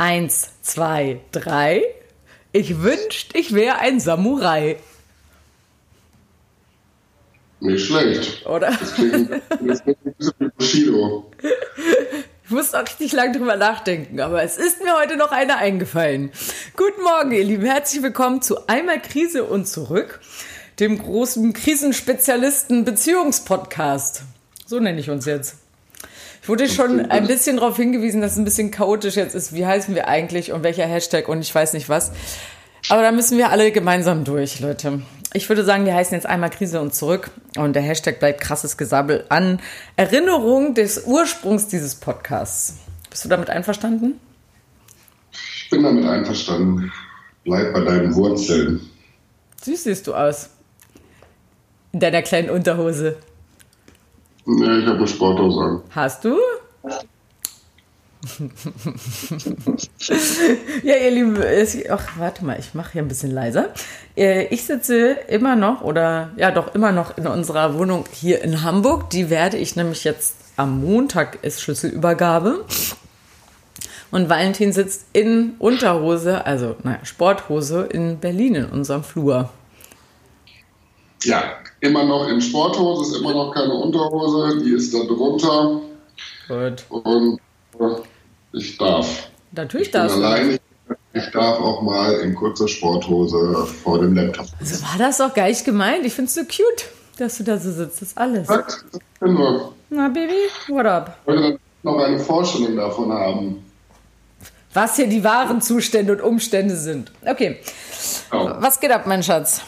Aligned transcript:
Eins, 0.00 0.52
zwei, 0.62 1.20
drei. 1.30 1.84
Ich 2.52 2.80
wünschte, 2.80 3.36
ich 3.36 3.52
wäre 3.52 3.80
ein 3.80 4.00
Samurai. 4.00 4.78
Nicht 7.60 7.84
schlecht. 7.84 8.46
Oder? 8.46 8.70
Das 8.70 8.94
klingt, 8.94 9.30
das 9.60 9.82
klingt 9.82 9.98
ein 10.06 10.14
bisschen 10.14 10.32
wie 10.38 10.48
Bushido. 10.56 11.30
Ich 12.44 12.50
musste 12.50 12.78
auch 12.78 12.84
richtig 12.84 13.12
lange 13.12 13.36
drüber 13.36 13.56
nachdenken, 13.56 14.20
aber 14.20 14.42
es 14.42 14.56
ist 14.56 14.82
mir 14.82 14.98
heute 14.98 15.18
noch 15.18 15.32
eine 15.32 15.58
eingefallen. 15.58 16.32
Guten 16.78 17.02
Morgen, 17.02 17.32
ihr 17.32 17.44
Lieben. 17.44 17.66
Herzlich 17.66 18.02
willkommen 18.02 18.40
zu 18.40 18.68
Einmal 18.68 19.02
Krise 19.02 19.44
und 19.44 19.68
zurück, 19.68 20.20
dem 20.78 20.96
großen 20.96 21.52
Krisenspezialisten 21.52 22.86
Beziehungspodcast. 22.86 24.22
So 24.64 24.80
nenne 24.80 24.98
ich 24.98 25.10
uns 25.10 25.26
jetzt. 25.26 25.56
Ich 26.42 26.48
wurde 26.48 26.68
schon 26.68 27.10
ein 27.10 27.26
bisschen 27.26 27.56
darauf 27.56 27.76
hingewiesen, 27.76 28.20
dass 28.20 28.32
es 28.32 28.38
ein 28.38 28.44
bisschen 28.44 28.70
chaotisch 28.70 29.16
jetzt 29.16 29.34
ist. 29.34 29.54
Wie 29.54 29.66
heißen 29.66 29.94
wir 29.94 30.08
eigentlich 30.08 30.52
und 30.52 30.62
welcher 30.62 30.86
Hashtag 30.86 31.28
und 31.28 31.40
ich 31.40 31.54
weiß 31.54 31.74
nicht 31.74 31.88
was. 31.88 32.12
Aber 32.88 33.02
da 33.02 33.12
müssen 33.12 33.36
wir 33.36 33.50
alle 33.50 33.72
gemeinsam 33.72 34.24
durch, 34.24 34.60
Leute. 34.60 35.02
Ich 35.32 35.48
würde 35.48 35.64
sagen, 35.64 35.84
wir 35.84 35.94
heißen 35.94 36.14
jetzt 36.14 36.26
einmal 36.26 36.50
Krise 36.50 36.80
und 36.80 36.94
zurück 36.94 37.30
und 37.56 37.74
der 37.74 37.82
Hashtag 37.82 38.18
bleibt 38.18 38.40
krasses 38.40 38.76
Gesabbel 38.76 39.26
an 39.28 39.60
Erinnerung 39.96 40.74
des 40.74 41.04
Ursprungs 41.04 41.68
dieses 41.68 41.94
Podcasts. 41.94 42.78
Bist 43.10 43.24
du 43.24 43.28
damit 43.28 43.50
einverstanden? 43.50 44.18
Ich 45.32 45.70
bin 45.70 45.82
damit 45.82 46.04
einverstanden. 46.04 46.90
Bleib 47.44 47.72
bei 47.74 47.80
deinen 47.80 48.14
Wurzeln. 48.14 48.80
Süß 49.62 49.84
siehst 49.84 50.06
du 50.06 50.14
aus. 50.14 50.50
In 51.92 52.00
deiner 52.00 52.22
kleinen 52.22 52.50
Unterhose. 52.50 53.18
Ja, 54.58 54.76
ich 54.78 54.86
habe 54.86 54.98
eine 54.98 55.06
Sporthose 55.06 55.60
an. 55.60 55.82
Hast 55.90 56.24
du? 56.24 56.36
ja, 60.82 60.94
ihr 60.96 61.10
Lieben, 61.10 61.36
es- 61.36 61.88
ach, 61.88 62.06
warte 62.18 62.44
mal, 62.44 62.58
ich 62.58 62.74
mache 62.74 62.92
hier 62.92 63.02
ein 63.02 63.08
bisschen 63.08 63.30
leiser. 63.30 63.68
Äh, 64.16 64.46
Ich 64.52 64.64
sitze 64.64 65.10
immer 65.28 65.56
noch, 65.56 65.82
oder 65.82 66.30
ja, 66.36 66.50
doch 66.50 66.74
immer 66.74 66.92
noch 66.92 67.16
in 67.16 67.26
unserer 67.26 67.78
Wohnung 67.78 68.04
hier 68.12 68.42
in 68.42 68.62
Hamburg. 68.62 69.10
Die 69.10 69.30
werde 69.30 69.56
ich 69.56 69.76
nämlich 69.76 70.04
jetzt 70.04 70.34
am 70.56 70.82
Montag 70.84 71.38
ist 71.42 71.62
Schlüsselübergabe. 71.62 72.64
Und 74.10 74.28
Valentin 74.28 74.72
sitzt 74.72 75.06
in 75.12 75.54
Unterhose, 75.58 76.44
also 76.44 76.74
naja, 76.82 76.98
Sporthose 77.04 77.82
in 77.84 78.18
Berlin 78.18 78.56
in 78.56 78.64
unserem 78.66 79.04
Flur. 79.04 79.50
Ja, 81.24 81.42
immer 81.80 82.04
noch 82.04 82.28
in 82.28 82.40
Sporthose, 82.40 83.12
ist 83.14 83.20
immer 83.20 83.34
noch 83.34 83.52
keine 83.54 83.74
Unterhose, 83.74 84.62
die 84.62 84.70
ist 84.72 84.94
da 84.94 85.00
drunter 85.04 85.80
Gut. 86.48 86.84
und 86.88 87.38
äh, 87.78 88.56
ich 88.56 88.76
darf. 88.78 89.28
Natürlich 89.52 89.88
Ich 89.88 89.92
darfst 89.92 90.16
du. 90.16 90.22
allein, 90.22 90.58
ich 91.12 91.30
darf 91.32 91.58
auch 91.60 91.82
mal 91.82 92.14
in 92.20 92.34
kurzer 92.34 92.68
Sporthose 92.68 93.66
vor 93.82 93.98
dem 94.00 94.14
Laptop. 94.14 94.46
So 94.62 94.82
war 94.82 94.96
das 94.98 95.18
doch 95.18 95.34
gar 95.34 95.48
nicht 95.48 95.64
gemeint. 95.64 96.04
Ich 96.06 96.14
finde 96.14 96.28
es 96.28 96.34
so 96.34 96.42
cute, 96.42 96.86
dass 97.18 97.36
du 97.38 97.44
da 97.44 97.58
so 97.58 97.70
sitzt. 97.72 98.00
Das 98.00 98.08
ist 98.08 98.18
alles. 98.18 98.46
Das 98.46 98.84
können 99.18 99.36
wir. 99.36 99.72
Na, 99.90 100.08
Baby, 100.08 100.48
what 100.68 100.86
up? 100.86 101.18
Ich 101.22 101.26
wollte 101.26 101.58
noch 101.82 101.98
eine 101.98 102.18
Vorstellung 102.18 102.76
davon 102.76 103.12
haben. 103.12 103.64
Was 104.72 104.96
hier 104.96 105.08
die 105.08 105.22
wahren 105.24 105.60
Zustände 105.60 106.12
und 106.12 106.20
Umstände 106.22 106.76
sind. 106.76 107.10
Okay, 107.26 107.58
Ja. 108.32 108.56
was 108.62 108.78
geht 108.78 108.92
ab, 108.92 109.06
mein 109.06 109.22
Schatz? 109.22 109.62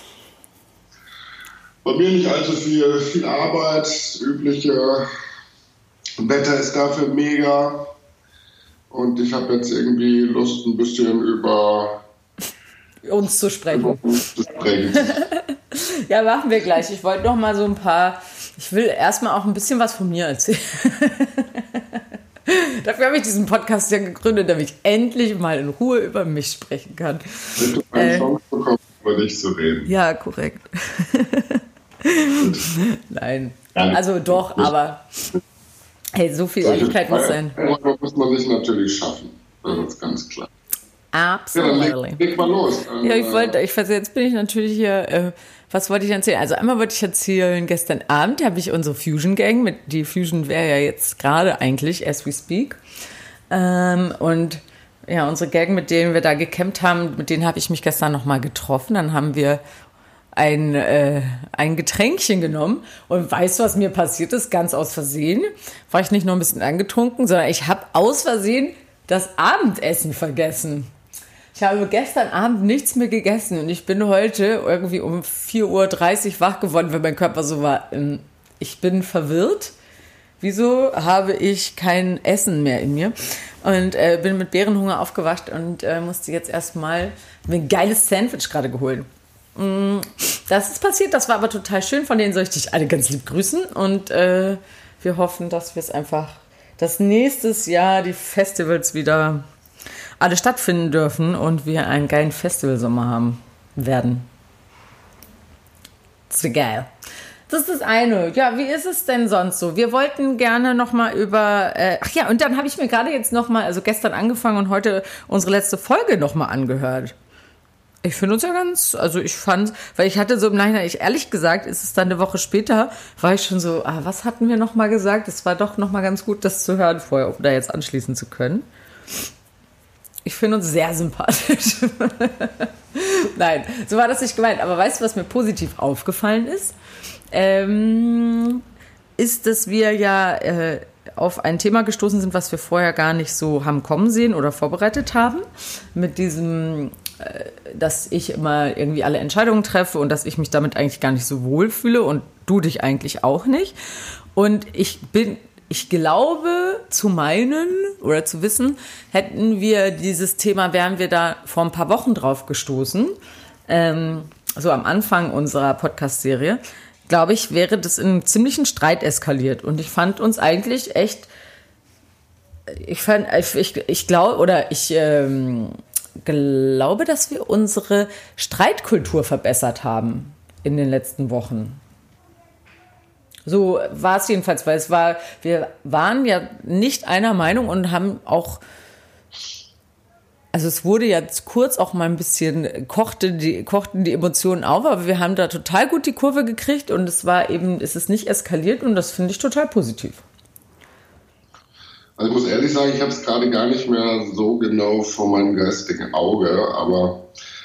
Bei 1.85 1.95
mir 1.95 2.11
nicht 2.11 2.29
allzu 2.29 2.53
viel, 2.53 3.01
viel 3.01 3.25
Arbeit, 3.25 3.81
das 3.87 4.21
übliche 4.21 5.07
Wetter 6.19 6.59
ist 6.61 6.75
dafür 6.75 7.09
mega. 7.09 7.87
Und 8.91 9.19
ich 9.19 9.33
habe 9.33 9.55
jetzt 9.55 9.73
irgendwie 9.73 10.21
Lust, 10.21 10.67
ein 10.67 10.77
bisschen 10.77 11.23
über, 11.23 12.05
Uns 13.09 13.39
zu 13.39 13.51
sprechen. 13.51 13.85
uns 14.03 14.35
zu 14.35 14.43
sprechen. 14.43 14.95
Ja, 16.09 16.23
machen 16.23 16.51
wir 16.51 16.61
gleich. 16.61 16.91
Ich 16.91 17.03
wollte 17.03 17.25
noch 17.25 17.35
mal 17.37 17.57
so 17.57 17.65
ein 17.65 17.75
paar. 17.75 18.21
Ich 18.59 18.71
will 18.75 18.85
erstmal 18.85 19.39
auch 19.39 19.47
ein 19.47 19.55
bisschen 19.55 19.79
was 19.79 19.95
von 19.95 20.11
mir 20.11 20.27
erzählen. 20.27 20.59
Dafür 22.85 23.07
habe 23.07 23.17
ich 23.17 23.23
diesen 23.23 23.47
Podcast 23.47 23.91
ja 23.91 23.97
gegründet, 23.99 24.51
damit 24.51 24.69
ich 24.71 24.75
endlich 24.83 25.39
mal 25.39 25.59
in 25.59 25.71
Ruhe 25.71 26.01
über 26.01 26.27
mich 26.27 26.49
sprechen 26.53 26.95
kann. 26.95 27.21
Wenn 27.59 27.73
du 27.75 27.83
eine 27.93 28.19
Chance 28.19 28.43
bekommst, 28.51 28.85
über 29.01 29.17
dich 29.17 29.39
zu 29.39 29.49
reden. 29.53 29.89
Ja, 29.89 30.13
korrekt. 30.13 30.61
Nein. 33.09 33.53
Also 33.75 34.19
doch, 34.19 34.57
aber 34.59 35.01
hey, 36.13 36.35
so 36.35 36.47
viel 36.47 36.65
Ehrlichkeit 36.65 37.11
muss 37.11 37.29
sein. 37.29 37.51
Irgendwann 37.57 37.97
muss 38.01 38.17
man 38.17 38.37
sich 38.37 38.49
natürlich 38.49 38.99
schaffen. 38.99 39.31
Das 39.63 39.79
ist 39.79 40.01
ganz 40.01 40.29
klar. 40.29 40.49
Ja, 41.15 41.21
dann 41.21 41.41
Absolutely. 41.41 42.11
leg, 42.11 42.19
leg 42.19 42.37
mal 42.39 42.49
los. 42.49 42.87
Dann, 42.87 43.05
Ja, 43.05 43.15
ich 43.17 43.31
wollte, 43.31 43.61
ich 43.61 43.77
weiß, 43.77 43.89
jetzt 43.91 44.15
bin 44.15 44.27
ich 44.27 44.33
natürlich 44.33 44.73
hier, 44.73 45.09
äh, 45.09 45.33
was 45.71 45.91
wollte 45.91 46.07
ich 46.07 46.11
erzählen? 46.11 46.41
Also 46.41 46.55
einmal 46.55 46.79
wollte 46.79 46.95
ich 46.95 47.03
erzählen, 47.03 47.67
gestern 47.67 48.03
Abend 48.09 48.43
habe 48.43 48.59
ich 48.59 48.73
unsere 48.73 48.95
Fusion 48.95 49.35
Gang, 49.35 49.63
mit 49.63 49.77
die 49.87 50.05
Fusion 50.05 50.49
wäre 50.49 50.69
ja 50.69 50.79
jetzt 50.79 51.19
gerade 51.19 51.61
eigentlich, 51.61 52.09
as 52.09 52.25
we 52.25 52.33
speak. 52.33 52.77
Ähm, 53.51 54.15
und 54.19 54.61
ja, 55.07 55.29
unsere 55.29 55.51
Gang, 55.51 55.71
mit 55.71 55.91
denen 55.91 56.15
wir 56.15 56.23
da 56.23 56.35
gecampt 56.35 56.81
haben, 56.81 57.17
mit 57.17 57.29
denen 57.29 57.45
habe 57.45 57.59
ich 57.59 57.69
mich 57.69 57.83
gestern 57.83 58.13
nochmal 58.13 58.41
getroffen. 58.41 58.95
Dann 58.95 59.13
haben 59.13 59.35
wir 59.35 59.61
ein, 60.33 60.75
äh, 60.75 61.23
ein 61.53 61.77
Getränkchen 61.77 62.41
genommen 62.41 62.85
und 63.09 63.31
weißt 63.31 63.59
du, 63.59 63.65
was 63.65 63.77
mir 63.77 63.91
passiert 63.91 64.33
ist? 64.33 64.51
Ganz 64.51 64.75
aus 64.75 64.93
Versehen. 64.93 65.43
War 65.91 66.01
ich 66.01 66.11
nicht 66.11 66.27
nur 66.27 66.35
ein 66.35 66.39
bisschen 66.39 66.63
angetrunken, 66.63 67.27
sondern 67.27 67.49
ich 67.49 67.67
habe 67.69 67.83
aus 67.93 68.23
Versehen 68.23 68.73
das 69.07 69.31
Abendessen 69.37 70.15
vergessen. 70.15 70.87
Ich 71.55 71.63
habe 71.63 71.87
gestern 71.87 72.29
Abend 72.29 72.63
nichts 72.63 72.97
mehr 72.97 73.09
gegessen 73.09 73.59
und 73.59 73.69
ich 73.69 73.85
bin 73.85 74.07
heute 74.07 74.63
irgendwie 74.67 75.01
um 75.01 75.21
4.30 75.21 75.65
Uhr 76.27 76.41
wach 76.41 76.61
geworden, 76.61 76.93
weil 76.93 77.01
mein 77.01 77.15
Körper 77.17 77.45
so 77.45 77.63
war. 77.63 77.89
ähm, 77.93 78.21
Ich 78.59 78.81
bin 78.81 79.03
verwirrt. 79.03 79.73
Wieso 80.41 80.93
habe 80.95 81.35
ich 81.35 81.77
kein 81.77 82.25
Essen 82.25 82.63
mehr 82.63 82.81
in 82.81 82.95
mir? 82.95 83.13
Und 83.63 83.95
äh, 83.95 84.19
bin 84.21 84.39
mit 84.39 84.51
Bärenhunger 84.51 84.99
aufgewacht 84.99 85.51
und 85.51 85.85
äh, 85.85 86.01
musste 86.01 86.33
jetzt 86.33 86.51
erstmal 86.51 87.13
ein 87.49 87.69
geiles 87.69 88.09
Sandwich 88.09 88.49
gerade 88.51 88.71
geholt. 88.71 89.05
Mm, 89.57 90.01
Das 90.49 90.73
ist 90.73 90.83
passiert, 90.83 91.15
das 91.15 91.29
war 91.29 91.37
aber 91.37 91.51
total 91.51 91.83
schön. 91.83 92.07
Von 92.07 92.19
denen 92.19 92.33
soll 92.33 92.43
ich 92.45 92.51
dich 92.51 92.75
alle 92.75 92.87
ganz 92.87 93.09
lieb 93.11 93.27
grüßen. 93.27 93.65
Und 93.65 94.11
äh, 94.11 94.57
wir 95.03 95.17
hoffen, 95.17 95.49
dass 95.49 95.75
wir 95.75 95.81
es 95.81 95.91
einfach, 95.91 96.31
dass 96.79 97.01
nächstes 97.01 97.67
Jahr 97.67 98.03
die 98.03 98.13
Festivals 98.13 98.95
wieder 98.95 99.45
alle 100.19 100.37
stattfinden 100.37 100.91
dürfen 100.93 101.35
und 101.35 101.67
wir 101.67 101.89
einen 101.89 102.09
geilen 102.09 102.33
Festivalsommer 102.33 103.07
haben 103.07 103.43
werden. 103.75 104.23
Das 106.29 106.45
wäre 106.45 106.55
geil. 106.55 106.87
Das 107.49 107.61
ist 107.63 107.69
das 107.69 107.83
eine. 107.83 108.29
Ja, 108.35 108.57
wie 108.57 108.65
ist 108.65 108.87
es 108.87 109.05
denn 109.05 109.29
sonst 109.29 109.59
so? 109.59 109.77
Wir 109.77 109.93
wollten 109.93 110.39
gerne 110.39 110.75
noch 110.75 110.93
mal 110.93 111.13
über. 111.13 111.73
Äh, 111.77 111.99
ach 112.01 112.11
ja, 112.13 112.31
und 112.31 112.41
dann 112.41 112.57
habe 112.57 112.67
ich 112.67 112.79
mir 112.79 112.89
gerade 112.89 113.11
jetzt 113.11 113.33
noch 113.33 113.51
mal, 113.51 113.65
also 113.65 113.83
gestern 113.83 114.13
angefangen 114.15 114.57
und 114.57 114.69
heute 114.71 115.03
unsere 115.29 115.53
letzte 115.53 115.77
Folge 115.77 116.17
noch 116.17 116.35
mal 116.35 116.47
angehört. 116.47 117.15
Ich 118.05 118.17
finde 118.17 118.35
uns 118.35 118.43
ja 118.43 118.53
ganz, 118.53 118.97
also 118.97 119.21
ich 119.21 119.37
fand, 119.37 119.73
weil 119.95 120.09
ich 120.09 120.19
hatte 120.19 120.39
so 120.39 120.49
im 120.49 120.57
Nachhinein, 120.57 120.85
ich 120.85 121.01
ehrlich 121.01 121.31
gesagt, 121.31 121.67
ist 121.67 121.85
es 121.85 121.93
dann 121.93 122.09
eine 122.09 122.19
Woche 122.19 122.37
später, 122.37 122.91
war 123.21 123.35
ich 123.35 123.45
schon 123.45 123.61
so, 123.61 123.85
ah, 123.85 124.01
was 124.03 124.25
hatten 124.25 124.49
wir 124.49 124.57
noch 124.57 124.75
mal 124.75 124.89
gesagt? 124.89 125.29
Es 125.29 125.45
war 125.45 125.55
doch 125.55 125.79
noch 125.79 125.93
mal 125.93 126.01
ganz 126.01 126.25
gut, 126.25 126.45
das 126.45 126.65
zu 126.65 126.79
hören 126.79 126.99
vorher, 126.99 127.29
um 127.29 127.41
da 127.41 127.53
jetzt 127.53 127.73
anschließen 127.73 128.17
zu 128.17 128.27
können. 128.27 128.65
Ich 130.25 130.35
finde 130.35 130.57
uns 130.57 130.67
sehr 130.67 130.95
sympathisch. 130.95 131.77
Nein, 133.37 133.65
so 133.89 133.97
war 133.97 134.09
das 134.09 134.21
nicht 134.21 134.37
gemeint. 134.37 134.61
Aber 134.61 134.77
weißt 134.77 135.01
du, 135.01 135.05
was 135.05 135.17
mir 135.17 135.25
positiv 135.25 135.79
aufgefallen 135.79 136.47
ist? 136.47 136.75
Ähm, 137.33 138.63
ist, 139.17 139.47
dass 139.47 139.67
wir 139.67 139.93
ja 139.93 140.37
äh, 140.37 140.81
auf 141.17 141.45
ein 141.45 141.59
Thema 141.59 141.83
gestoßen 141.83 142.21
sind, 142.21 142.35
was 142.35 142.53
wir 142.53 142.59
vorher 142.59 142.93
gar 142.93 143.13
nicht 143.13 143.35
so 143.35 143.65
haben 143.65 143.83
kommen 143.83 144.11
sehen 144.11 144.35
oder 144.35 144.53
vorbereitet 144.53 145.15
haben. 145.15 145.41
Mit 145.95 146.19
diesem, 146.19 146.93
dass 147.75 148.11
ich 148.11 148.31
immer 148.31 148.77
irgendwie 148.77 149.05
alle 149.05 149.19
Entscheidungen 149.19 149.63
treffe 149.63 149.99
und 149.99 150.09
dass 150.09 150.25
ich 150.25 150.39
mich 150.39 150.51
damit 150.51 150.77
eigentlich 150.77 151.01
gar 151.01 151.13
nicht 151.13 151.27
so 151.27 151.45
wohl 151.45 151.71
fühle 151.71 152.03
und 152.03 152.23
du 152.47 152.61
dich 152.61 152.83
eigentlich 152.83 153.25
auch 153.25 153.47
nicht. 153.47 153.75
Und 154.35 154.67
ich 154.73 155.01
bin, 155.01 155.37
ich 155.69 155.89
glaube 155.89 156.81
zu 156.91 157.09
meinen 157.09 157.69
oder 158.01 158.25
zu 158.25 158.43
wissen, 158.43 158.77
hätten 159.11 159.61
wir 159.61 159.91
dieses 159.91 160.37
Thema, 160.37 160.73
wären 160.73 160.99
wir 160.99 161.09
da 161.09 161.37
vor 161.45 161.65
ein 161.65 161.73
paar 161.73 161.89
Wochen 161.89 162.15
drauf 162.15 162.47
gestoßen, 162.47 163.09
ähm, 163.69 164.23
so 164.57 164.71
am 164.71 164.85
Anfang 164.85 165.33
unserer 165.33 165.75
Podcast-Serie, 165.75 166.59
glaube 167.09 167.33
ich, 167.33 167.53
wäre 167.53 167.79
das 167.79 167.99
in 167.99 168.09
einem 168.09 168.27
ziemlichen 168.27 168.67
Streit 168.67 169.03
eskaliert. 169.03 169.65
Und 169.65 169.81
ich 169.81 169.89
fand 169.89 170.21
uns 170.21 170.39
eigentlich 170.39 170.97
echt, 170.97 171.29
ich 172.87 173.03
fand, 173.03 173.27
ich, 173.39 173.77
ich 173.87 174.07
glaube, 174.07 174.39
oder 174.39 174.71
ich 174.71 174.93
ähm, 174.95 175.71
glaube, 176.25 177.05
dass 177.05 177.31
wir 177.31 177.49
unsere 177.49 178.09
Streitkultur 178.37 179.25
verbessert 179.25 179.85
haben 179.85 180.33
in 180.63 180.77
den 180.77 180.91
letzten 180.91 181.31
Wochen. 181.31 181.81
So 183.45 183.81
war 183.91 184.19
es 184.19 184.29
jedenfalls, 184.29 184.67
weil 184.67 184.77
es 184.77 184.89
war, 184.89 185.17
wir 185.43 185.69
waren 185.83 186.25
ja 186.25 186.43
nicht 186.63 187.09
einer 187.09 187.35
Meinung 187.35 187.69
und 187.69 187.91
haben 187.91 188.21
auch 188.25 188.61
also 190.53 190.69
es 190.69 190.85
wurde 190.85 191.07
jetzt 191.07 191.47
kurz 191.47 191.79
auch 191.79 191.95
mal 191.95 192.05
ein 192.05 192.17
bisschen, 192.17 192.87
kochte 192.87 193.33
die, 193.33 193.65
kochten 193.65 194.05
die 194.05 194.13
Emotionen 194.13 194.65
auf, 194.65 194.85
aber 194.85 195.07
wir 195.07 195.19
haben 195.19 195.35
da 195.35 195.49
total 195.49 195.89
gut 195.89 196.05
die 196.05 196.13
Kurve 196.13 196.45
gekriegt 196.45 196.91
und 196.91 197.09
es 197.09 197.25
war 197.25 197.49
eben, 197.49 197.81
es 197.81 197.97
ist 197.97 198.11
nicht 198.11 198.29
eskaliert 198.29 198.83
und 198.83 198.95
das 198.95 199.13
finde 199.13 199.31
ich 199.31 199.39
total 199.39 199.67
positiv. 199.67 200.23
Also 202.23 202.37
ich 202.37 202.41
muss 202.41 202.53
ehrlich 202.53 202.73
sagen, 202.73 202.93
ich 202.95 203.01
habe 203.01 203.11
es 203.11 203.25
gerade 203.25 203.51
gar 203.51 203.67
nicht 203.67 203.91
mehr 203.91 204.25
so 204.33 204.57
genau 204.57 205.03
vor 205.03 205.29
meinem 205.29 205.57
geistigen 205.57 206.15
Auge, 206.15 206.69
aber 206.73 207.25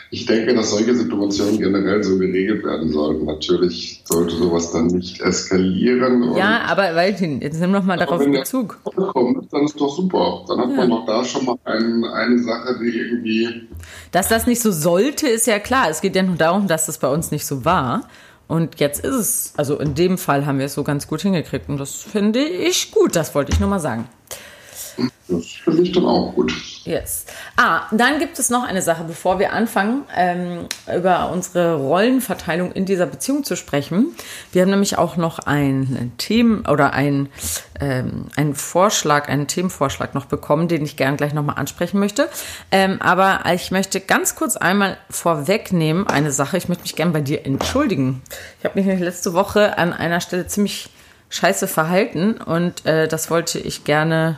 ich 0.10 0.26
denke, 0.26 0.56
dass 0.56 0.72
solche 0.72 0.96
Situationen 0.96 1.60
generell 1.60 2.04
so 2.04 2.18
geregelt 2.18 2.66
werden 2.66 2.92
sollten. 2.92 3.26
Natürlich 3.26 4.02
sollte 4.06 4.36
sowas 4.36 4.72
dann 4.72 4.88
nicht 4.88 5.22
eskalieren. 5.22 6.36
Ja, 6.36 6.62
aber 6.66 6.96
Valentin, 6.96 7.40
jetzt 7.40 7.60
nimm 7.60 7.70
noch 7.70 7.84
mal 7.84 7.98
darauf 7.98 8.20
wenn 8.20 8.32
Bezug. 8.32 8.80
Kommt, 8.84 9.54
dann 9.54 9.66
ist 9.66 9.80
doch 9.80 9.96
super. 9.96 10.44
Dann 10.48 10.60
hat 10.60 10.70
ja. 10.72 10.76
man 10.76 10.90
doch 10.90 11.06
da 11.06 11.24
schon 11.24 11.46
mal 11.46 11.58
ein, 11.66 12.04
eine 12.06 12.40
Sache, 12.40 12.80
die 12.82 12.98
irgendwie. 12.98 13.68
Dass 14.12 14.28
das 14.28 14.48
nicht 14.48 14.64
so 14.64 14.72
sollte, 14.72 15.28
ist 15.28 15.46
ja 15.46 15.60
klar. 15.60 15.88
Es 15.92 16.02
geht 16.02 16.16
ja 16.16 16.24
nur 16.24 16.38
darum, 16.38 16.68
dass 16.68 16.88
das 16.88 16.98
bei 16.98 17.10
uns 17.10 17.30
nicht 17.30 17.46
so 17.46 17.64
war. 17.64 18.08
Und 18.48 18.80
jetzt 18.80 19.06
ist 19.06 19.16
es, 19.16 19.54
also 19.56 19.78
in 19.78 19.94
dem 19.94 20.18
Fall 20.18 20.48
haben 20.48 20.58
wir 20.58 20.66
es 20.66 20.74
so 20.74 20.84
ganz 20.84 21.08
gut 21.08 21.22
hingekriegt. 21.22 21.70
Und 21.70 21.78
das 21.80 21.94
finde 21.94 22.40
ich 22.40 22.92
gut, 22.92 23.16
das 23.16 23.36
wollte 23.36 23.52
ich 23.52 23.60
nur 23.60 23.70
mal 23.70 23.80
sagen. 23.80 24.08
Das 25.28 25.46
finde 25.48 25.82
ich 25.82 25.92
dann 25.92 26.06
auch 26.06 26.34
gut. 26.34 26.54
Yes. 26.86 27.26
Ah, 27.58 27.82
dann 27.92 28.20
gibt 28.20 28.40
es 28.40 28.50
noch 28.50 28.64
eine 28.64 28.82
Sache, 28.82 29.04
bevor 29.04 29.40
wir 29.40 29.52
anfangen, 29.52 30.04
ähm, 30.16 30.68
über 30.96 31.32
unsere 31.32 31.76
Rollenverteilung 31.76 32.72
in 32.72 32.86
dieser 32.86 33.06
Beziehung 33.06 33.44
zu 33.44 33.58
sprechen. 33.58 34.16
Wir 34.54 34.62
haben 34.62 34.70
nämlich 34.70 34.98
auch 34.98 35.18
noch 35.18 35.40
ein 35.40 36.14
Themen 36.18 36.66
oder 36.66 36.94
ein, 36.94 37.28
ähm, 37.82 38.28
einen 38.38 38.56
Vorschlag, 38.56 39.28
einen 39.28 39.48
Themenvorschlag 39.48 40.16
noch 40.16 40.26
bekommen, 40.26 40.70
den 40.70 40.84
ich 40.86 40.96
gern 40.96 41.18
gleich 41.18 41.34
nochmal 41.34 41.58
ansprechen 41.58 42.00
möchte. 42.00 42.30
Ähm, 42.72 43.02
aber 43.02 43.42
ich 43.54 43.70
möchte 43.72 44.00
ganz 44.00 44.36
kurz 44.36 44.56
einmal 44.56 44.98
vorwegnehmen, 45.10 46.08
eine 46.08 46.32
Sache. 46.32 46.56
Ich 46.56 46.70
möchte 46.70 46.84
mich 46.84 46.96
gern 46.96 47.12
bei 47.12 47.22
dir 47.22 47.46
entschuldigen. 47.46 48.22
Ich 48.60 48.66
habe 48.66 48.82
mich 48.82 49.00
letzte 49.00 49.34
Woche 49.34 49.78
an 49.78 49.92
einer 49.92 50.22
Stelle 50.22 50.48
ziemlich 50.48 50.90
scheiße 51.30 51.68
verhalten 51.68 52.36
und 52.36 52.86
äh, 52.86 53.10
das 53.10 53.30
wollte 53.30 53.60
ich 53.60 53.84
gerne 53.84 54.38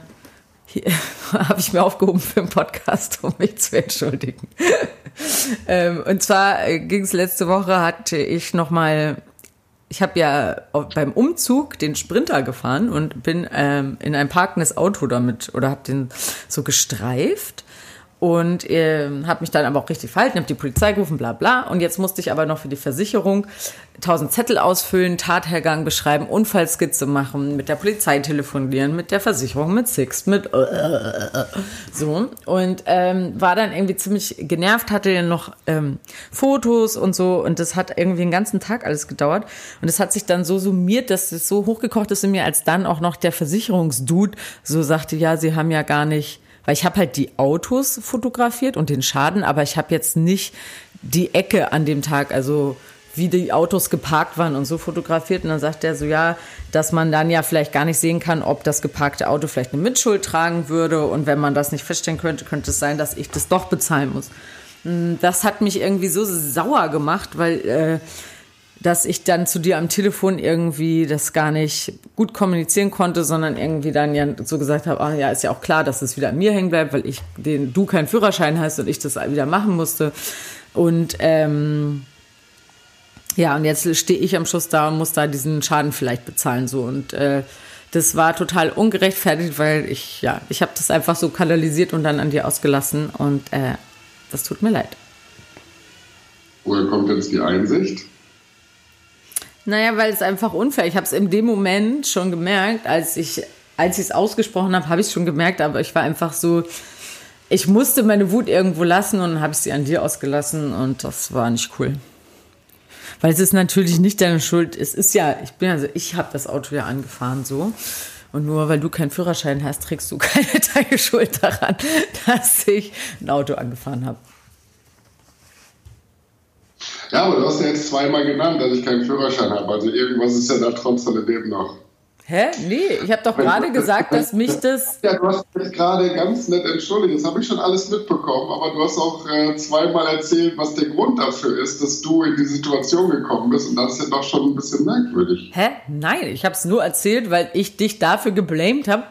habe 1.34 1.60
ich 1.60 1.74
mir 1.74 1.84
aufgehoben 1.84 2.20
für 2.20 2.42
einen 2.42 2.50
Podcast, 2.50 3.20
um 3.24 3.34
mich 3.38 3.58
zu 3.58 3.78
entschuldigen. 3.78 4.48
ähm, 5.68 6.04
und 6.06 6.22
zwar 6.24 6.68
äh, 6.68 6.80
ging 6.80 7.04
es 7.04 7.14
letzte 7.14 7.48
Woche, 7.48 7.82
hatte 7.82 8.18
ich 8.18 8.54
nochmal, 8.54 9.22
ich 9.90 10.02
habe 10.02 10.20
ja 10.20 10.62
beim 10.94 11.12
Umzug 11.12 11.80
den 11.80 11.96
Sprinter 11.96 12.44
gefahren 12.44 12.90
und 12.90 13.24
bin 13.24 13.48
ähm, 13.52 13.98
in 14.02 14.16
ein 14.16 14.30
parkendes 14.30 14.78
Auto 14.78 15.08
damit 15.08 15.52
oder 15.54 15.70
habe 15.70 15.82
den 15.86 16.10
so 16.48 16.64
gestreift 16.64 17.64
und 18.20 18.70
äh, 18.70 19.10
habe 19.26 19.42
mich 19.42 19.52
dann 19.52 19.66
aber 19.66 19.80
auch 19.80 19.90
richtig 19.90 20.12
verhalten, 20.12 20.38
habe 20.38 20.48
die 20.48 20.54
Polizei 20.54 20.92
gerufen, 20.92 21.18
bla 21.18 21.32
bla. 21.32 21.62
Und 21.62 21.80
jetzt 21.80 22.00
musste 22.00 22.20
ich 22.20 22.32
aber 22.32 22.46
noch 22.46 22.58
für 22.58 22.68
die 22.68 22.76
Versicherung 22.76 23.48
1000 23.96 24.32
Zettel 24.32 24.58
ausfüllen, 24.58 25.18
Tathergang 25.18 25.86
beschreiben, 25.86 26.28
Unfallskizze 26.28 27.06
machen, 27.06 27.56
mit 27.56 27.70
der 27.70 27.76
Polizei 27.76 28.20
telefonieren, 28.20 28.96
mit 28.96 29.12
der 29.12 29.22
Versicherung, 29.22 29.74
mit 29.74 29.88
Sixt, 29.88 30.28
mit 30.28 30.54
äh, 30.54 30.58
äh, 30.58 31.26
äh, 31.34 31.46
so. 31.94 32.30
Und 32.46 32.84
ähm, 32.88 33.40
war 33.40 33.56
dann 33.56 33.72
irgendwie 33.72 33.96
ziemlich 33.96 34.36
genervt, 34.38 34.92
hatte 34.92 35.24
noch 35.24 35.56
ähm, 35.66 36.00
Fotos 36.30 36.98
und 36.98 37.16
so. 37.16 37.44
Und 37.44 37.60
das 37.60 37.78
hat 37.78 37.98
irgendwie 37.98 38.24
den 38.24 38.32
ganzen 38.32 38.60
Tag 38.60 38.86
alles 38.86 39.08
gedauert. 39.08 39.46
Und 39.82 39.88
es 39.88 40.00
hat 40.00 40.12
sich 40.12 40.26
dann 40.26 40.44
so 40.44 40.60
summiert, 40.60 41.10
dass 41.10 41.32
es 41.32 41.48
so 41.48 41.66
hochgekocht 41.66 42.12
ist 42.12 42.26
in 42.26 42.32
mir, 42.32 42.44
als 42.44 42.66
dann 42.66 42.86
auch 42.86 43.00
noch 43.00 43.16
der 43.16 43.32
Versicherungsdude 43.32 44.38
so 44.64 44.84
sagte, 44.84 45.16
ja, 45.16 45.38
sie 45.38 45.56
haben 45.56 45.72
ja 45.72 45.84
gar 45.84 46.04
nicht 46.04 46.42
weil 46.70 46.74
ich 46.74 46.86
habe 46.86 46.98
halt 46.98 47.18
die 47.18 47.32
Autos 47.38 48.00
fotografiert 48.00 48.78
und 48.78 48.92
den 48.92 49.02
Schaden, 49.02 49.44
aber 49.44 49.64
ich 49.64 49.76
habe 49.76 49.88
jetzt 49.90 50.16
nicht 50.16 50.54
die 51.02 51.34
Ecke 51.34 51.72
an 51.72 51.84
dem 51.84 52.04
Tag, 52.04 52.32
also 52.32 52.78
wie 53.16 53.28
die 53.28 53.52
Autos 53.52 53.90
geparkt 53.90 54.38
waren 54.38 54.56
und 54.56 54.66
so 54.66 54.78
fotografiert. 54.78 55.44
Und 55.44 55.50
dann 55.50 55.60
sagt 55.60 55.84
er 55.84 55.96
so, 55.96 56.06
ja, 56.06 56.38
dass 56.72 56.92
man 56.92 57.12
dann 57.12 57.32
ja 57.32 57.42
vielleicht 57.42 57.72
gar 57.72 57.86
nicht 57.86 57.98
sehen 57.98 58.20
kann, 58.20 58.44
ob 58.44 58.64
das 58.64 58.84
geparkte 58.84 59.30
Auto 59.30 59.48
vielleicht 59.48 59.74
eine 59.74 59.82
Mitschuld 59.82 60.24
tragen 60.24 60.70
würde. 60.70 61.08
Und 61.08 61.26
wenn 61.26 61.40
man 61.40 61.56
das 61.56 61.72
nicht 61.72 61.84
feststellen 61.84 62.20
könnte, 62.20 62.46
könnte 62.46 62.70
es 62.70 62.78
sein, 62.78 63.00
dass 63.00 63.18
ich 63.18 63.32
das 63.32 63.48
doch 63.48 63.66
bezahlen 63.66 64.14
muss. 64.14 64.30
Hm, 64.84 65.18
das 65.22 65.44
hat 65.44 65.62
mich 65.62 65.82
irgendwie 65.82 66.10
so 66.10 66.24
sauer 66.24 66.90
gemacht, 66.90 67.32
weil 67.40 67.68
äh, 67.68 68.00
dass 68.82 69.06
ich 69.06 69.24
dann 69.24 69.46
zu 69.46 69.60
dir 69.60 69.78
am 69.78 69.90
Telefon 69.90 70.40
irgendwie 70.40 71.06
das 71.06 71.34
gar 71.34 71.52
nicht 71.52 71.94
gut 72.16 72.34
kommunizieren 72.34 72.92
konnte, 72.92 73.26
sondern 73.26 73.58
irgendwie 73.58 73.92
dann 73.92 74.16
ja 74.16 74.28
so 74.44 74.58
gesagt 74.58 74.88
habe, 74.88 75.02
ah 75.02 75.14
ja, 75.14 75.32
ist 75.32 75.44
ja 75.44 75.52
auch 75.52 75.60
klar, 75.60 75.84
dass 75.84 76.02
es 76.02 76.16
wieder 76.16 76.30
an 76.30 76.38
mir 76.38 76.54
hängen 76.54 76.70
bleibt, 76.70 76.94
weil 76.94 77.06
ich 77.06 77.22
den 77.36 77.74
du 77.74 77.86
keinen 77.86 78.08
Führerschein 78.08 78.60
hast 78.60 78.80
und 78.80 78.88
ich 78.88 79.00
das 79.00 79.16
wieder 79.16 79.46
machen 79.46 79.76
musste. 79.76 80.14
Und 80.74 81.18
ähm, 81.20 82.06
ja, 83.36 83.56
und 83.56 83.66
jetzt 83.66 83.96
stehe 83.98 84.20
ich 84.20 84.38
am 84.38 84.46
Schluss 84.46 84.70
da 84.70 84.88
und 84.88 84.98
muss 84.98 85.12
da 85.12 85.28
diesen 85.28 85.62
Schaden 85.62 85.92
vielleicht 85.92 86.26
bezahlen 86.26 86.68
so 86.68 86.84
und 86.84 87.14
äh, 87.14 87.44
das 87.92 88.16
war 88.16 88.36
total 88.36 88.70
ungerechtfertigt, 88.70 89.58
weil 89.58 89.86
ich 89.90 90.22
ja, 90.22 90.42
ich 90.48 90.62
habe 90.62 90.72
das 90.76 90.92
einfach 90.92 91.16
so 91.16 91.30
kanalisiert 91.30 91.92
und 91.92 92.04
dann 92.04 92.20
an 92.20 92.30
dir 92.30 92.48
ausgelassen 92.48 93.10
und 93.10 93.52
äh, 93.52 93.74
das 94.32 94.44
tut 94.44 94.62
mir 94.62 94.70
leid. 94.70 94.96
Woher 96.64 96.86
kommt 96.86 97.10
jetzt 97.10 97.32
die 97.32 97.40
Einsicht? 97.40 98.06
Naja, 99.70 99.98
weil 99.98 100.12
es 100.12 100.22
einfach 100.22 100.54
unfair. 100.54 100.86
Ich 100.86 100.96
habe 100.96 101.06
es 101.06 101.14
in 101.14 101.30
dem 101.30 101.46
Moment 101.46 102.08
schon 102.08 102.32
gemerkt, 102.32 102.88
als 102.88 103.18
ich 103.18 103.44
als 103.80 103.98
ich 103.98 104.06
es 104.06 104.12
ausgesprochen 104.12 104.76
habe, 104.76 104.90
habe 104.90 105.00
ich 105.00 105.08
es 105.08 105.14
schon 105.14 105.26
gemerkt, 105.26 105.62
aber 105.62 105.80
ich 105.80 105.96
war 105.96 106.02
einfach 106.02 106.34
so, 106.34 106.64
ich 107.48 107.68
musste 107.70 108.04
meine 108.04 108.30
Wut 108.30 108.50
irgendwo 108.50 108.84
lassen 108.84 109.22
und 109.22 109.40
habe 109.40 109.54
sie 109.54 109.72
an 109.72 109.86
dir 109.86 110.04
ausgelassen 110.04 110.74
und 110.74 111.06
das 111.06 111.34
war 111.34 111.50
nicht 111.50 111.72
cool. 111.80 111.94
Weil 113.22 113.32
es 113.32 113.40
ist 113.40 113.54
natürlich 113.54 114.00
nicht 114.00 114.20
deine 114.20 114.42
Schuld. 114.42 114.76
Es 114.76 114.94
ist 114.94 115.14
ja, 115.14 115.38
ich 115.42 115.54
bin 115.54 115.70
also, 115.70 115.88
ich 115.94 116.16
habe 116.16 116.28
das 116.34 116.46
Auto 116.46 116.76
ja 116.76 116.84
angefahren 116.84 117.46
so. 117.46 117.72
Und 118.34 118.46
nur 118.46 118.68
weil 118.68 118.82
du 118.82 118.90
keinen 118.90 119.12
Führerschein 119.12 119.64
hast, 119.64 119.84
trägst 119.84 120.12
du 120.12 120.18
keine 120.20 120.60
Teile 120.60 120.98
Schuld 120.98 121.42
daran, 121.42 121.78
dass 122.26 122.68
ich 122.68 122.92
ein 123.22 123.30
Auto 123.30 123.54
angefahren 123.54 124.06
habe. 124.06 124.18
Ja, 127.12 127.24
aber 127.24 127.38
du 127.38 127.48
hast 127.48 127.62
ja 127.62 127.68
jetzt 127.68 127.90
zweimal 127.90 128.26
genannt, 128.26 128.62
dass 128.62 128.72
ich 128.72 128.86
keinen 128.86 129.04
Führerschein 129.04 129.50
habe. 129.50 129.72
Also 129.72 129.90
irgendwas 129.90 130.34
ist 130.34 130.50
ja 130.50 130.58
da 130.58 130.72
trotz 130.72 131.08
alledem 131.08 131.50
noch. 131.50 131.76
Hä? 132.26 132.52
Nee, 132.68 133.00
ich 133.04 133.12
habe 133.12 133.24
doch 133.24 133.36
gerade 133.36 133.72
gesagt, 133.72 134.14
dass 134.14 134.34
mich 134.34 134.60
das. 134.60 135.00
Ja, 135.04 135.16
du 135.18 135.26
hast 135.26 135.46
mich 135.56 135.72
gerade 135.74 136.14
ganz 136.14 136.48
nett 136.48 136.64
entschuldigt. 136.64 137.18
Das 137.18 137.26
habe 137.26 137.40
ich 137.40 137.48
schon 137.48 137.58
alles 137.58 137.90
mitbekommen. 137.90 138.52
Aber 138.52 138.72
du 138.72 138.84
hast 138.84 139.00
auch 139.00 139.28
äh, 139.28 139.56
zweimal 139.56 140.06
erzählt, 140.16 140.56
was 140.56 140.76
der 140.76 140.90
Grund 140.90 141.18
dafür 141.18 141.58
ist, 141.60 141.82
dass 141.82 142.02
du 142.02 142.22
in 142.22 142.36
die 142.36 142.46
Situation 142.46 143.10
gekommen 143.10 143.50
bist. 143.50 143.70
Und 143.70 143.78
das 143.78 143.94
ist 143.94 144.04
ja 144.04 144.10
doch 144.12 144.22
schon 144.22 144.52
ein 144.52 144.56
bisschen 144.56 144.86
merkwürdig. 144.86 145.50
Hä? 145.56 145.70
Nein, 145.88 146.28
ich 146.28 146.46
habe 146.46 146.54
es 146.54 146.66
nur 146.66 146.84
erzählt, 146.84 147.32
weil 147.32 147.50
ich 147.54 147.78
dich 147.78 147.98
dafür 147.98 148.32
geblamed 148.32 148.88
habe. 148.88 149.06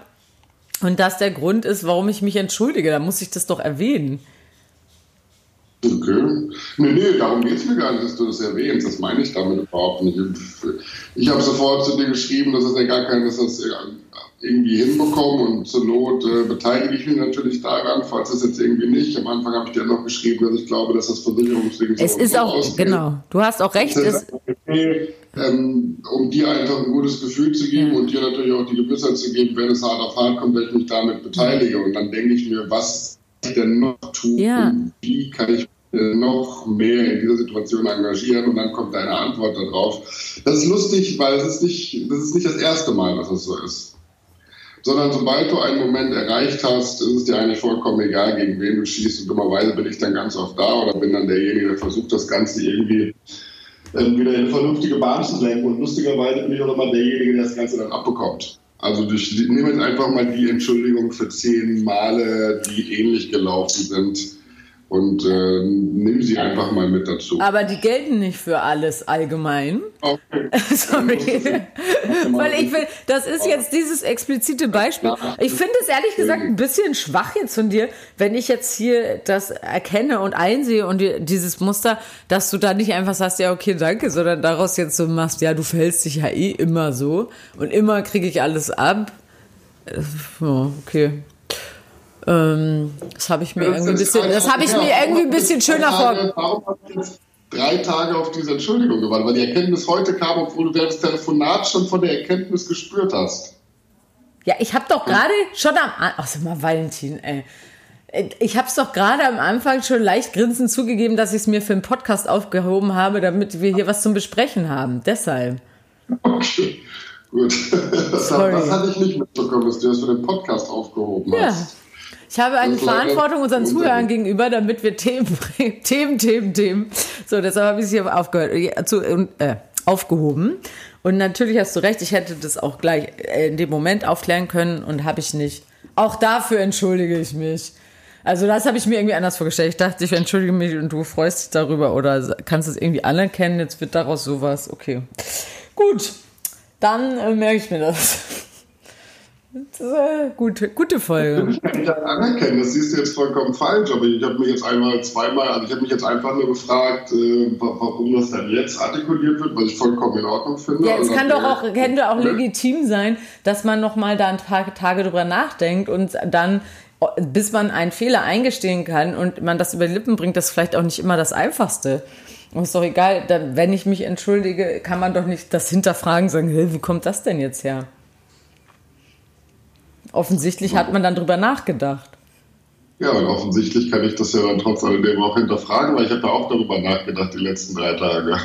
Und 0.81 1.01
das 1.01 1.19
der 1.19 1.33
Grund 1.33 1.65
ist, 1.65 1.85
warum 1.85 2.09
ich 2.09 2.23
mich 2.23 2.37
entschuldige. 2.37 2.91
Da 2.91 3.01
muss 3.01 3.21
ich 3.21 3.31
das 3.31 3.47
doch 3.47 3.59
erwähnen. 3.59 4.21
Okay. 5.85 6.51
Nee, 6.79 6.93
nee, 6.93 7.19
darum 7.19 7.43
geht 7.43 7.59
es 7.59 7.67
mir 7.67 7.77
gar 7.77 7.93
nicht, 7.93 8.03
dass 8.03 8.17
du 8.17 8.27
das 8.27 8.41
erwähnst. 8.41 8.87
Das 8.87 8.99
meine 8.99 9.23
ich 9.23 9.33
damit 9.33 9.61
überhaupt 9.61 10.03
nicht. 10.03 10.19
Ich 11.15 11.29
habe 11.29 11.41
sofort 11.41 11.85
zu 11.87 11.97
dir 11.97 12.09
geschrieben, 12.09 12.53
dass 12.53 12.65
es 12.65 12.77
ja 12.77 12.83
gar 12.83 13.05
kein, 13.05 13.25
dass 13.25 13.37
das 13.37 13.63
irgendwie 14.41 14.77
hinbekommen 14.77 15.59
und 15.59 15.69
zur 15.69 15.85
Not 15.85 16.25
äh, 16.25 16.45
beteilige 16.47 16.95
ich 16.95 17.07
mich 17.07 17.17
natürlich 17.17 17.61
daran, 17.61 18.05
falls 18.05 18.33
es 18.33 18.45
jetzt 18.45 18.61
irgendwie 18.61 18.87
nicht. 18.89 19.17
Am 19.19 19.27
Anfang 19.27 19.53
habe 19.53 19.69
ich 19.69 19.73
dir 19.73 19.85
noch 19.85 20.05
geschrieben, 20.05 20.47
dass 20.47 20.61
ich 20.61 20.67
glaube, 20.67 20.95
dass 20.95 21.09
das 21.09 21.21
Versicherungswegen 21.21 21.97
Es 21.99 22.17
ist 22.17 22.39
auch, 22.39 22.55
ausgeht. 22.55 22.87
genau, 22.87 23.15
du 23.31 23.41
hast 23.41 23.61
auch 23.61 23.75
recht. 23.75 23.97
Das 23.97 24.27
okay, 24.67 25.09
ähm, 25.37 25.99
um 26.13 26.31
dir 26.31 26.49
einfach 26.49 26.85
ein 26.85 26.93
gutes 26.93 27.21
Gefühl 27.21 27.53
zu 27.53 27.69
geben 27.69 27.97
und 27.97 28.13
dir 28.13 28.21
natürlich 28.21 28.53
auch 28.53 28.67
die 28.67 28.77
Gewissheit 28.77 29.17
zu 29.17 29.33
geben, 29.33 29.57
wenn 29.57 29.71
es 29.71 29.83
hart 29.83 30.01
auf 30.01 30.17
hart 30.17 30.39
kommt, 30.39 30.57
dass 30.57 30.67
ich 30.69 30.73
mich 30.73 30.87
damit 30.87 31.23
beteilige. 31.25 31.79
Und 31.79 31.93
dann 31.95 32.13
denke 32.13 32.35
ich 32.35 32.49
mir, 32.49 32.65
was 32.71 33.18
ich 33.45 33.55
denn 33.55 33.81
noch 33.81 33.99
tun? 34.13 34.39
Ja. 34.39 34.75
Wie 35.01 35.31
kann 35.31 35.55
ich 35.55 35.69
noch 35.93 36.67
mehr 36.67 37.13
in 37.13 37.21
dieser 37.21 37.37
Situation 37.39 37.87
engagieren 37.87 38.47
und 38.51 38.57
dann 38.57 38.73
kommt 38.73 38.95
deine 38.95 39.11
Antwort 39.11 39.57
darauf. 39.57 40.03
Das 40.45 40.59
ist 40.59 40.67
lustig, 40.67 41.19
weil 41.19 41.35
es 41.35 41.47
ist 41.47 41.63
nicht, 41.63 42.11
das 42.11 42.19
ist 42.19 42.35
nicht 42.35 42.47
das 42.47 42.57
erste 42.57 42.93
Mal, 42.93 43.17
dass 43.17 43.31
es 43.31 43.45
so 43.45 43.59
ist. 43.63 43.97
Sondern 44.83 45.13
sobald 45.13 45.51
du 45.51 45.59
einen 45.59 45.81
Moment 45.81 46.13
erreicht 46.15 46.63
hast, 46.63 47.01
ist 47.01 47.09
es 47.09 47.25
dir 47.25 47.39
eigentlich 47.39 47.59
vollkommen 47.59 48.01
egal, 48.01 48.37
gegen 48.37 48.61
wen 48.61 48.77
du 48.77 48.87
schießt. 48.87 49.23
Und 49.23 49.29
dummerweise 49.29 49.75
bin 49.75 49.87
ich 49.87 49.99
dann 49.99 50.15
ganz 50.15 50.37
oft 50.37 50.59
da 50.59 50.83
oder 50.83 50.99
bin 50.99 51.13
dann 51.13 51.27
derjenige, 51.27 51.69
der 51.69 51.79
versucht, 51.79 52.13
das 52.13 52.29
Ganze 52.29 52.65
irgendwie 52.65 53.15
ähm, 53.95 54.19
wieder 54.19 54.35
in 54.35 54.43
eine 54.43 54.51
vernünftige 54.51 54.97
Bahn 54.97 55.25
zu 55.25 55.45
lenken. 55.45 55.67
Und 55.67 55.81
lustigerweise 55.81 56.43
bin 56.43 56.53
ich 56.53 56.63
auch 56.63 56.75
immer 56.75 56.93
derjenige, 56.93 57.35
der 57.35 57.45
das 57.45 57.57
Ganze 57.57 57.79
dann 57.79 57.91
abbekommt. 57.91 58.61
Also 58.79 59.11
ich 59.11 59.49
nehme 59.49 59.83
einfach 59.85 60.09
mal 60.09 60.27
die 60.27 60.49
Entschuldigung 60.49 61.11
für 61.13 61.29
zehn 61.29 61.83
Male, 61.83 62.63
die 62.69 63.01
ähnlich 63.01 63.31
gelaufen 63.31 63.83
sind 63.83 64.38
und 64.89 65.23
äh, 65.27 65.61
nimm 65.65 66.23
sie 66.23 66.39
einfach 66.39 66.73
mal 66.73 66.89
mit 66.89 67.07
dazu. 67.07 67.41
Aber 67.41 67.65
die 67.65 67.79
gelten 67.79 68.21
nicht 68.21 68.39
für 68.39 68.61
alles 68.61 69.07
allgemein. 69.07 69.83
Okay. 70.01 70.49
Sorry. 70.75 71.19
Weil 72.33 72.55
ich 72.55 72.73
will, 72.73 72.87
das 73.07 73.27
ist 73.27 73.47
jetzt 73.47 73.73
dieses 73.73 74.03
explizite 74.03 74.69
Beispiel. 74.69 75.15
Ich 75.39 75.53
finde 75.53 75.75
es 75.83 75.89
ehrlich 75.89 76.17
gesagt 76.17 76.43
ein 76.43 76.57
bisschen 76.57 76.95
schwach 76.95 77.37
jetzt 77.37 77.55
von 77.55 77.69
dir, 77.69 77.91
wenn 78.17 78.35
ich 78.35 78.49
jetzt 78.49 78.77
hier 78.77 79.21
das 79.25 79.51
erkenne 79.51 80.21
und 80.21 80.33
einsehe 80.33 80.87
und 80.87 81.03
dieses 81.19 81.61
Muster, 81.61 81.99
dass 82.29 82.51
du 82.51 82.57
da 82.57 82.73
nicht 82.73 82.95
einfach 82.95 83.15
sagst, 83.15 83.41
ja, 83.41 83.53
okay, 83.53 83.75
danke, 83.75 84.11
sondern 84.11 84.41
daraus 84.41 84.79
jetzt 84.79 84.97
so 84.97 85.07
machst, 85.07 85.43
ja, 85.43 85.53
du 85.53 85.63
verhältst 85.63 86.07
dich 86.07 86.17
ja 86.17 86.29
eh 86.29 86.51
immer 86.51 86.95
so 86.95 87.29
und 87.59 87.73
immer 87.73 88.01
kriege 88.01 88.27
ich 88.27 88.41
alles 88.41 88.71
ab. 88.71 89.13
Ja, 90.41 90.71
okay. 90.87 91.23
Ähm, 92.27 92.95
das 93.15 93.31
habe 93.31 93.45
ich 93.45 93.57
mir 93.57 93.67
irgendwie 93.67 93.91
ein 93.91 93.97
bisschen, 93.97 94.31
das 94.31 94.51
habe 94.51 94.65
ich 94.65 94.73
mir 94.73 94.91
irgendwie 95.05 95.23
ein 95.23 95.31
bisschen 95.31 95.61
schöner 95.61 95.93
vorgestellt. 95.93 96.33
Warum 96.37 96.65
hast 96.67 96.79
du 96.89 96.93
jetzt 96.95 97.21
drei 97.51 97.77
Tage 97.79 98.17
auf 98.17 98.31
diese 98.33 98.53
Entschuldigung 98.53 99.01
gewartet? 99.01 99.27
Weil 99.27 99.35
die 99.35 99.49
Erkenntnis 99.49 99.87
heute 99.87 100.15
kam, 100.15 100.39
obwohl 100.39 100.67
du 100.67 100.75
während 100.75 100.93
des 100.93 101.01
Telefonats 101.01 101.71
schon 101.71 101.87
von 101.87 102.01
der 102.01 102.21
Erkenntnis 102.21 102.69
gespürt 102.69 103.13
hast. 103.13 103.55
Ja, 104.45 104.55
ich 104.59 104.73
habe 104.75 104.87
doch 104.89 105.05
gerade 105.05 105.33
schon 105.55 105.77
am, 105.77 105.91
ach 105.99 106.27
sag 106.27 106.43
mal, 106.43 106.61
Valentin, 106.63 107.23
ey. 107.23 107.45
Ich 108.39 108.57
habe 108.57 108.67
es 108.67 108.75
doch 108.75 108.95
gerade 108.95 109.27
am 109.27 109.39
Anfang 109.39 109.83
schon 109.83 110.03
leicht 110.03 110.33
grinsend 110.33 110.71
zugegeben, 110.71 111.17
dass 111.17 111.35
ich 111.35 111.43
es 111.43 111.47
mir 111.47 111.61
für 111.61 111.75
einen 111.75 111.83
Podcast 111.83 112.27
aufgehoben 112.27 112.95
habe, 112.95 113.21
damit 113.21 113.61
wir 113.61 113.75
hier 113.75 113.87
was 113.87 114.01
zum 114.01 114.15
Besprechen 114.15 114.71
haben. 114.71 115.03
Deshalb. 115.05 115.61
Okay, 116.23 116.81
gut. 117.31 117.55
Das, 118.11 118.29
das 118.29 118.71
hatte 118.71 118.91
ich 118.91 118.97
nicht 118.97 119.19
mitbekommen, 119.19 119.67
dass 119.67 119.81
du 119.81 119.89
das 119.89 120.01
für 120.01 120.07
den 120.07 120.23
Podcast 120.23 120.71
aufgehoben 120.71 121.33
ja. 121.35 121.47
hast. 121.47 121.77
Ich 122.31 122.39
habe 122.39 122.59
eine 122.59 122.77
Verantwortung 122.77 123.43
unseren 123.43 123.67
Zuhörern 123.67 124.07
gegenüber, 124.07 124.51
damit 124.51 124.83
wir 124.83 124.97
Themen, 124.97 125.27
Themen, 125.85 126.19
Themen, 126.19 126.55
Themen. 126.55 126.91
So, 127.27 127.41
deshalb 127.41 127.67
habe 127.67 127.81
ich 127.81 127.87
es 127.87 127.91
hier 127.91 128.15
aufgehört, 128.15 128.53
äh, 128.53 128.85
zu, 128.85 129.03
äh, 129.03 129.57
aufgehoben. 129.87 130.57
Und 131.03 131.17
natürlich 131.17 131.59
hast 131.59 131.75
du 131.75 131.81
recht, 131.81 132.03
ich 132.03 132.13
hätte 132.13 132.35
das 132.35 132.59
auch 132.59 132.79
gleich 132.79 133.09
in 133.35 133.57
dem 133.57 133.71
Moment 133.71 134.07
aufklären 134.07 134.49
können 134.49 134.85
und 134.85 135.05
habe 135.05 135.21
ich 135.21 135.33
nicht. 135.33 135.65
Auch 135.97 136.17
dafür 136.17 136.61
entschuldige 136.61 137.19
ich 137.19 137.33
mich. 137.33 137.73
Also 138.25 138.47
das 138.47 138.67
habe 138.67 138.77
ich 138.77 138.87
mir 138.87 138.97
irgendwie 138.97 139.15
anders 139.15 139.39
vorgestellt. 139.39 139.71
Ich 139.71 139.77
dachte, 139.79 140.05
ich 140.05 140.13
entschuldige 140.13 140.53
mich 140.53 140.77
und 140.77 140.91
du 140.91 141.05
freust 141.05 141.45
dich 141.45 141.51
darüber 141.51 141.95
oder 141.95 142.37
kannst 142.45 142.69
es 142.69 142.77
irgendwie 142.77 143.03
anerkennen. 143.03 143.59
Jetzt 143.59 143.81
wird 143.81 143.95
daraus 143.95 144.25
sowas. 144.25 144.71
Okay. 144.71 145.03
Gut, 145.75 146.13
dann 146.81 147.19
äh, 147.19 147.35
merke 147.35 147.57
ich 147.57 147.71
mir 147.71 147.79
das. 147.79 148.19
Das 149.71 149.81
ist 149.81 149.95
eine 149.95 150.33
gute, 150.37 150.69
gute 150.69 151.01
Folge. 151.01 151.51
Ich 151.51 151.63
kann 151.63 151.85
das 151.85 152.03
anerkennen, 152.03 152.59
das 152.61 152.73
siehst 152.73 152.93
du 152.93 152.99
jetzt 152.99 153.15
vollkommen 153.15 153.55
falsch, 153.55 153.91
aber 153.91 154.05
ich 154.05 154.23
habe 154.23 154.39
mich 154.39 154.49
jetzt 154.49 154.65
einmal, 154.65 155.03
zweimal, 155.03 155.49
also 155.49 155.67
ich 155.67 155.71
habe 155.71 155.83
mich 155.83 155.91
jetzt 155.91 156.05
einfach 156.05 156.35
nur 156.35 156.49
gefragt, 156.49 157.13
äh, 157.13 157.51
warum 157.59 158.13
das 158.15 158.31
dann 158.31 158.51
jetzt 158.51 158.81
artikuliert 158.81 159.41
wird, 159.41 159.57
was 159.57 159.65
ich 159.65 159.77
vollkommen 159.77 160.19
in 160.19 160.25
Ordnung 160.25 160.59
finde. 160.59 160.89
Ja, 160.89 160.99
es 160.99 161.11
kann 161.11 161.29
doch 161.29 161.43
auch, 161.43 161.63
könnte 161.73 162.11
auch 162.11 162.23
legitim 162.23 162.87
sein, 162.87 163.17
dass 163.45 163.65
man 163.65 163.81
nochmal 163.81 164.17
da 164.17 164.29
ein 164.29 164.37
paar 164.37 164.75
Tage 164.75 165.03
drüber 165.03 165.25
nachdenkt 165.25 165.89
und 165.89 166.13
dann 166.27 166.61
bis 167.17 167.53
man 167.53 167.71
einen 167.71 167.93
Fehler 167.93 168.23
eingestehen 168.23 168.85
kann 168.85 169.15
und 169.15 169.41
man 169.41 169.57
das 169.57 169.73
über 169.73 169.87
die 169.87 169.95
Lippen 169.95 170.17
bringt, 170.17 170.37
das 170.37 170.47
ist 170.47 170.51
vielleicht 170.51 170.75
auch 170.75 170.83
nicht 170.83 170.99
immer 170.99 171.17
das 171.17 171.33
Einfachste. 171.33 172.03
Und 172.53 172.65
ist 172.65 172.75
doch 172.75 172.83
egal, 172.83 173.23
dann, 173.29 173.57
wenn 173.57 173.73
ich 173.73 173.87
mich 173.87 174.03
entschuldige, 174.03 174.81
kann 174.81 174.99
man 174.99 175.15
doch 175.15 175.27
nicht 175.27 175.53
das 175.55 175.69
hinterfragen, 175.71 176.29
sagen, 176.29 176.49
hey, 176.49 176.73
wie 176.73 176.79
kommt 176.79 177.07
das 177.07 177.23
denn 177.23 177.39
jetzt 177.39 177.63
her? 177.63 177.87
Offensichtlich 180.13 180.75
hat 180.75 180.93
man 180.93 181.03
dann 181.03 181.15
drüber 181.15 181.37
nachgedacht. 181.37 182.11
Ja, 183.01 183.13
und 183.13 183.27
offensichtlich 183.27 183.91
kann 183.91 184.03
ich 184.05 184.17
das 184.17 184.33
ja 184.33 184.43
dann 184.43 184.59
trotz 184.59 184.83
alledem 184.83 185.23
auch 185.23 185.37
hinterfragen, 185.37 185.97
weil 185.97 186.07
ich 186.07 186.11
habe 186.11 186.23
ja 186.23 186.29
auch 186.29 186.49
darüber 186.49 186.81
nachgedacht 186.81 187.33
die 187.35 187.39
letzten 187.39 187.77
drei 187.77 187.95
Tage. 187.95 188.37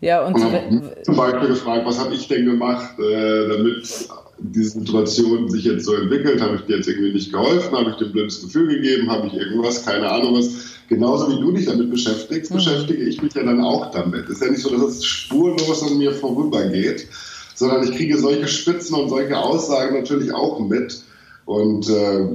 Ja, 0.00 0.26
und, 0.26 0.34
und 0.34 1.04
zum 1.04 1.16
Beispiel 1.16 1.48
gefragt, 1.48 1.86
was 1.86 1.98
habe 1.98 2.14
ich 2.14 2.26
denn 2.28 2.44
gemacht, 2.44 2.98
äh, 2.98 3.48
damit 3.48 4.08
die 4.38 4.64
Situation 4.64 5.48
sich 5.48 5.64
jetzt 5.64 5.84
so 5.84 5.94
entwickelt? 5.94 6.40
Habe 6.40 6.56
ich 6.56 6.62
dir 6.62 6.76
jetzt 6.76 6.88
irgendwie 6.88 7.12
nicht 7.12 7.32
geholfen? 7.32 7.76
Habe 7.76 7.90
ich 7.90 7.96
dir 7.96 8.06
ein 8.06 8.12
blödes 8.12 8.42
Gefühl 8.42 8.68
gegeben? 8.68 9.10
Habe 9.10 9.28
ich 9.28 9.34
irgendwas? 9.34 9.84
Keine 9.84 10.10
Ahnung 10.10 10.34
was. 10.34 10.76
Genauso 10.88 11.30
wie 11.30 11.40
du 11.40 11.52
dich 11.52 11.66
damit 11.66 11.90
beschäftigst, 11.90 12.50
mhm. 12.50 12.56
beschäftige 12.56 13.02
ich 13.04 13.22
mich 13.22 13.34
ja 13.34 13.42
dann 13.42 13.60
auch 13.60 13.90
damit. 13.90 14.24
Es 14.24 14.36
ist 14.36 14.42
ja 14.42 14.50
nicht 14.50 14.62
so, 14.62 14.70
dass 14.70 14.96
es 14.96 15.04
spurlos 15.04 15.82
an 15.82 15.96
mir 15.98 16.12
vorübergeht 16.12 17.06
sondern 17.56 17.82
ich 17.82 17.96
kriege 17.96 18.18
solche 18.18 18.46
Spitzen 18.46 18.94
und 18.94 19.08
solche 19.08 19.36
Aussagen 19.36 19.96
natürlich 19.96 20.32
auch 20.32 20.60
mit. 20.60 21.02
Und 21.46 21.88
äh, 21.88 22.26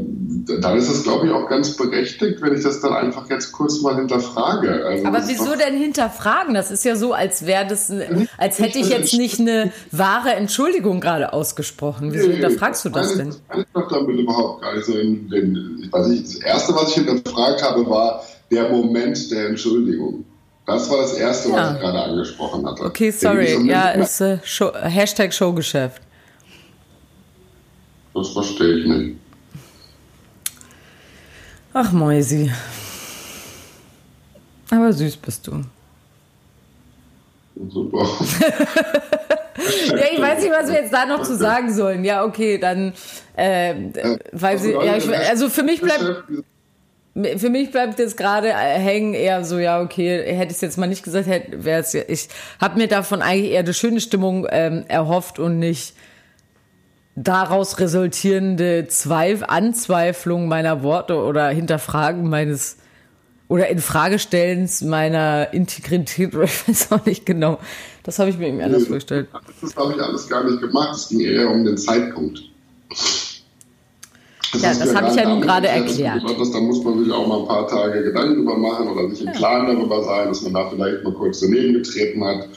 dann 0.62 0.78
ist 0.78 0.90
es, 0.90 1.04
glaube 1.04 1.28
ich, 1.28 1.34
auch 1.34 1.50
ganz 1.50 1.76
berechtigt, 1.76 2.42
wenn 2.42 2.56
ich 2.56 2.64
das 2.64 2.80
dann 2.80 2.94
einfach 2.94 3.30
jetzt 3.30 3.52
kurz 3.52 3.82
mal 3.82 3.98
hinterfrage. 3.98 4.86
Also 4.86 5.06
Aber 5.06 5.28
wieso 5.28 5.54
denn 5.56 5.78
hinterfragen? 5.78 6.54
Das 6.54 6.72
ist 6.72 6.86
ja 6.86 6.96
so, 6.96 7.12
als 7.14 7.46
wäre 7.46 7.68
das, 7.68 7.92
als 8.38 8.60
hätte 8.60 8.80
ich 8.80 8.88
jetzt 8.88 9.14
nicht 9.14 9.42
eine 9.42 9.74
wahre 9.92 10.30
Entschuldigung 10.32 11.02
gerade 11.02 11.34
ausgesprochen. 11.34 12.14
Wieso 12.14 12.28
nee, 12.28 12.36
hinterfragst 12.36 12.86
du 12.86 12.90
das 12.90 13.18
denn? 13.18 13.36
Ich 13.58 13.66
doch 13.74 13.90
damit 13.90 14.18
überhaupt 14.18 14.62
gar 14.62 14.76
nicht 14.76 14.86
so. 14.86 14.98
In, 14.98 15.30
in, 15.34 15.90
also 15.92 16.10
ich, 16.10 16.24
das 16.24 16.36
erste, 16.36 16.74
was 16.74 16.96
ich 16.96 17.04
hinterfragt 17.04 17.62
habe, 17.64 17.86
war 17.90 18.24
der 18.50 18.70
Moment 18.70 19.30
der 19.30 19.48
Entschuldigung. 19.48 20.24
Das 20.72 20.90
war 20.90 21.02
das 21.02 21.14
Erste, 21.14 21.50
ja. 21.50 21.56
was 21.56 21.74
ich 21.74 21.80
gerade 21.80 22.00
angesprochen 22.00 22.66
hatte. 22.66 22.84
Okay, 22.84 23.12
sorry. 23.12 23.68
Ja, 23.68 23.90
ist 23.90 24.22
äh, 24.22 24.40
Show, 24.44 24.72
Hashtag 24.74 25.34
Showgeschäft. 25.34 26.02
Das 28.14 28.30
verstehe 28.30 28.80
ich 28.80 28.88
nicht. 28.88 29.18
Ach, 31.74 31.92
Mäusi. 31.92 32.52
Aber 34.70 34.94
süß 34.94 35.18
bist 35.18 35.48
du. 35.48 35.64
Super. 37.70 38.00
ja, 39.90 40.06
ich 40.12 40.22
weiß 40.22 40.42
nicht, 40.42 40.52
was 40.52 40.70
wir 40.70 40.82
jetzt 40.82 40.94
da 40.94 41.06
noch 41.06 41.22
zu 41.24 41.36
sagen 41.36 41.74
sollen. 41.74 42.06
Ja, 42.06 42.24
okay, 42.24 42.58
dann, 42.58 42.94
äh, 43.36 43.76
weil 44.32 44.58
sie, 44.58 44.72
ja, 44.72 44.96
ich, 44.96 45.08
also 45.10 45.50
für 45.50 45.64
mich 45.64 45.82
bleibt, 45.82 46.24
für 47.14 47.50
mich 47.50 47.72
bleibt 47.72 48.00
jetzt 48.00 48.16
gerade 48.16 48.50
äh, 48.50 48.80
hängen 48.80 49.14
eher 49.14 49.44
so, 49.44 49.60
ja, 49.60 49.82
okay, 49.82 50.24
hätte 50.34 50.52
ich 50.52 50.58
es 50.58 50.62
jetzt 50.62 50.78
mal 50.78 50.88
nicht 50.88 51.04
gesagt, 51.04 51.28
hätte, 51.28 51.64
wäre 51.64 51.82
es 51.82 51.94
ja, 51.94 52.02
ich 52.08 52.30
habe 52.60 52.80
mir 52.80 52.88
davon 52.88 53.22
eigentlich 53.22 53.52
eher 53.52 53.60
eine 53.60 53.74
schöne 53.74 54.00
Stimmung 54.00 54.48
ähm, 54.50 54.86
erhofft 54.88 55.38
und 55.38 55.60
nicht 55.60 55.94
daraus 57.16 57.80
resultierende 57.80 58.88
Zweif 58.88 59.44
Anzweiflung 59.44 60.48
meiner 60.48 60.84
Worte 60.84 61.18
oder 61.18 61.50
Hinterfragen 61.50 62.30
meines 62.30 62.78
oder 63.50 63.68
Infragestellens 63.68 64.82
meiner 64.82 65.54
Integrität 65.54 66.34
oder 66.36 66.46
ich 66.46 66.68
weiß 66.68 66.94
auch 66.94 67.06
nicht 67.06 67.26
genau. 67.26 67.60
Das 68.04 68.20
habe 68.20 68.30
ich 68.30 68.38
mir 68.38 68.48
irgendwie 68.48 68.64
anders 68.64 68.86
vorgestellt. 68.86 69.28
Das 69.62 69.76
habe 69.76 69.94
ich 69.94 70.02
alles 70.02 70.30
gar 70.30 70.46
nicht 70.46 70.62
gemacht. 70.62 70.96
Es 70.96 71.10
ging 71.10 71.20
eher 71.20 71.50
um 71.50 71.66
den 71.66 71.78
Zeitpunkt. 71.78 72.42
Das 74.54 74.62
ja, 74.62 74.74
das 74.74 74.96
habe 74.96 75.08
ich 75.10 75.16
ja 75.16 75.30
nun 75.30 75.42
gerade 75.42 75.68
erklärt. 75.68 76.24
Das, 76.38 76.52
da 76.52 76.60
muss 76.60 76.84
man 76.84 77.04
sich 77.04 77.12
auch 77.12 77.26
mal 77.26 77.40
ein 77.40 77.48
paar 77.48 77.68
Tage 77.68 78.04
Gedanken 78.04 78.36
drüber 78.36 78.58
machen 78.58 78.90
oder 78.90 79.10
sich 79.10 79.22
im 79.22 79.28
ja. 79.28 79.34
Klaren 79.34 79.68
darüber 79.68 80.04
sein, 80.04 80.28
dass 80.28 80.42
man 80.42 80.54
da 80.54 80.70
vielleicht 80.70 81.04
mal 81.04 81.14
kurz 81.14 81.40
daneben 81.40 81.74
getreten 81.74 82.24
hat 82.24 82.50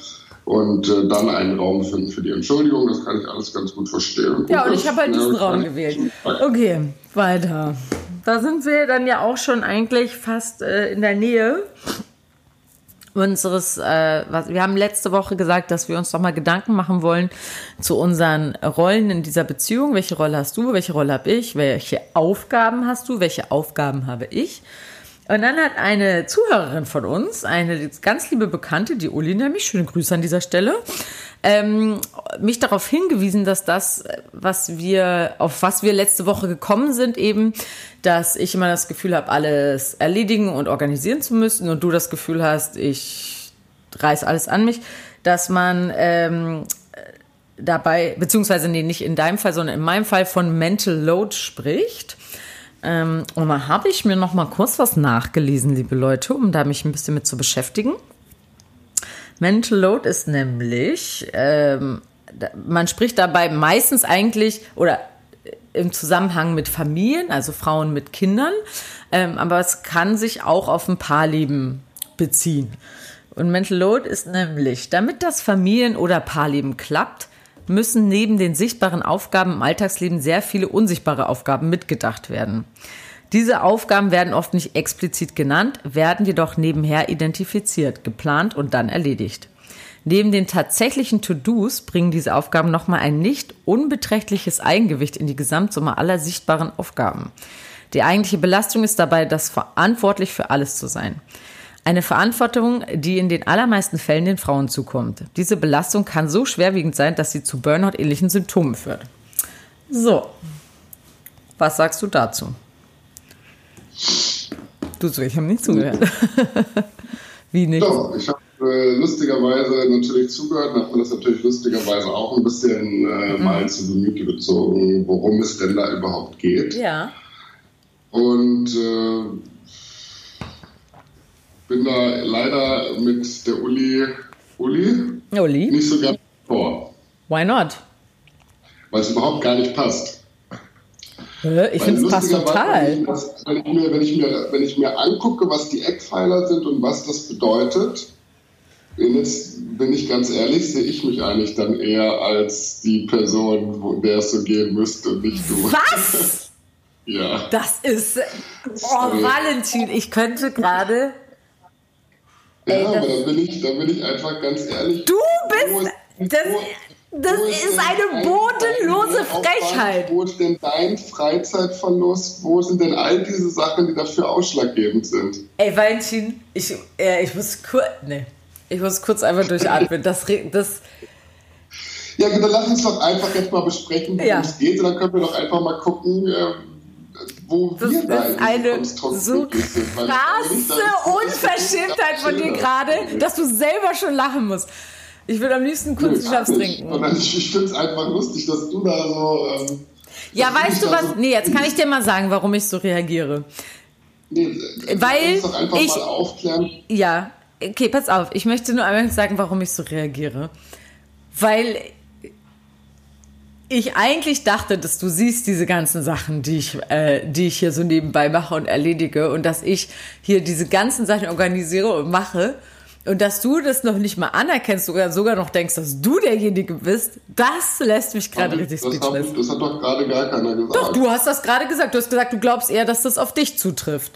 und 0.45 0.89
äh, 0.89 1.09
dann 1.09 1.29
einen 1.29 1.59
Raum 1.59 1.85
finden 1.85 2.11
für 2.11 2.23
die 2.23 2.31
Entschuldigung. 2.31 2.89
Das 2.89 3.05
kann 3.05 3.21
ich 3.21 3.29
alles 3.29 3.53
ganz 3.55 3.75
gut 3.75 3.89
verstehen. 3.89 4.47
Ja, 4.49 4.67
und 4.67 4.75
ich 4.75 4.87
habe 4.89 4.99
halt 4.99 5.15
diesen 5.15 5.37
Raum 5.37 5.63
gewählt. 5.63 5.99
Okay, 6.25 6.81
weiter. 7.15 7.77
Da 8.25 8.41
sind 8.41 8.65
wir 8.65 8.87
dann 8.87 9.07
ja 9.07 9.21
auch 9.21 9.37
schon 9.37 9.63
eigentlich 9.63 10.17
fast 10.17 10.63
äh, 10.63 10.93
in 10.93 11.01
der 11.01 11.15
Nähe 11.15 11.63
unseres, 13.15 13.79
äh, 13.79 14.25
was, 14.29 14.49
wir 14.49 14.63
haben 14.63 14.77
letzte 14.77 15.13
Woche 15.13 15.37
gesagt, 15.37 15.71
dass 15.71 15.89
wir 15.89 15.97
uns 15.97 16.11
doch 16.11 16.21
mal 16.21 16.33
Gedanken 16.33 16.75
machen 16.75 17.03
wollen 17.03 17.31
zu 17.81 17.97
unseren 17.97 18.57
Rollen 18.57 19.11
in 19.11 19.23
dieser 19.23 19.45
Beziehung. 19.45 19.95
Welche 19.95 20.17
Rolle 20.17 20.37
hast 20.39 20.57
du? 20.57 20.73
Welche 20.73 20.93
Rolle 20.93 21.13
habe 21.13 21.31
ich? 21.31 21.57
Welche 21.57 22.01
Aufgaben 22.15 22.87
hast 22.87 23.09
du? 23.09 23.21
Welche 23.21 23.51
Aufgaben 23.51 24.07
habe 24.07 24.27
ich? 24.27 24.63
Und 25.27 25.41
dann 25.41 25.57
hat 25.57 25.79
eine 25.79 26.27
Zuhörerin 26.27 26.85
von 26.85 27.07
uns, 27.07 27.45
eine 27.45 27.89
ganz 28.03 28.31
liebe 28.31 28.47
Bekannte, 28.47 28.97
die 28.97 29.09
Uli 29.09 29.35
nämlich, 29.35 29.65
schöne 29.65 29.85
Grüße 29.85 30.15
an 30.15 30.21
dieser 30.21 30.43
Stelle, 30.43 30.75
ähm, 31.43 32.01
mich 32.41 32.59
darauf 32.59 32.87
hingewiesen, 32.87 33.45
dass 33.45 33.65
das, 33.65 34.05
was 34.33 34.77
wir, 34.77 35.35
auf 35.39 35.63
was 35.63 35.83
wir 35.83 35.95
letzte 35.95 36.27
Woche 36.27 36.47
gekommen 36.47 36.93
sind, 36.93 37.17
eben, 37.17 37.55
dass 38.03 38.37
ich 38.37 38.55
immer 38.55 38.69
das 38.69 38.87
Gefühl 38.87 39.17
habe, 39.17 39.31
alles 39.31 39.95
erledigen 39.95 40.51
und 40.51 40.69
organisieren 40.69 41.23
zu 41.23 41.35
müssen 41.35 41.71
und 41.71 41.83
du 41.83 41.91
das 41.91 42.11
Gefühl 42.11 42.43
hast, 42.43 42.77
ich 42.77 43.53
reiß 43.99 44.25
alles 44.25 44.49
an 44.49 44.65
mich, 44.65 44.81
dass 45.23 45.49
man 45.49 45.91
ähm, 45.97 46.65
dabei, 47.57 48.15
beziehungsweise 48.19 48.69
nee, 48.69 48.83
nicht 48.83 49.03
in 49.03 49.17
deinem 49.17 49.39
Fall, 49.39 49.53
sondern 49.55 49.77
in 49.77 49.83
meinem 49.83 50.05
Fall 50.05 50.27
von 50.27 50.59
Mental 50.59 50.95
Load 50.95 51.35
spricht. 51.35 52.17
Ähm, 52.85 53.25
und 53.35 53.49
da 53.49 53.67
habe 53.67 53.89
ich 53.89 54.05
mir 54.05 54.17
noch 54.17 54.35
mal 54.35 54.45
kurz 54.45 54.79
was 54.79 54.97
nachgelesen, 54.97 55.75
liebe 55.75 55.95
Leute, 55.95 56.35
um 56.35 56.53
da 56.53 56.65
mich 56.65 56.85
ein 56.85 56.93
bisschen 56.93 57.15
mit 57.15 57.27
zu 57.27 57.37
beschäftigen. 57.37 57.95
Mental 59.41 59.79
Load 59.79 60.09
ist 60.09 60.29
nämlich, 60.29 61.29
ähm, 61.33 62.03
man 62.67 62.87
spricht 62.87 63.19
dabei 63.19 63.49
meistens 63.49 64.05
eigentlich, 64.05 64.61
oder 64.77 65.01
im 65.73 65.93
Zusammenhang 65.93 66.55
mit 66.55 66.69
Familien, 66.69 67.31
also 67.31 67.53
Frauen 67.53 67.93
mit 67.93 68.13
Kindern, 68.13 68.53
ähm, 69.11 69.39
aber 69.39 69.59
es 69.59 69.83
kann 69.83 70.17
sich 70.17 70.43
auch 70.45 70.69
auf 70.69 70.89
ein 70.89 70.99
Paarleben 70.99 71.83
beziehen. 72.17 72.71
Und 73.35 73.51
Mental 73.51 73.79
Load 73.79 74.09
ist 74.09 74.29
nämlich, 74.29 74.91
damit 74.91 75.23
das 75.23 75.43
Familien- 75.43 75.97
oder 75.97 76.21
Paarleben 76.21 76.77
klappt, 76.77 77.29
müssen 77.69 78.09
neben 78.09 78.39
den 78.39 78.55
sichtbaren 78.55 79.03
Aufgaben 79.03 79.53
im 79.53 79.63
Alltagsleben 79.63 80.21
sehr 80.21 80.43
viele 80.43 80.69
unsichtbare 80.69 81.29
Aufgaben 81.29 81.69
mitgedacht 81.71 82.31
werden. 82.31 82.65
Diese 83.33 83.63
Aufgaben 83.63 84.11
werden 84.11 84.35
oft 84.35 84.55
nicht 84.55 84.77
explizit 84.77 85.35
genannt, 85.35 85.81
werden 85.83 86.27
jedoch 86.27 86.57
nebenher 86.57 87.09
identifiziert, 87.09 88.05
geplant 88.05 88.55
und 88.55 88.75
dann 88.75 88.89
erledigt. 88.89 89.49
Neben 90.05 90.33
den 90.33 90.47
tatsächlichen 90.47 91.23
To-Dos 91.23 91.81
bringen 91.81 92.11
diese 92.11 92.35
Aufgaben 92.35 92.71
nochmal 92.71 93.01
ein 93.01 93.19
nicht 93.19 93.55
unbeträchtliches 93.65 94.61
Eigengewicht 94.61 95.17
in 95.17 95.27
die 95.27 95.37
Gesamtsumme 95.37 95.97
aller 95.97 96.19
sichtbaren 96.19 96.71
Aufgaben. 96.77 97.33
Die 97.95 98.03
eigentliche 98.03 98.39
Belastung 98.39 98.85
ist 98.85 98.99
dabei, 98.99 99.25
das 99.25 99.49
verantwortlich 99.49 100.33
für 100.33 100.51
alles 100.51 100.77
zu 100.77 100.89
sein. 100.89 101.21
Eine 101.87 102.01
Verantwortung, 102.01 102.83
die 102.95 103.19
in 103.19 103.29
den 103.29 103.47
allermeisten 103.47 103.99
Fällen 103.99 104.25
den 104.25 104.39
Frauen 104.39 104.69
zukommt. 104.69 105.25
Diese 105.37 105.57
Belastung 105.57 106.07
kann 106.07 106.31
so 106.31 106.47
schwerwiegend 106.47 106.97
sein, 106.97 107.15
dass 107.15 107.31
sie 107.31 107.43
zu 107.43 107.61
Burnout-ähnlichen 107.61 108.31
Symptomen 108.31 108.75
führt. 108.75 109.03
So, 109.91 110.27
was 111.59 111.77
sagst 111.77 112.01
du 112.03 112.07
dazu? 112.07 112.55
Du 114.99 115.23
ich 115.23 115.37
habe 115.37 115.47
nicht 115.47 115.65
zugehört. 115.65 115.99
Wie 117.53 117.67
nicht? 117.67 117.83
Doch, 117.83 118.17
ich 118.17 118.29
habe 118.29 118.41
äh, 118.63 118.97
lustigerweise 118.97 119.89
natürlich 119.91 120.31
zugehört 120.31 120.75
und 120.75 120.83
habe 120.83 120.97
mir 120.97 121.03
das 121.03 121.11
natürlich 121.11 121.43
lustigerweise 121.43 122.09
auch 122.09 122.37
ein 122.37 122.43
bisschen 122.43 123.07
äh, 123.07 123.37
mhm. 123.37 123.45
mal 123.45 123.69
zu 123.69 123.87
Gemüte 123.87 124.25
gezogen, 124.25 125.07
worum 125.07 125.41
es 125.41 125.59
denn 125.59 125.77
da 125.77 125.97
überhaupt 125.97 126.39
geht. 126.39 126.75
Ja. 126.75 127.13
Und 128.11 128.75
äh, 128.75 129.25
bin 131.69 131.85
da 131.85 132.23
leider 132.23 132.99
mit 133.01 133.47
der 133.47 133.63
Uli, 133.63 134.07
Uli, 134.59 135.21
Uli? 135.33 135.71
nicht 135.71 135.89
so 135.89 136.01
ganz 136.01 136.19
vor. 136.47 136.95
Why 137.29 137.45
not? 137.45 137.77
Weil 138.91 139.01
es 139.01 139.11
überhaupt 139.11 139.43
gar 139.43 139.57
nicht 139.57 139.75
passt. 139.75 140.25
Ich 141.73 141.83
finde 141.83 142.03
es 142.03 142.09
passt 142.09 142.31
total. 142.31 143.05
Wenn 143.45 143.57
ich, 143.59 143.65
mir, 143.65 143.93
wenn, 143.93 144.01
ich 144.03 144.17
mir, 144.17 144.49
wenn 144.51 144.63
ich 144.63 144.79
mir 144.79 144.99
angucke, 144.99 145.49
was 145.51 145.69
die 145.69 145.83
Eckpfeiler 145.83 146.49
sind 146.49 146.65
und 146.65 146.81
was 146.81 147.07
das 147.07 147.29
bedeutet, 147.29 148.09
jetzt 148.97 149.79
bin 149.79 149.93
ich 149.93 150.09
ganz 150.09 150.31
ehrlich, 150.31 150.73
sehe 150.73 150.85
ich 150.85 151.05
mich 151.05 151.23
eigentlich 151.23 151.55
dann 151.55 151.79
eher 151.81 152.21
als 152.21 152.81
die 152.81 153.07
Person, 153.07 153.83
wo 153.83 153.95
der 153.95 154.19
es 154.19 154.31
so 154.31 154.43
gehen 154.43 154.75
müsste 154.75 155.11
und 155.11 155.23
nicht 155.23 155.43
du. 155.51 155.71
Was? 155.71 156.51
ja. 157.05 157.47
Das 157.51 157.81
ist. 157.83 158.19
Oh, 158.67 159.23
Valentin, 159.23 159.91
ich 159.91 160.11
könnte 160.11 160.51
gerade. 160.51 161.13
Ja, 162.67 162.89
aber 162.89 163.01
da 163.01 163.27
bin, 163.27 163.39
ich, 163.39 163.61
da 163.61 163.71
bin 163.73 163.91
ich 163.91 164.05
einfach 164.05 164.41
ganz 164.41 164.67
ehrlich. 164.67 165.05
Du 165.05 165.15
bist. 165.49 165.93
Das, 166.19 166.47
das 167.11 167.41
ist 167.41 167.79
eine 167.79 168.25
bodenlose 168.25 169.25
Frechheit. 169.25 170.11
Wo 170.11 170.23
ist 170.23 170.39
denn 170.39 170.59
dein 170.61 170.97
Freizeitverlust? 170.97 172.43
Wo 172.43 172.63
sind 172.63 172.81
denn 172.81 172.95
all 172.95 173.23
diese 173.23 173.51
Sachen, 173.51 173.89
die 173.89 173.95
dafür 173.95 174.29
ausschlaggebend 174.29 175.07
sind? 175.07 175.41
Ey, 175.59 175.77
Valentin, 175.77 176.41
ich, 176.55 176.75
äh, 176.99 177.23
ich 177.23 177.35
muss 177.35 177.63
kurz. 177.63 177.85
Nee. 178.07 178.27
Ich 178.69 178.81
muss 178.81 179.03
kurz 179.03 179.23
einfach 179.23 179.47
durchatmen. 179.47 180.03
Das, 180.03 180.25
das 180.51 180.81
ja, 182.17 182.29
gut, 182.29 182.43
dann 182.43 182.51
lass 182.51 182.69
uns 182.69 182.83
doch 182.83 183.01
einfach 183.01 183.35
jetzt 183.35 183.53
mal 183.53 183.65
besprechen, 183.65 184.17
worum 184.17 184.29
ja. 184.29 184.41
es 184.41 184.59
geht. 184.59 184.79
Und 184.81 184.85
dann 184.87 184.97
können 184.97 185.15
wir 185.15 185.21
doch 185.21 185.35
einfach 185.35 185.61
mal 185.61 185.79
gucken, 185.81 186.27
äh, 186.29 186.55
wo 187.47 187.77
das 187.79 187.91
wir 187.91 188.07
da 188.07 188.25
ist 188.25 188.39
eine 188.41 188.85
so 188.85 189.47
krasse 189.47 190.83
Unverschämtheit 191.05 192.19
von 192.23 192.37
dir 192.37 192.53
gerade, 192.53 193.19
dass 193.19 193.35
du 193.35 193.45
selber 193.45 193.95
schon 193.95 194.15
lachen 194.15 194.47
musst. 194.47 194.69
Ich 195.27 195.41
würde 195.41 195.57
am 195.57 195.65
liebsten 195.65 195.97
Kunstschnaps 195.97 196.53
trinken. 196.53 196.93
Und 196.93 197.17
ich, 197.17 197.37
ich 197.37 197.51
finde 197.51 197.67
es 197.67 197.73
einfach 197.73 198.09
lustig, 198.09 198.47
dass 198.47 198.69
du 198.71 198.85
da 198.85 199.09
so. 199.09 199.49
Ähm, 199.49 199.81
ja, 200.33 200.53
weißt 200.55 200.83
du 200.83 200.91
was? 200.91 201.03
So 201.09 201.15
nee, 201.17 201.31
jetzt 201.31 201.53
kann 201.53 201.65
ich 201.65 201.75
dir 201.75 201.87
mal 201.87 202.03
sagen, 202.03 202.31
warum 202.31 202.53
ich 202.55 202.65
so 202.65 202.77
reagiere. 202.77 203.45
Nee, 204.31 204.59
Weil 204.95 205.41
doch 205.41 205.55
einfach 205.55 205.81
ich, 205.81 205.89
mal 205.89 206.03
aufklären. 206.03 206.71
Ja, 206.89 207.31
okay, 207.63 207.89
pass 207.89 208.09
auf. 208.09 208.31
Ich 208.35 208.45
möchte 208.45 208.75
nur 208.75 208.85
einmal 208.85 209.11
sagen, 209.13 209.39
warum 209.39 209.61
ich 209.61 209.71
so 209.71 209.83
reagiere. 209.83 210.51
Weil 211.39 211.77
ich 213.69 213.97
eigentlich 213.97 214.45
dachte, 214.45 214.79
dass 214.79 214.99
du 214.99 215.09
siehst 215.09 215.47
diese 215.47 215.67
ganzen 215.67 216.03
Sachen, 216.03 216.43
die 216.43 216.59
ich, 216.59 216.79
äh, 216.91 217.27
die 217.27 217.47
ich 217.47 217.59
hier 217.59 217.73
so 217.73 217.83
nebenbei 217.83 218.29
mache 218.29 218.55
und 218.55 218.67
erledige 218.67 219.31
und 219.31 219.45
dass 219.45 219.63
ich 219.63 219.89
hier 220.23 220.43
diese 220.43 220.67
ganzen 220.67 221.07
Sachen 221.07 221.29
organisiere 221.29 221.93
und 221.95 222.11
mache 222.11 222.57
und 223.07 223.21
dass 223.21 223.41
du 223.41 223.61
das 223.61 223.85
noch 223.85 223.99
nicht 223.99 224.17
mal 224.17 224.29
anerkennst 224.29 224.89
oder 224.89 225.13
sogar 225.13 225.37
noch 225.37 225.51
denkst, 225.51 225.75
dass 225.75 226.01
du 226.01 226.21
derjenige 226.21 226.75
bist, 226.75 227.21
das 227.29 227.79
lässt 227.81 228.15
mich 228.15 228.31
gerade 228.31 228.57
richtig 228.59 228.81
das 228.81 228.95
speechless. 228.95 229.29
Hab, 229.29 229.37
das 229.37 229.51
hat 229.51 229.61
doch 229.61 229.81
gerade 229.81 230.09
gar 230.09 230.31
keiner 230.31 230.55
gesagt. 230.55 230.77
Doch, 230.77 230.93
du 230.93 231.11
hast 231.11 231.27
das 231.27 231.43
gerade 231.43 231.67
gesagt. 231.67 231.95
Du 231.95 231.99
hast 231.99 232.11
gesagt, 232.11 232.33
du 232.33 232.39
glaubst 232.39 232.71
eher, 232.71 232.85
dass 232.85 233.03
das 233.03 233.19
auf 233.19 233.35
dich 233.35 233.59
zutrifft. 233.59 234.13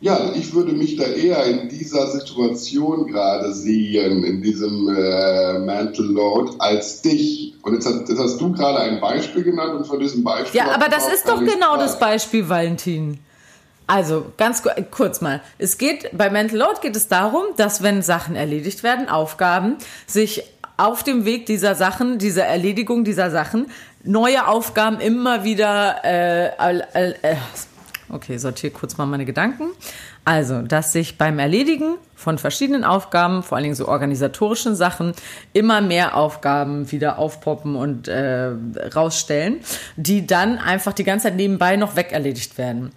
Ja, 0.00 0.32
ich 0.34 0.54
würde 0.54 0.72
mich 0.72 0.96
da 0.96 1.04
eher 1.04 1.44
in 1.44 1.68
dieser 1.68 2.06
Situation 2.08 3.08
gerade 3.08 3.52
sehen, 3.52 4.22
in 4.22 4.42
diesem 4.42 4.88
äh, 4.88 5.58
Mental 5.58 6.06
Load, 6.06 6.52
als 6.58 7.02
dich. 7.02 7.54
Und 7.62 7.74
jetzt, 7.74 7.86
hast, 7.86 8.08
jetzt 8.08 8.18
hast 8.18 8.40
du 8.40 8.52
gerade 8.52 8.78
ein 8.78 9.00
Beispiel 9.00 9.42
genannt 9.42 9.74
und 9.74 9.86
von 9.86 9.98
diesem 9.98 10.22
Beispiel. 10.22 10.60
Ja, 10.60 10.70
aber 10.70 10.88
das 10.88 11.12
ist 11.12 11.28
doch 11.28 11.40
genau 11.40 11.74
frei. 11.74 11.78
das 11.78 11.98
Beispiel, 11.98 12.48
Valentin. 12.48 13.18
Also, 13.88 14.26
ganz 14.36 14.62
kurz 14.90 15.20
mal. 15.20 15.40
Es 15.58 15.78
geht, 15.78 16.16
bei 16.16 16.30
Mental 16.30 16.58
Load 16.58 16.80
geht 16.80 16.94
es 16.94 17.08
darum, 17.08 17.42
dass 17.56 17.82
wenn 17.82 18.02
Sachen 18.02 18.36
erledigt 18.36 18.84
werden, 18.84 19.08
Aufgaben, 19.08 19.76
sich 20.06 20.44
auf 20.76 21.02
dem 21.02 21.24
Weg 21.24 21.46
dieser 21.46 21.74
Sachen, 21.74 22.18
dieser 22.18 22.44
Erledigung 22.44 23.02
dieser 23.02 23.32
Sachen, 23.32 23.66
neue 24.04 24.46
Aufgaben 24.46 25.00
immer 25.00 25.42
wieder 25.42 26.04
äh, 26.04 26.46
äh, 26.46 27.14
äh, 27.22 27.36
Okay, 28.10 28.38
sortiere 28.38 28.72
kurz 28.72 28.96
mal 28.96 29.04
meine 29.04 29.26
Gedanken. 29.26 29.64
Also, 30.24 30.62
dass 30.62 30.92
sich 30.92 31.18
beim 31.18 31.38
Erledigen 31.38 31.96
von 32.14 32.38
verschiedenen 32.38 32.84
Aufgaben, 32.84 33.42
vor 33.42 33.56
allen 33.56 33.64
Dingen 33.64 33.74
so 33.74 33.86
organisatorischen 33.86 34.74
Sachen, 34.74 35.12
immer 35.52 35.80
mehr 35.80 36.16
Aufgaben 36.16 36.90
wieder 36.90 37.18
aufpoppen 37.18 37.76
und 37.76 38.08
äh, 38.08 38.50
rausstellen, 38.94 39.60
die 39.96 40.26
dann 40.26 40.58
einfach 40.58 40.94
die 40.94 41.04
ganze 41.04 41.24
Zeit 41.24 41.36
nebenbei 41.36 41.76
noch 41.76 41.96
wegerledigt 41.96 42.56
werden. 42.56 42.90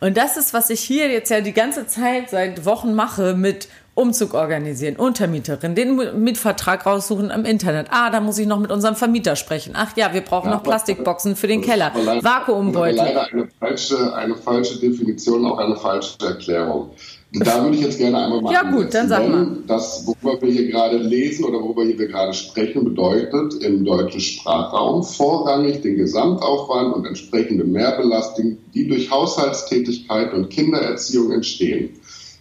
Und 0.00 0.16
das 0.16 0.36
ist, 0.36 0.52
was 0.52 0.70
ich 0.70 0.80
hier 0.80 1.10
jetzt 1.10 1.30
ja 1.30 1.40
die 1.40 1.52
ganze 1.54 1.86
Zeit 1.86 2.30
seit 2.30 2.64
Wochen 2.64 2.94
mache 2.94 3.34
mit 3.34 3.68
Umzug 3.98 4.34
organisieren, 4.34 4.96
Untermieterin, 4.96 5.74
den 5.74 6.22
Mietvertrag 6.22 6.86
raussuchen 6.86 7.30
im 7.30 7.44
Internet. 7.44 7.88
Ah, 7.90 8.10
da 8.10 8.20
muss 8.20 8.38
ich 8.38 8.46
noch 8.46 8.60
mit 8.60 8.70
unserem 8.70 8.94
Vermieter 8.94 9.34
sprechen. 9.34 9.72
Ach 9.74 9.96
ja, 9.96 10.14
wir 10.14 10.20
brauchen 10.20 10.50
ja, 10.50 10.54
noch 10.54 10.62
Plastikboxen 10.62 11.34
für 11.34 11.48
den 11.48 11.62
Keller, 11.62 11.92
leider, 12.04 12.22
Vakuumbeutel. 12.22 12.96
Leider 12.96 13.26
eine 13.26 13.48
falsche, 13.58 14.14
eine 14.14 14.36
falsche 14.36 14.78
Definition, 14.78 15.44
auch 15.44 15.58
eine 15.58 15.74
falsche 15.74 16.14
Erklärung. 16.24 16.90
Da 17.32 17.62
würde 17.62 17.76
ich 17.76 17.82
jetzt 17.82 17.98
gerne 17.98 18.24
einmal 18.24 18.40
mal. 18.40 18.52
Ja, 18.52 18.62
gut, 18.70 18.94
dann 18.94 19.08
sag 19.08 19.28
mal. 19.28 19.48
Das, 19.66 20.06
worüber 20.06 20.40
wir 20.40 20.52
hier 20.52 20.70
gerade 20.70 20.96
lesen 20.96 21.44
oder 21.44 21.60
worüber 21.60 21.86
wir 21.86 22.08
gerade 22.08 22.32
sprechen, 22.32 22.84
bedeutet 22.84 23.54
im 23.62 23.84
deutschen 23.84 24.20
Sprachraum 24.20 25.02
vorrangig 25.02 25.82
den 25.82 25.96
Gesamtaufwand 25.96 26.94
und 26.94 27.04
entsprechende 27.04 27.64
Mehrbelastung, 27.64 28.56
die 28.72 28.88
durch 28.88 29.10
Haushaltstätigkeit 29.10 30.32
und 30.32 30.48
Kindererziehung 30.48 31.32
entstehen. 31.32 31.90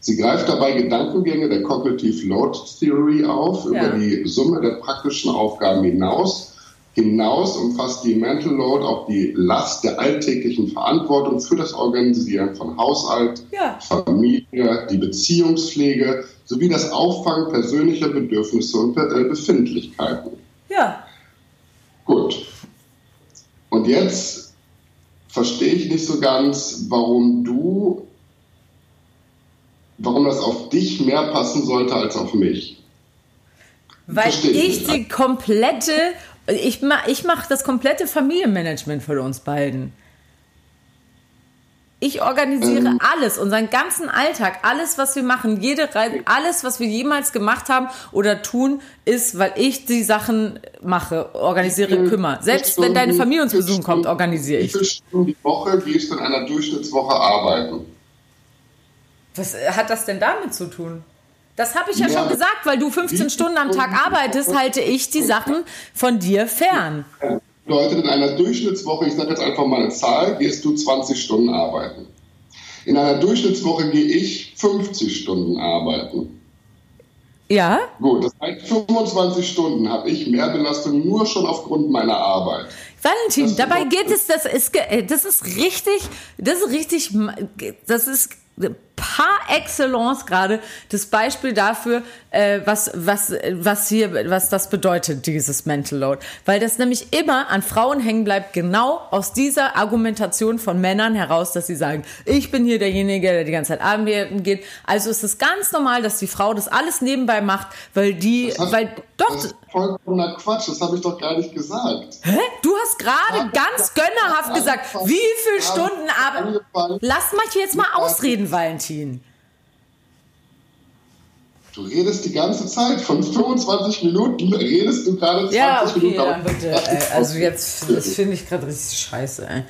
Sie 0.08 0.16
greift 0.16 0.48
dabei 0.48 0.72
Gedankengänge 0.72 1.50
der 1.50 1.64
Cognitive 1.64 2.26
Load 2.28 2.58
Theory 2.80 3.26
auf, 3.26 3.66
ja. 3.66 3.72
über 3.72 4.00
die 4.00 4.26
Summe 4.26 4.62
der 4.62 4.76
praktischen 4.76 5.30
Aufgaben 5.30 5.84
hinaus. 5.84 6.54
Hinaus 6.94 7.58
umfasst 7.58 8.06
die 8.06 8.16
Mental 8.16 8.54
Load 8.54 8.86
auch 8.86 9.08
die 9.08 9.34
Last 9.36 9.84
der 9.84 10.00
alltäglichen 10.00 10.70
Verantwortung 10.70 11.42
für 11.42 11.58
das 11.58 11.74
Organisieren 11.74 12.56
von 12.56 12.78
Haushalt, 12.78 13.44
ja. 13.52 13.78
Familie, 13.82 14.88
die 14.90 14.98
Beziehungspflege 14.98 16.24
sowie 16.46 16.70
das 16.70 16.90
Auffangen 16.94 17.52
persönlicher 17.52 18.08
Bedürfnisse 18.08 18.78
und 18.78 18.98
äh, 18.98 19.26
Befindlichkeiten. 19.26 20.32
Ja. 20.70 21.04
Gut. 22.06 22.46
Und 23.72 23.88
jetzt 23.88 24.54
verstehe 25.28 25.74
ich 25.74 25.92
nicht 25.92 26.06
so 26.06 26.18
ganz, 26.22 26.86
warum 26.88 27.44
du 27.44 28.07
warum 29.98 30.26
das 30.26 30.40
auf 30.40 30.70
dich 30.70 31.02
mehr 31.02 31.32
passen 31.32 31.66
sollte 31.66 31.94
als 31.96 32.16
auf 32.16 32.34
mich. 32.34 32.78
Weil 34.08 34.30
ich 34.30 34.86
die 34.88 35.08
komplette, 35.08 35.92
ich 36.48 36.82
mache 36.82 37.12
ich 37.12 37.24
mach 37.24 37.46
das 37.46 37.64
komplette 37.64 38.08
Familienmanagement 38.08 39.04
von 39.04 39.20
uns 39.20 39.42
beiden. 39.42 39.92
Ich 42.00 42.22
organisiere 42.22 42.92
mhm. 42.92 43.00
alles, 43.00 43.40
unseren 43.40 43.72
ganzen 43.72 44.08
Alltag, 44.08 44.60
alles, 44.62 45.00
was 45.00 45.16
wir 45.16 45.24
machen, 45.24 45.62
jede 45.62 45.94
Reise, 45.96 46.20
alles, 46.26 46.64
was 46.64 46.80
wir 46.80 46.86
jemals 46.86 47.32
gemacht 47.32 47.70
haben 47.70 47.88
oder 48.12 48.44
tun, 48.44 48.82
ist, 49.04 49.40
weil 49.40 49.54
ich 49.56 49.86
die 49.86 50.04
Sachen 50.04 50.60
mache, 50.84 51.34
organisiere, 51.34 52.08
kümmere. 52.08 52.38
Selbst 52.44 52.80
wenn 52.80 52.94
deine 52.94 53.16
Familie 53.16 53.42
uns 53.42 53.54
besuchen 53.54 53.84
kommt, 53.84 54.06
organisiere 54.06 54.62
ich. 54.62 54.76
Wie 54.76 54.78
viele 54.78 54.86
Stunden 54.86 55.26
die 55.26 55.38
Woche 55.42 55.80
gehst 55.80 56.12
du 56.12 56.18
in 56.18 56.20
einer 56.22 56.46
Durchschnittswoche 56.46 57.16
arbeiten? 57.16 57.97
Was 59.38 59.56
hat 59.76 59.90
das 59.90 60.06
denn 60.06 60.20
damit 60.20 60.54
zu 60.54 60.66
tun? 60.66 61.04
Das 61.56 61.76
habe 61.76 61.92
ich 61.92 61.98
ja, 61.98 62.08
ja, 62.08 62.20
schon 62.20 62.30
gesagt, 62.30 62.66
weil 62.66 62.78
du 62.78 62.92
15 62.92 63.30
Stunden 63.32 63.58
am 63.58 63.72
Tag 63.72 63.90
arbeitest, 64.06 64.56
halte 64.56 64.80
ich 64.80 65.10
die 65.10 65.24
Sachen 65.24 65.64
von 65.94 66.20
dir 66.20 66.48
fern 66.48 67.06
bedeutet, 67.68 68.04
in 68.04 68.10
einer 68.10 68.36
Durchschnittswoche, 68.36 69.08
ich 69.08 69.14
sage 69.14 69.30
jetzt 69.30 69.42
einfach 69.42 69.66
mal 69.66 69.82
eine 69.82 69.90
Zahl, 69.90 70.38
gehst 70.38 70.64
du 70.66 70.74
20 70.74 71.22
Stunden 71.22 71.50
arbeiten. 71.50 72.08
In 72.86 72.98
einer 72.98 73.20
Durchschnittswoche 73.20 73.92
gehe 73.92 74.06
ich 74.06 74.54
50 74.56 75.22
Stunden 75.22 75.60
arbeiten. 75.60 76.42
Ja. 77.50 77.80
Gut, 78.00 78.26
das 78.26 78.34
heißt, 78.42 78.68
25 78.68 79.48
Stunden 79.48 79.90
habe 79.90 80.10
ich 80.10 80.28
mehr 80.28 80.50
Belastung 80.50 81.06
nur 81.06 81.26
schon 81.26 81.46
aufgrund 81.46 81.90
meiner 81.90 82.18
Arbeit. 82.18 82.68
Valentin, 83.02 83.56
dabei 83.56 83.84
geht 83.84 84.10
es, 84.10 84.28
das 84.28 84.46
ist, 84.46 84.74
das 85.08 85.26
ist 85.26 85.46
richtig, 85.46 86.02
das 86.38 86.62
ist 86.62 86.70
richtig, 86.70 87.12
das 87.86 88.08
ist 88.08 88.32
par 88.98 89.56
excellence 89.56 90.26
gerade 90.26 90.60
das 90.90 91.06
Beispiel 91.06 91.54
dafür, 91.54 92.02
äh, 92.32 92.60
was, 92.66 92.92
was, 92.94 93.32
was 93.54 93.88
hier, 93.88 94.30
was 94.30 94.50
das 94.50 94.70
bedeutet, 94.70 95.26
dieses 95.26 95.66
Mental 95.66 96.00
Load. 96.00 96.20
Weil 96.46 96.60
das 96.60 96.78
nämlich 96.78 97.14
immer 97.14 97.50
an 97.50 97.62
Frauen 97.62 98.02
hängen 98.02 98.26
bleibt, 98.26 98.54
genau 98.54 99.00
aus 99.12 99.32
dieser 99.32 99.78
Argumentation 99.78 100.60
von 100.60 100.82
Männern 100.82 101.16
heraus, 101.16 101.54
dass 101.54 101.68
sie 101.68 101.76
sagen, 101.76 102.04
ich 102.26 102.52
bin 102.52 102.66
hier 102.66 102.80
derjenige, 102.80 103.28
der 103.28 103.44
die 103.46 103.52
ganze 103.52 103.74
Zeit 103.74 103.82
arbeiten 103.82 104.44
geht. 104.44 104.66
Also 104.86 105.10
ist 105.10 105.24
es 105.24 105.38
ganz 105.38 105.72
normal, 105.72 106.02
dass 106.02 106.20
die 106.20 106.28
Frau 106.28 106.54
das 106.54 106.68
alles 106.68 107.02
nebenbei 107.02 107.40
macht, 107.42 107.68
weil 107.94 108.14
die, 108.14 108.52
hat, 108.58 108.72
weil, 108.72 108.96
doch. 109.16 109.28
Das 109.28 109.46
ist 109.46 109.56
vollkommener 109.72 110.36
Quatsch, 110.36 110.70
das 110.70 110.82
habe 110.82 110.96
ich 110.96 111.02
doch 111.02 111.20
gar 111.20 111.38
nicht 111.38 111.54
gesagt. 111.54 112.16
Hä? 112.24 112.40
Du 112.62 112.76
hast 112.76 112.98
gerade 113.00 113.52
ganz 113.52 113.94
gönnerhaft 113.94 114.54
gesagt, 114.54 114.96
wie 115.06 115.20
viele 115.44 115.62
Stunden 115.62 116.10
arbeiten. 116.26 116.98
Lass 117.02 117.32
mich 117.34 117.56
jetzt 117.56 117.76
mal 117.76 117.94
ausreden, 117.94 118.52
Valentin. 118.52 118.87
Du 121.78 121.84
redest 121.84 122.26
die 122.26 122.32
ganze 122.32 122.66
Zeit, 122.66 123.00
von 123.02 123.22
25 123.22 124.06
Minuten 124.06 124.52
redest 124.52 125.06
du 125.06 125.16
gerade 125.16 125.42
20 125.42 125.56
ja, 125.56 125.84
okay, 125.86 126.00
Minuten. 126.00 126.16
Ja, 126.16 126.38
bitte. 126.40 126.72
Ey, 126.72 127.00
also 127.14 127.38
jetzt, 127.38 127.90
das 127.90 128.16
finde 128.16 128.34
ich 128.34 128.50
gerade 128.50 128.66
richtig 128.66 128.98
scheiße. 128.98 129.48
Ey. 129.48 129.64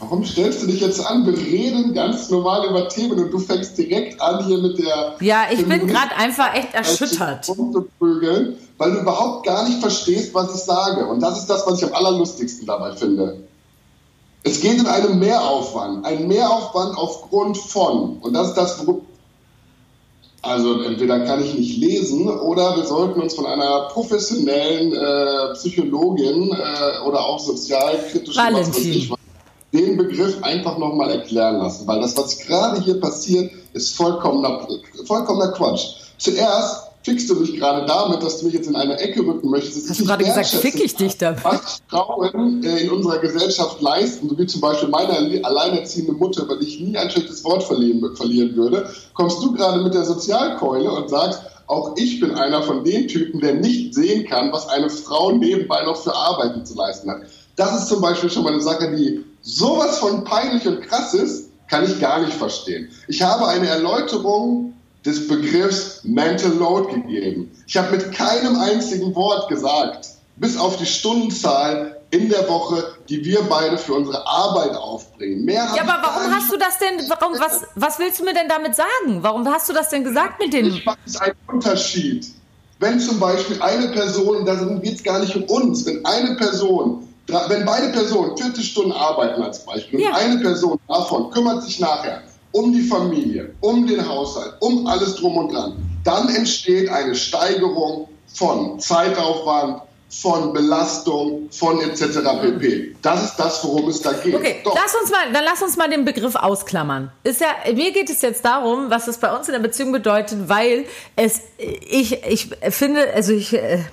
Warum 0.00 0.24
stellst 0.24 0.62
du 0.62 0.66
dich 0.66 0.80
jetzt 0.80 1.06
an? 1.06 1.26
Wir 1.26 1.36
reden 1.36 1.94
ganz 1.94 2.30
normal 2.30 2.66
über 2.68 2.88
Themen 2.88 3.18
und 3.20 3.30
du 3.30 3.38
fängst 3.38 3.76
direkt 3.76 4.20
an 4.20 4.44
hier 4.46 4.58
mit 4.58 4.78
der. 4.78 5.14
Ja, 5.20 5.44
ich 5.52 5.64
bin 5.66 5.86
gerade 5.86 6.16
einfach 6.16 6.54
echt 6.54 6.74
erschüttert. 6.74 7.46
Weil 7.48 8.92
du 8.92 8.98
überhaupt 8.98 9.46
gar 9.46 9.68
nicht 9.68 9.78
verstehst, 9.78 10.34
was 10.34 10.54
ich 10.54 10.62
sage. 10.62 11.06
Und 11.06 11.20
das 11.20 11.38
ist 11.38 11.46
das, 11.46 11.66
was 11.66 11.80
ich 11.80 11.84
am 11.84 11.92
allerlustigsten 11.92 12.66
dabei 12.66 12.96
finde. 12.96 13.44
Es 14.42 14.60
geht 14.60 14.78
in 14.78 14.86
einem 14.86 15.18
Mehraufwand. 15.18 16.04
Ein 16.04 16.26
Mehraufwand 16.26 16.96
aufgrund 16.96 17.58
von. 17.58 18.18
Und 18.20 18.32
das 18.32 18.48
ist 18.48 18.56
das, 18.56 18.86
also 20.42 20.82
entweder 20.82 21.20
kann 21.26 21.44
ich 21.44 21.54
nicht 21.54 21.76
lesen 21.78 22.28
oder 22.28 22.74
wir 22.76 22.84
sollten 22.84 23.20
uns 23.20 23.34
von 23.34 23.44
einer 23.44 23.88
professionellen 23.88 24.94
äh, 24.94 25.52
Psychologin 25.54 26.50
äh, 26.50 27.06
oder 27.06 27.20
auch 27.20 27.38
sozialkritischen 27.38 28.42
Valentin. 28.42 29.14
den 29.74 29.98
Begriff 29.98 30.42
einfach 30.42 30.78
nochmal 30.78 31.10
erklären 31.10 31.58
lassen, 31.58 31.86
weil 31.86 32.00
das, 32.00 32.16
was 32.16 32.38
gerade 32.38 32.80
hier 32.80 32.98
passiert, 32.98 33.52
ist 33.74 33.94
vollkommener, 33.94 34.66
vollkommener 35.04 35.52
Quatsch. 35.52 35.96
Zuerst 36.16 36.89
fickst 37.02 37.30
du 37.30 37.36
mich 37.36 37.56
gerade 37.56 37.86
damit, 37.86 38.22
dass 38.22 38.38
du 38.38 38.46
mich 38.46 38.54
jetzt 38.54 38.68
in 38.68 38.76
eine 38.76 38.98
Ecke 38.98 39.20
rücken 39.20 39.48
möchtest. 39.50 39.88
Hast 39.88 40.00
du 40.00 40.04
gerade 40.04 40.24
gesagt, 40.24 40.48
fick 40.48 40.74
ich 40.76 40.94
dich 40.94 41.16
damit? 41.16 41.42
Was 41.44 41.80
Frauen 41.88 42.62
äh, 42.62 42.82
in 42.82 42.90
unserer 42.90 43.18
Gesellschaft 43.18 43.80
leisten, 43.80 44.28
so 44.28 44.38
wie 44.38 44.46
zum 44.46 44.60
Beispiel 44.60 44.88
meine 44.88 45.44
alleinerziehende 45.44 46.12
Mutter, 46.12 46.48
weil 46.48 46.62
ich 46.62 46.80
nie 46.80 46.96
ein 46.96 47.10
schlechtes 47.10 47.42
Wort 47.44 47.62
verlieren, 47.62 48.14
verlieren 48.14 48.54
würde, 48.54 48.88
kommst 49.14 49.42
du 49.42 49.52
gerade 49.52 49.82
mit 49.82 49.94
der 49.94 50.04
Sozialkeule 50.04 50.90
und 50.90 51.08
sagst, 51.08 51.40
auch 51.66 51.94
ich 51.96 52.20
bin 52.20 52.34
einer 52.34 52.62
von 52.62 52.82
den 52.82 53.06
Typen, 53.06 53.40
der 53.40 53.54
nicht 53.54 53.94
sehen 53.94 54.26
kann, 54.26 54.52
was 54.52 54.68
eine 54.68 54.90
Frau 54.90 55.32
nebenbei 55.32 55.84
noch 55.84 55.96
für 55.96 56.14
Arbeiten 56.14 56.66
zu 56.66 56.74
leisten 56.74 57.08
hat. 57.08 57.22
Das 57.56 57.78
ist 57.78 57.88
zum 57.88 58.00
Beispiel 58.00 58.28
schon 58.28 58.42
mal 58.42 58.52
eine 58.52 58.62
Sache, 58.62 58.94
die 58.96 59.24
sowas 59.42 59.98
von 59.98 60.24
peinlich 60.24 60.66
und 60.66 60.82
krass 60.82 61.14
ist, 61.14 61.50
kann 61.68 61.84
ich 61.84 62.00
gar 62.00 62.20
nicht 62.20 62.32
verstehen. 62.32 62.88
Ich 63.06 63.22
habe 63.22 63.46
eine 63.46 63.68
Erläuterung 63.68 64.74
des 65.04 65.28
Begriffs 65.28 66.00
Mental 66.04 66.52
Load 66.52 66.92
gegeben. 66.92 67.50
Ich 67.66 67.76
habe 67.76 67.96
mit 67.96 68.12
keinem 68.12 68.56
einzigen 68.56 69.14
Wort 69.14 69.48
gesagt, 69.48 70.08
bis 70.36 70.56
auf 70.56 70.76
die 70.76 70.86
Stundenzahl 70.86 72.00
in 72.10 72.28
der 72.28 72.48
Woche, 72.48 72.96
die 73.08 73.24
wir 73.24 73.42
beide 73.42 73.78
für 73.78 73.94
unsere 73.94 74.26
Arbeit 74.26 74.74
aufbringen. 74.74 75.44
Mehr 75.44 75.68
ja, 75.76 75.82
aber 75.82 76.02
warum 76.02 76.34
hast 76.34 76.52
du 76.52 76.56
das 76.56 76.78
denn, 76.78 77.08
warum, 77.08 77.38
was, 77.38 77.62
was 77.76 77.98
willst 77.98 78.20
du 78.20 78.24
mir 78.24 78.34
denn 78.34 78.48
damit 78.48 78.74
sagen? 78.74 79.22
Warum 79.22 79.46
hast 79.48 79.68
du 79.68 79.72
das 79.72 79.90
denn 79.90 80.02
gesagt 80.02 80.40
mit 80.40 80.52
dem? 80.52 80.66
Ich 80.66 80.84
mache 80.84 80.98
es 81.06 81.20
einen 81.20 81.36
Unterschied. 81.46 82.26
Wenn 82.80 82.98
zum 82.98 83.20
Beispiel 83.20 83.60
eine 83.60 83.88
Person, 83.88 84.44
da 84.44 84.54
geht 84.54 84.94
es 84.94 85.02
gar 85.02 85.20
nicht 85.20 85.36
um 85.36 85.44
uns, 85.44 85.84
wenn 85.86 86.04
eine 86.04 86.34
Person, 86.36 87.06
wenn 87.26 87.64
beide 87.64 87.90
Personen 87.90 88.36
40 88.36 88.70
Stunden 88.70 88.92
arbeiten 88.92 89.42
als 89.42 89.64
Beispiel 89.64 90.00
ja. 90.00 90.08
und 90.08 90.14
eine 90.16 90.38
Person 90.40 90.80
davon 90.88 91.30
kümmert 91.30 91.62
sich 91.62 91.78
nachher 91.78 92.22
um 92.52 92.72
die 92.72 92.82
Familie, 92.82 93.54
um 93.60 93.86
den 93.86 94.06
Haushalt, 94.06 94.54
um 94.60 94.86
alles 94.86 95.16
drum 95.16 95.36
und 95.36 95.52
dran, 95.52 95.76
dann 96.04 96.28
entsteht 96.28 96.88
eine 96.88 97.14
Steigerung 97.14 98.08
von 98.26 98.78
Zeitaufwand, 98.80 99.82
von 100.10 100.52
Belastung, 100.52 101.48
von 101.52 101.80
etc. 101.80 102.18
pp. 102.42 102.96
Das 103.00 103.24
ist 103.24 103.36
das, 103.36 103.64
worum 103.64 103.88
es 103.88 104.02
da 104.02 104.12
geht. 104.12 104.34
Okay, 104.34 104.56
lass 104.64 104.94
uns 105.00 105.10
mal, 105.10 105.32
dann 105.32 105.44
lass 105.44 105.62
uns 105.62 105.76
mal 105.76 105.88
den 105.88 106.04
Begriff 106.04 106.34
ausklammern. 106.34 107.12
Ist 107.22 107.40
ja, 107.40 107.54
mir 107.72 107.92
geht 107.92 108.10
es 108.10 108.20
jetzt 108.20 108.44
darum, 108.44 108.90
was 108.90 109.06
es 109.06 109.18
bei 109.18 109.34
uns 109.34 109.46
in 109.48 109.52
der 109.52 109.60
Beziehung 109.60 109.92
bedeutet, 109.92 110.48
weil 110.48 110.86
es, 111.14 111.42
ich, 111.58 112.24
ich 112.24 112.48
finde, 112.70 113.12
also 113.14 113.32
ich, 113.32 113.54
äh, 113.54 113.84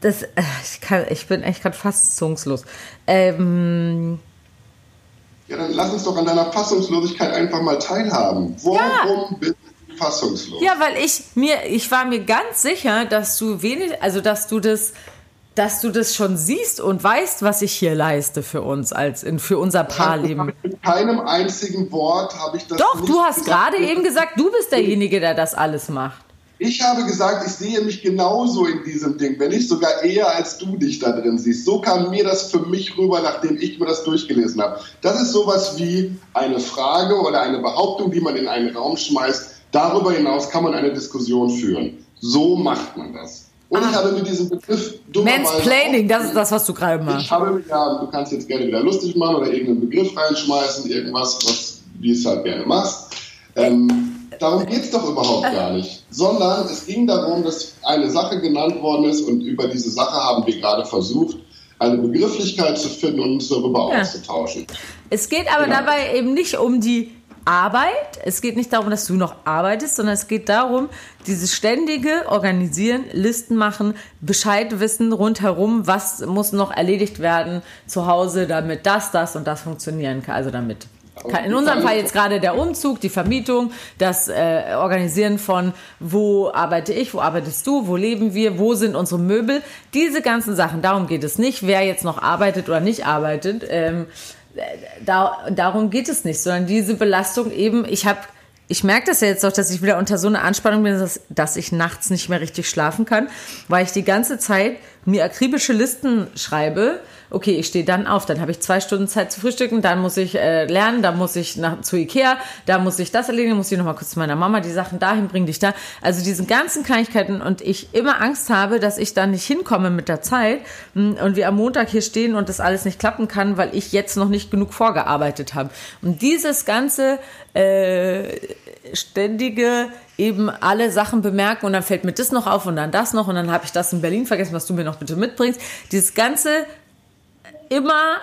das, 0.00 0.24
äh, 0.24 0.28
ich, 0.64 0.80
kann, 0.80 1.06
ich 1.10 1.28
bin 1.28 1.44
echt 1.44 1.62
gerade 1.62 1.76
fast 1.76 2.16
zungslos. 2.16 2.64
Ähm, 3.06 4.18
ja, 5.52 5.58
dann 5.58 5.72
lass 5.74 5.92
uns 5.92 6.04
doch 6.04 6.16
an 6.16 6.24
deiner 6.24 6.50
Fassungslosigkeit 6.50 7.32
einfach 7.32 7.60
mal 7.60 7.78
teilhaben. 7.78 8.56
Warum 8.62 8.78
ja. 8.78 9.36
bist 9.38 9.54
du 9.88 9.96
fassungslos? 9.96 10.62
Ja, 10.62 10.76
weil 10.78 11.04
ich 11.04 11.24
mir, 11.34 11.66
ich 11.68 11.90
war 11.90 12.06
mir 12.06 12.24
ganz 12.24 12.62
sicher, 12.62 13.04
dass 13.04 13.36
du 13.36 13.60
wenig, 13.60 14.02
also 14.02 14.20
dass 14.20 14.48
du 14.48 14.60
das 14.60 14.94
dass 15.54 15.82
du 15.82 15.90
das 15.90 16.14
schon 16.14 16.38
siehst 16.38 16.80
und 16.80 17.04
weißt, 17.04 17.42
was 17.42 17.60
ich 17.60 17.74
hier 17.74 17.94
leiste 17.94 18.42
für 18.42 18.62
uns 18.62 18.94
als 18.94 19.22
in, 19.22 19.38
für 19.38 19.58
unser 19.58 19.84
Paarleben. 19.84 20.54
Mit 20.62 20.82
keinem 20.82 21.20
einzigen 21.20 21.92
Wort 21.92 22.34
habe 22.38 22.56
ich 22.56 22.66
das. 22.66 22.78
Doch, 22.78 23.04
du 23.04 23.20
hast 23.20 23.44
gerade 23.44 23.76
eben 23.76 24.02
gesagt, 24.02 24.38
du 24.38 24.50
bist 24.50 24.72
derjenige, 24.72 25.20
der 25.20 25.34
das 25.34 25.54
alles 25.54 25.90
macht. 25.90 26.24
Ich 26.64 26.80
habe 26.80 27.04
gesagt, 27.04 27.44
ich 27.44 27.52
sehe 27.52 27.80
mich 27.80 28.02
genauso 28.02 28.66
in 28.66 28.84
diesem 28.84 29.18
Ding, 29.18 29.34
wenn 29.40 29.50
nicht 29.50 29.68
sogar 29.68 30.00
eher 30.04 30.32
als 30.32 30.58
du 30.58 30.76
dich 30.76 31.00
da 31.00 31.10
drin 31.10 31.36
siehst. 31.36 31.64
So 31.64 31.80
kam 31.80 32.10
mir 32.10 32.22
das 32.22 32.52
für 32.52 32.60
mich 32.60 32.96
rüber, 32.96 33.20
nachdem 33.20 33.60
ich 33.60 33.80
mir 33.80 33.86
das 33.86 34.04
durchgelesen 34.04 34.62
habe. 34.62 34.78
Das 35.00 35.20
ist 35.20 35.32
sowas 35.32 35.76
wie 35.76 36.14
eine 36.34 36.60
Frage 36.60 37.20
oder 37.20 37.40
eine 37.40 37.58
Behauptung, 37.58 38.12
die 38.12 38.20
man 38.20 38.36
in 38.36 38.46
einen 38.46 38.76
Raum 38.76 38.96
schmeißt. 38.96 39.56
Darüber 39.72 40.12
hinaus 40.12 40.50
kann 40.50 40.62
man 40.62 40.74
eine 40.74 40.92
Diskussion 40.92 41.50
führen. 41.50 41.98
So 42.20 42.54
macht 42.54 42.96
man 42.96 43.12
das. 43.12 43.46
Und 43.68 43.82
ah. 43.82 43.88
ich 43.90 43.96
habe 43.96 44.12
mit 44.12 44.28
diesem 44.28 44.48
Begriff 44.48 45.00
Mansplaining, 45.16 46.06
das 46.06 46.26
ist 46.26 46.36
das, 46.36 46.52
was 46.52 46.64
du 46.64 46.74
gerade 46.74 47.02
machst. 47.02 47.24
Ich 47.24 47.30
habe 47.32 47.60
ja, 47.68 47.98
du 47.98 48.06
kannst 48.06 48.30
jetzt 48.30 48.46
gerne 48.46 48.68
wieder 48.68 48.80
lustig 48.80 49.16
machen 49.16 49.34
oder 49.34 49.46
irgendeinen 49.46 49.80
Begriff 49.80 50.16
reinschmeißen, 50.16 50.88
irgendwas, 50.88 51.38
was, 51.44 51.80
wie 51.98 52.12
es 52.12 52.24
halt 52.24 52.44
gerne 52.44 52.64
machst. 52.66 53.08
Ähm, 53.56 54.21
darum 54.38 54.66
geht 54.66 54.84
es 54.84 54.90
doch 54.90 55.08
überhaupt 55.08 55.44
gar 55.44 55.72
nicht. 55.72 56.04
Sondern 56.10 56.66
es 56.66 56.86
ging 56.86 57.06
darum, 57.06 57.42
dass 57.42 57.74
eine 57.82 58.10
Sache 58.10 58.40
genannt 58.40 58.80
worden 58.82 59.04
ist 59.04 59.22
und 59.22 59.40
über 59.42 59.68
diese 59.68 59.90
Sache 59.90 60.14
haben 60.14 60.46
wir 60.46 60.60
gerade 60.60 60.84
versucht, 60.84 61.36
eine 61.78 61.98
Begrifflichkeit 61.98 62.78
zu 62.78 62.88
finden 62.88 63.20
und 63.20 63.32
uns 63.34 63.48
darüber 63.48 63.90
ja. 63.92 64.00
auszutauschen. 64.00 64.66
Es 65.10 65.28
geht 65.28 65.52
aber 65.52 65.64
genau. 65.64 65.78
dabei 65.78 66.16
eben 66.16 66.32
nicht 66.32 66.56
um 66.58 66.80
die 66.80 67.12
Arbeit. 67.44 68.20
Es 68.24 68.40
geht 68.40 68.56
nicht 68.56 68.72
darum, 68.72 68.90
dass 68.90 69.06
du 69.06 69.14
noch 69.14 69.34
arbeitest, 69.44 69.96
sondern 69.96 70.14
es 70.14 70.28
geht 70.28 70.48
darum, 70.48 70.88
dieses 71.26 71.54
ständige 71.54 72.28
Organisieren, 72.28 73.04
Listen 73.12 73.56
machen, 73.56 73.94
Bescheid 74.20 74.78
wissen 74.78 75.12
rundherum, 75.12 75.86
was 75.86 76.24
muss 76.24 76.52
noch 76.52 76.70
erledigt 76.70 77.18
werden 77.18 77.62
zu 77.86 78.06
Hause, 78.06 78.46
damit 78.46 78.86
das, 78.86 79.10
das 79.10 79.34
und 79.34 79.46
das 79.46 79.62
funktionieren 79.62 80.22
kann. 80.22 80.36
Also 80.36 80.50
damit 80.50 80.86
in 81.44 81.54
unserem 81.54 81.82
Fall 81.82 81.96
jetzt 81.96 82.12
gerade 82.12 82.40
der 82.40 82.56
Umzug, 82.56 83.00
die 83.00 83.08
Vermietung, 83.08 83.72
das 83.98 84.28
äh, 84.28 84.74
Organisieren 84.76 85.38
von, 85.38 85.72
wo 86.00 86.50
arbeite 86.52 86.92
ich, 86.92 87.14
wo 87.14 87.20
arbeitest 87.20 87.66
du, 87.66 87.86
wo 87.86 87.96
leben 87.96 88.34
wir, 88.34 88.58
wo 88.58 88.74
sind 88.74 88.96
unsere 88.96 89.20
Möbel. 89.20 89.62
Diese 89.94 90.22
ganzen 90.22 90.56
Sachen, 90.56 90.82
darum 90.82 91.06
geht 91.06 91.24
es 91.24 91.38
nicht, 91.38 91.66
wer 91.66 91.82
jetzt 91.82 92.04
noch 92.04 92.22
arbeitet 92.22 92.68
oder 92.68 92.80
nicht 92.80 93.06
arbeitet. 93.06 93.64
Ähm, 93.68 94.06
da, 95.04 95.38
darum 95.50 95.90
geht 95.90 96.08
es 96.08 96.24
nicht, 96.24 96.40
sondern 96.40 96.66
diese 96.66 96.94
Belastung 96.94 97.50
eben, 97.52 97.84
ich 97.88 98.06
habe 98.06 98.20
ich 98.68 98.84
merke 98.84 99.06
das 99.06 99.20
ja 99.20 99.28
jetzt 99.28 99.44
auch, 99.44 99.52
dass 99.52 99.70
ich 99.70 99.82
wieder 99.82 99.98
unter 99.98 100.16
so 100.16 100.28
einer 100.28 100.42
Anspannung 100.42 100.82
bin, 100.82 100.98
dass, 100.98 101.20
dass 101.28 101.56
ich 101.56 101.72
nachts 101.72 102.08
nicht 102.08 102.30
mehr 102.30 102.40
richtig 102.40 102.70
schlafen 102.70 103.04
kann, 103.04 103.28
weil 103.68 103.84
ich 103.84 103.92
die 103.92 104.04
ganze 104.04 104.38
Zeit 104.38 104.76
mir 105.04 105.24
akribische 105.24 105.74
Listen 105.74 106.28
schreibe. 106.36 107.00
Okay, 107.32 107.52
ich 107.52 107.66
stehe 107.66 107.84
dann 107.84 108.06
auf, 108.06 108.26
dann 108.26 108.40
habe 108.40 108.50
ich 108.50 108.60
zwei 108.60 108.80
Stunden 108.80 109.08
Zeit 109.08 109.32
zu 109.32 109.40
frühstücken, 109.40 109.80
dann 109.80 110.00
muss 110.00 110.18
ich 110.18 110.34
äh, 110.34 110.66
lernen, 110.66 111.02
dann 111.02 111.16
muss 111.16 111.34
ich 111.34 111.56
nach, 111.56 111.80
zu 111.80 111.96
Ikea, 111.96 112.36
da 112.66 112.78
muss 112.78 112.98
ich 112.98 113.10
das 113.10 113.28
erledigen, 113.28 113.56
muss 113.56 113.72
ich 113.72 113.78
nochmal 113.78 113.94
kurz 113.94 114.10
zu 114.10 114.18
meiner 114.18 114.36
Mama 114.36 114.60
die 114.60 114.70
Sachen 114.70 114.98
dahin 114.98 115.28
bringen, 115.28 115.46
dich 115.46 115.58
da. 115.58 115.72
Also 116.02 116.22
diese 116.22 116.44
ganzen 116.44 116.82
Kleinigkeiten 116.82 117.40
und 117.40 117.62
ich 117.62 117.94
immer 117.94 118.20
Angst 118.20 118.50
habe, 118.50 118.80
dass 118.80 118.98
ich 118.98 119.14
dann 119.14 119.30
nicht 119.30 119.46
hinkomme 119.46 119.88
mit 119.88 120.08
der 120.08 120.20
Zeit 120.20 120.60
hm, 120.94 121.14
und 121.14 121.36
wir 121.36 121.48
am 121.48 121.56
Montag 121.56 121.88
hier 121.88 122.02
stehen 122.02 122.34
und 122.34 122.50
das 122.50 122.60
alles 122.60 122.84
nicht 122.84 122.98
klappen 122.98 123.28
kann, 123.28 123.56
weil 123.56 123.74
ich 123.74 123.92
jetzt 123.92 124.16
noch 124.16 124.28
nicht 124.28 124.50
genug 124.50 124.74
vorgearbeitet 124.74 125.54
habe. 125.54 125.70
Und 126.02 126.20
dieses 126.20 126.66
ganze 126.66 127.18
äh, 127.54 128.24
ständige 128.92 129.86
eben 130.18 130.50
alle 130.50 130.90
Sachen 130.90 131.22
bemerken 131.22 131.66
und 131.66 131.72
dann 131.72 131.82
fällt 131.82 132.04
mir 132.04 132.12
das 132.12 132.32
noch 132.32 132.46
auf 132.46 132.66
und 132.66 132.76
dann 132.76 132.90
das 132.90 133.12
noch 133.12 133.28
und 133.28 133.34
dann 133.34 133.50
habe 133.50 133.64
ich 133.64 133.72
das 133.72 133.92
in 133.92 134.02
Berlin 134.02 134.26
vergessen, 134.26 134.52
was 134.52 134.66
du 134.66 134.74
mir 134.74 134.84
noch 134.84 134.96
bitte 134.96 135.16
mitbringst. 135.16 135.60
Dieses 135.90 136.14
ganze 136.14 136.66
immer 137.72 138.16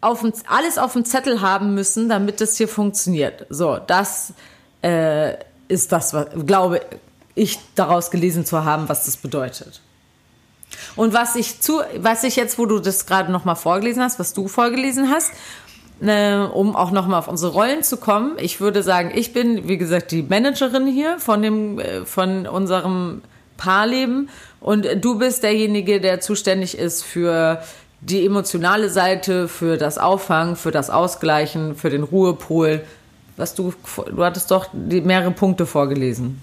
auf 0.00 0.20
dem, 0.20 0.32
alles 0.46 0.78
auf 0.78 0.92
dem 0.92 1.04
Zettel 1.04 1.40
haben 1.40 1.74
müssen, 1.74 2.08
damit 2.08 2.40
das 2.40 2.56
hier 2.56 2.68
funktioniert. 2.68 3.46
So, 3.50 3.78
das 3.78 4.34
äh, 4.82 5.34
ist 5.68 5.92
das, 5.92 6.12
was 6.12 6.26
glaube 6.46 6.80
ich 7.34 7.58
daraus 7.74 8.10
gelesen 8.10 8.44
zu 8.44 8.64
haben, 8.64 8.88
was 8.88 9.06
das 9.06 9.16
bedeutet. 9.16 9.80
Und 10.96 11.12
was 11.14 11.36
ich 11.36 11.60
zu, 11.60 11.80
was 11.98 12.24
ich 12.24 12.36
jetzt, 12.36 12.58
wo 12.58 12.66
du 12.66 12.78
das 12.78 13.06
gerade 13.06 13.30
noch 13.30 13.44
mal 13.44 13.54
vorgelesen 13.54 14.02
hast, 14.02 14.18
was 14.18 14.34
du 14.34 14.48
vorgelesen 14.48 15.10
hast, 15.10 15.32
äh, 16.00 16.36
um 16.36 16.74
auch 16.74 16.90
nochmal 16.90 17.20
auf 17.20 17.28
unsere 17.28 17.52
Rollen 17.52 17.82
zu 17.82 17.96
kommen. 17.96 18.32
Ich 18.38 18.60
würde 18.60 18.82
sagen, 18.82 19.12
ich 19.14 19.32
bin, 19.32 19.68
wie 19.68 19.78
gesagt, 19.78 20.10
die 20.10 20.22
Managerin 20.22 20.86
hier 20.86 21.18
von, 21.18 21.42
dem, 21.42 21.78
äh, 21.78 22.04
von 22.04 22.46
unserem 22.46 23.22
Paarleben 23.56 24.28
und 24.60 24.86
du 25.00 25.18
bist 25.18 25.42
derjenige, 25.42 26.00
der 26.00 26.20
zuständig 26.20 26.76
ist 26.76 27.04
für 27.04 27.62
die 28.02 28.26
emotionale 28.26 28.90
Seite, 28.90 29.48
für 29.48 29.76
das 29.76 29.96
Auffangen, 29.96 30.56
für 30.56 30.72
das 30.72 30.90
Ausgleichen, 30.90 31.76
für 31.76 31.88
den 31.88 32.02
Ruhepol. 32.02 32.82
Was 33.36 33.54
du, 33.54 33.72
du 34.14 34.24
hattest 34.24 34.50
doch 34.50 34.66
mehrere 34.72 35.30
Punkte 35.30 35.66
vorgelesen. 35.66 36.40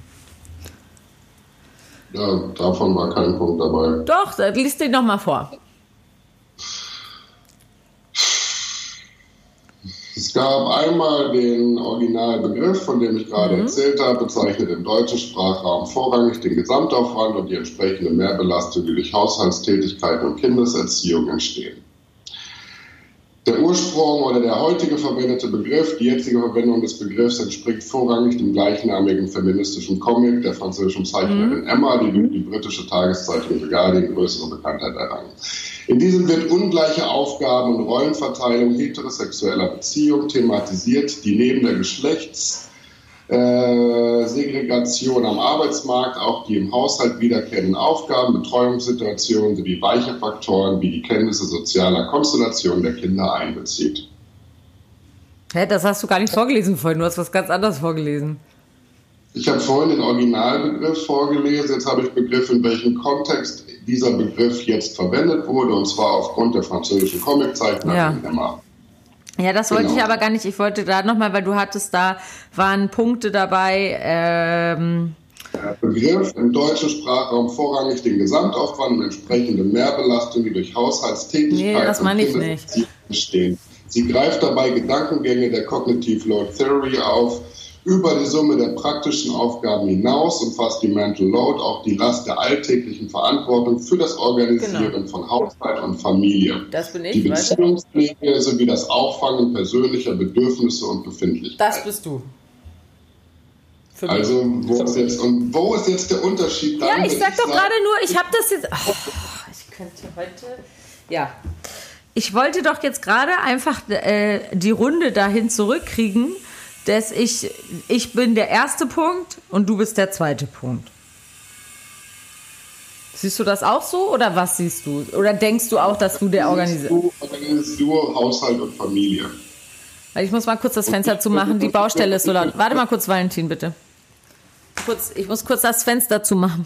Ja, 2.14 2.40
davon 2.58 2.96
war 2.96 3.14
kein 3.14 3.38
Punkt 3.38 3.62
dabei. 3.62 4.04
Doch, 4.06 4.56
liest 4.56 4.80
den 4.82 4.92
noch 4.92 5.04
mal 5.04 5.20
vor. 5.20 5.52
Es 10.16 10.34
gab 10.34 10.68
einmal 10.68 11.32
den 11.32 11.78
Originalbegriff, 11.78 12.84
von 12.84 13.00
dem 13.00 13.18
ich 13.18 13.28
gerade 13.28 13.56
mhm. 13.56 13.62
erzählt 13.62 14.00
habe, 14.02 14.26
bezeichnet 14.26 14.70
im 14.70 14.84
deutschen 14.84 15.18
Sprachraum 15.18 15.88
vorrangig 15.88 16.42
den 16.42 16.56
Gesamtaufwand 16.56 17.38
und 17.38 17.50
die 17.50 17.56
entsprechende 17.56 18.12
Mehrbelastung, 18.12 18.86
die 18.86 18.96
durch 18.96 19.14
Haushaltstätigkeiten 19.14 20.28
und 20.28 20.42
Kindeserziehung 20.42 21.30
entstehen. 21.30 21.82
Der 23.46 23.62
Ursprung 23.62 24.24
oder 24.24 24.42
der 24.42 24.60
heutige 24.60 24.98
verwendete 24.98 25.48
Begriff, 25.48 25.98
die 25.98 26.06
jetzige 26.06 26.40
Verwendung 26.40 26.82
des 26.82 27.00
Begriffs 27.00 27.40
entspricht 27.40 27.84
vorrangig 27.84 28.38
dem 28.38 28.52
gleichnamigen 28.54 29.28
feministischen 29.28 30.00
Comic 30.00 30.42
der 30.42 30.54
französischen 30.54 31.06
Zeichnerin 31.06 31.62
mhm. 31.62 31.68
Emma, 31.68 31.98
die 32.04 32.12
durch 32.12 32.32
die 32.32 32.40
britische 32.40 32.88
Tageszeitung 32.88 33.60
The 33.60 33.70
Guardian 33.70 34.14
größere 34.14 34.50
Bekanntheit 34.50 34.96
errang. 34.96 35.26
In 35.88 36.00
diesem 36.00 36.28
wird 36.28 36.52
ungleiche 36.52 37.08
Aufgaben 37.08 37.76
und 37.76 37.84
Rollenverteilung 37.86 38.76
heterosexueller 38.76 39.70
Beziehung 39.70 40.28
thematisiert, 40.28 41.24
die 41.24 41.36
neben 41.36 41.66
der 41.66 41.76
Geschlechtssegregation 41.76 42.69
äh, 43.30 45.26
am 45.26 45.40
Arbeitsmarkt 45.40 46.18
auch 46.18 46.46
die 46.48 46.58
im 46.58 46.72
Haushalt 46.72 47.20
wiederkehrenden 47.20 47.76
Aufgaben, 47.76 48.42
Betreuungssituationen 48.42 49.56
sowie 49.56 49.82
weiche 49.82 50.16
Faktoren 50.16 50.82
wie 50.82 50.92
die 50.92 51.02
Kenntnisse 51.02 51.46
sozialer 51.46 52.08
Konstellationen 52.08 52.84
der 52.84 52.96
Kinder 52.96 53.34
einbezieht. 53.34 54.08
Hä, 55.54 55.66
das 55.68 55.84
hast 55.84 56.04
du 56.04 56.08
gar 56.08 56.20
nicht 56.20 56.34
vorgelesen 56.34 56.78
vorhin, 56.78 57.00
du 57.00 57.06
hast 57.06 57.18
was 57.18 57.32
ganz 57.32 57.50
anderes 57.50 57.80
vorgelesen. 57.80 58.40
Ich 59.34 59.48
habe 59.48 59.60
vorhin 59.60 59.92
den 59.92 60.02
Originalbegriff 60.02 61.06
vorgelesen, 61.06 61.76
jetzt 61.76 61.88
habe 61.88 62.02
ich 62.02 62.12
begriffen, 62.12 62.58
in 62.58 62.64
welchem 62.64 62.96
Kontext 62.96 63.66
dieser 63.86 64.12
Begriff 64.12 64.64
jetzt 64.64 64.96
verwendet 64.96 65.48
wurde, 65.48 65.74
und 65.74 65.86
zwar 65.86 66.14
aufgrund 66.14 66.56
der 66.56 66.64
französischen 66.64 67.22
Comiczeichnerin 67.22 67.96
ja. 67.96 68.18
Emma. 68.24 68.62
Ja, 69.40 69.54
das 69.54 69.72
wollte 69.72 69.86
genau. 69.86 69.98
ich 69.98 70.04
aber 70.04 70.18
gar 70.18 70.30
nicht. 70.30 70.46
Ich 70.46 70.60
wollte 70.60 70.84
da 70.84 71.02
nochmal, 71.02 71.32
weil 71.32 71.44
du 71.44 71.56
hattest 71.56 71.94
da, 71.94 72.18
waren 72.56 72.90
Punkte 72.90 73.32
dabei. 73.32 73.98
Ähm 74.02 75.16
der 75.54 75.78
Begriff 75.82 76.34
im 76.36 76.54
deutschen 76.54 76.90
Sprachraum 76.90 77.50
vorrangig 77.50 78.04
den 78.04 78.20
Gesamtaufwand 78.20 78.98
und 78.98 79.04
entsprechende 79.04 79.64
Mehrbelastung, 79.64 80.44
die 80.44 80.54
durch 80.54 80.76
Haushaltstätigkeit 80.76 81.58
nee, 81.58 81.86
das 81.86 82.02
meine 82.02 82.24
ich 82.24 82.36
nicht. 82.36 82.88
entstehen. 83.08 83.58
Sie 83.88 84.08
greift 84.08 84.44
dabei 84.44 84.70
Gedankengänge 84.70 85.50
der 85.50 85.66
Cognitive 85.66 86.28
Load 86.30 86.52
Theory 86.56 87.00
auf, 87.00 87.42
über 87.90 88.14
die 88.16 88.26
Summe 88.26 88.56
der 88.56 88.70
praktischen 88.70 89.34
Aufgaben 89.34 89.88
hinaus 89.88 90.44
umfasst 90.44 90.84
die 90.84 90.90
Mental 90.90 91.26
Load 91.26 91.60
auch 91.60 91.84
die 91.84 91.96
Last 91.96 92.28
der 92.28 92.40
alltäglichen 92.40 93.10
Verantwortung 93.10 93.80
für 93.80 93.98
das 93.98 94.16
Organisieren 94.16 94.92
genau. 94.92 95.08
von 95.08 95.28
Haushalt 95.28 95.82
und 95.82 95.96
Familie. 95.96 96.68
Das 96.70 96.94
bin 96.94 97.04
ich. 97.06 97.14
Die 97.14 97.22
Beziehungspflege 97.28 98.40
sowie 98.42 98.68
das 98.68 98.88
Auffangen 98.90 99.54
persönlicher 99.54 100.14
Bedürfnisse 100.14 100.86
und 100.86 101.04
Befindlichkeiten. 101.04 101.58
Das 101.58 101.84
bist 101.84 102.06
du. 102.06 102.22
Also, 104.08 104.46
wo 104.46 104.84
ist, 104.84 104.96
jetzt, 104.96 105.20
und 105.20 105.54
wo 105.54 105.76
ist 105.76 105.90
jetzt 105.90 106.12
der 106.12 106.24
Unterschied? 106.24 106.80
ja, 106.80 107.04
ich 107.04 107.18
sag 107.18 107.36
doch 107.36 107.48
gerade 107.48 107.74
nur, 107.84 108.10
ich 108.10 108.16
habe 108.16 108.30
das 108.32 108.50
jetzt. 108.52 108.68
Oh, 108.72 108.94
ich 109.52 109.76
könnte 109.76 110.04
heute. 110.16 110.64
Ja. 111.10 111.32
Ich 112.14 112.34
wollte 112.34 112.62
doch 112.62 112.82
jetzt 112.82 113.02
gerade 113.02 113.32
einfach 113.44 113.90
äh, 113.90 114.40
die 114.54 114.72
Runde 114.72 115.12
dahin 115.12 115.50
zurückkriegen, 115.50 116.34
dass 116.90 117.12
ich, 117.12 117.52
ich 117.88 118.14
bin 118.14 118.34
der 118.34 118.50
erste 118.50 118.88
Punkt 118.88 119.38
und 119.50 119.70
du 119.70 119.78
bist 119.78 119.98
der 119.98 120.10
zweite 120.10 120.48
Punkt. 120.48 120.90
Siehst 123.14 123.38
du 123.38 123.44
das 123.44 123.62
auch 123.62 123.84
so 123.84 124.12
oder 124.12 124.36
was 124.36 124.58
siehst 124.58 124.88
du? 124.88 125.06
Oder 125.16 125.34
denkst 125.34 125.70
du 125.70 125.78
auch, 125.78 125.98
dass 125.98 126.18
du 126.18 126.30
der 126.30 126.50
organisierst? 126.50 126.90
Du 126.90 127.14
organisierst 127.20 127.80
du 127.80 128.16
Haushalt 128.16 128.60
und 128.60 128.76
Familie. 128.76 129.30
Ich 130.16 130.32
muss 130.32 130.48
mal 130.48 130.56
kurz 130.56 130.74
das 130.74 130.90
Fenster 130.90 131.20
zumachen. 131.20 131.60
Die 131.60 131.70
Baustelle 131.70 132.16
ist 132.16 132.24
so 132.24 132.32
laut. 132.32 132.58
Warte 132.58 132.76
mal 132.76 132.88
kurz, 132.88 133.08
Valentin, 133.08 133.48
bitte. 133.48 133.74
Kurz, 134.86 135.12
ich 135.14 135.28
muss 135.28 135.46
kurz 135.46 135.62
das 135.62 135.84
Fenster 135.84 136.24
zumachen. 136.24 136.66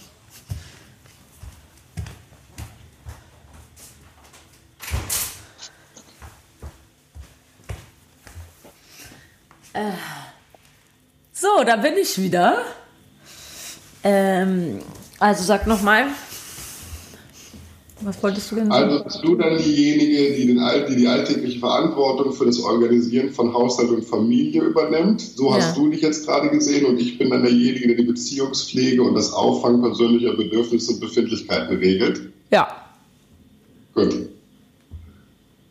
So, 11.34 11.64
da 11.66 11.76
bin 11.78 11.94
ich 12.02 12.22
wieder. 12.22 12.60
Ähm, 14.04 14.80
also 15.20 15.44
sag 15.44 15.68
nochmal. 15.68 16.08
Was 18.02 18.22
wolltest 18.22 18.52
du 18.52 18.56
denn 18.56 18.70
sagen? 18.70 18.92
Also 18.92 19.04
bist 19.04 19.24
du 19.24 19.36
dann 19.36 19.58
diejenige, 19.58 20.36
die, 20.36 20.48
den, 20.48 20.60
die 20.90 20.96
die 20.96 21.08
alltägliche 21.08 21.60
Verantwortung 21.60 22.34
für 22.34 22.46
das 22.46 22.60
Organisieren 22.60 23.32
von 23.32 23.54
Haushalt 23.54 23.90
und 23.90 24.04
Familie 24.04 24.62
übernimmt. 24.62 25.22
So 25.22 25.50
ja. 25.50 25.56
hast 25.56 25.78
du 25.78 25.90
dich 25.90 26.02
jetzt 26.02 26.26
gerade 26.26 26.50
gesehen 26.50 26.86
und 26.86 27.00
ich 27.00 27.18
bin 27.18 27.30
dann 27.30 27.44
derjenige, 27.44 27.88
der 27.88 27.98
die 27.98 28.04
Beziehungspflege 28.04 29.02
und 29.02 29.16
das 29.16 29.32
Auffangen 29.32 29.82
persönlicher 29.82 30.34
Bedürfnisse 30.34 30.94
und 30.94 31.00
Befindlichkeiten 31.00 31.78
regelt. 31.78 32.30
Ja. 32.52 32.68
Gut. 33.96 34.30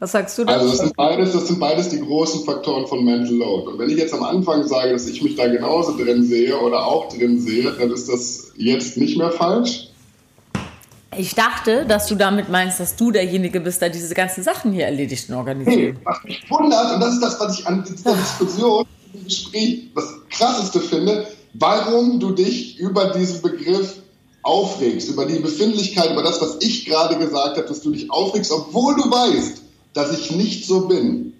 Was 0.03 0.11
sagst 0.11 0.37
du 0.37 0.45
dazu? 0.45 0.59
Also 0.59 0.69
das 0.69 0.79
sind, 0.79 0.97
beides, 0.97 1.33
das 1.33 1.47
sind 1.47 1.61
beides 1.61 1.89
die 1.91 2.01
großen 2.01 2.45
Faktoren 2.45 2.89
von 2.89 3.05
Mental 3.05 3.37
Load. 3.37 3.69
Und 3.69 3.79
wenn 3.79 3.89
ich 3.89 3.99
jetzt 3.99 4.13
am 4.13 4.25
Anfang 4.25 4.67
sage, 4.67 4.95
dass 4.95 5.07
ich 5.07 5.23
mich 5.23 5.37
da 5.37 5.47
genauso 5.47 5.97
drin 5.97 6.25
sehe 6.25 6.59
oder 6.59 6.85
auch 6.85 7.09
drin 7.09 7.41
sehe, 7.41 7.71
dann 7.71 7.93
ist 7.93 8.09
das 8.09 8.51
jetzt 8.57 8.97
nicht 8.97 9.17
mehr 9.17 9.31
falsch. 9.31 9.91
Ich 11.17 11.37
dachte, 11.37 11.87
dass 11.87 12.09
du 12.09 12.17
damit 12.17 12.49
meinst, 12.49 12.81
dass 12.81 12.97
du 12.97 13.13
derjenige 13.13 13.61
bist, 13.61 13.81
der 13.81 13.91
diese 13.91 14.13
ganzen 14.13 14.43
Sachen 14.43 14.73
hier 14.73 14.87
erledigt 14.87 15.31
und 15.31 15.37
organisiert. 15.37 15.95
Hey, 15.95 15.95
was 16.03 16.25
mich 16.25 16.51
wundert, 16.51 16.95
und 16.95 17.01
das 17.01 17.15
ist 17.15 17.23
das, 17.23 17.39
was 17.39 17.61
ich 17.61 17.67
an 17.69 17.85
dieser 17.89 18.17
Diskussion, 18.17 18.85
diesem 19.13 19.25
Gespräch 19.25 19.93
das 19.95 20.15
Krasseste 20.31 20.81
finde, 20.81 21.29
warum 21.55 22.19
du 22.19 22.33
dich 22.33 22.77
über 22.81 23.13
diesen 23.13 23.41
Begriff 23.41 24.03
aufregst, 24.43 25.11
über 25.11 25.27
die 25.27 25.39
Befindlichkeit, 25.39 26.11
über 26.11 26.25
das, 26.25 26.41
was 26.41 26.57
ich 26.59 26.87
gerade 26.87 27.17
gesagt 27.19 27.57
habe, 27.57 27.69
dass 27.69 27.83
du 27.83 27.93
dich 27.93 28.11
aufregst, 28.11 28.51
obwohl 28.51 28.97
du 28.97 29.09
weißt, 29.09 29.62
dass 29.95 30.19
ich 30.19 30.31
nicht 30.31 30.67
so 30.67 30.89
bin. 30.89 31.35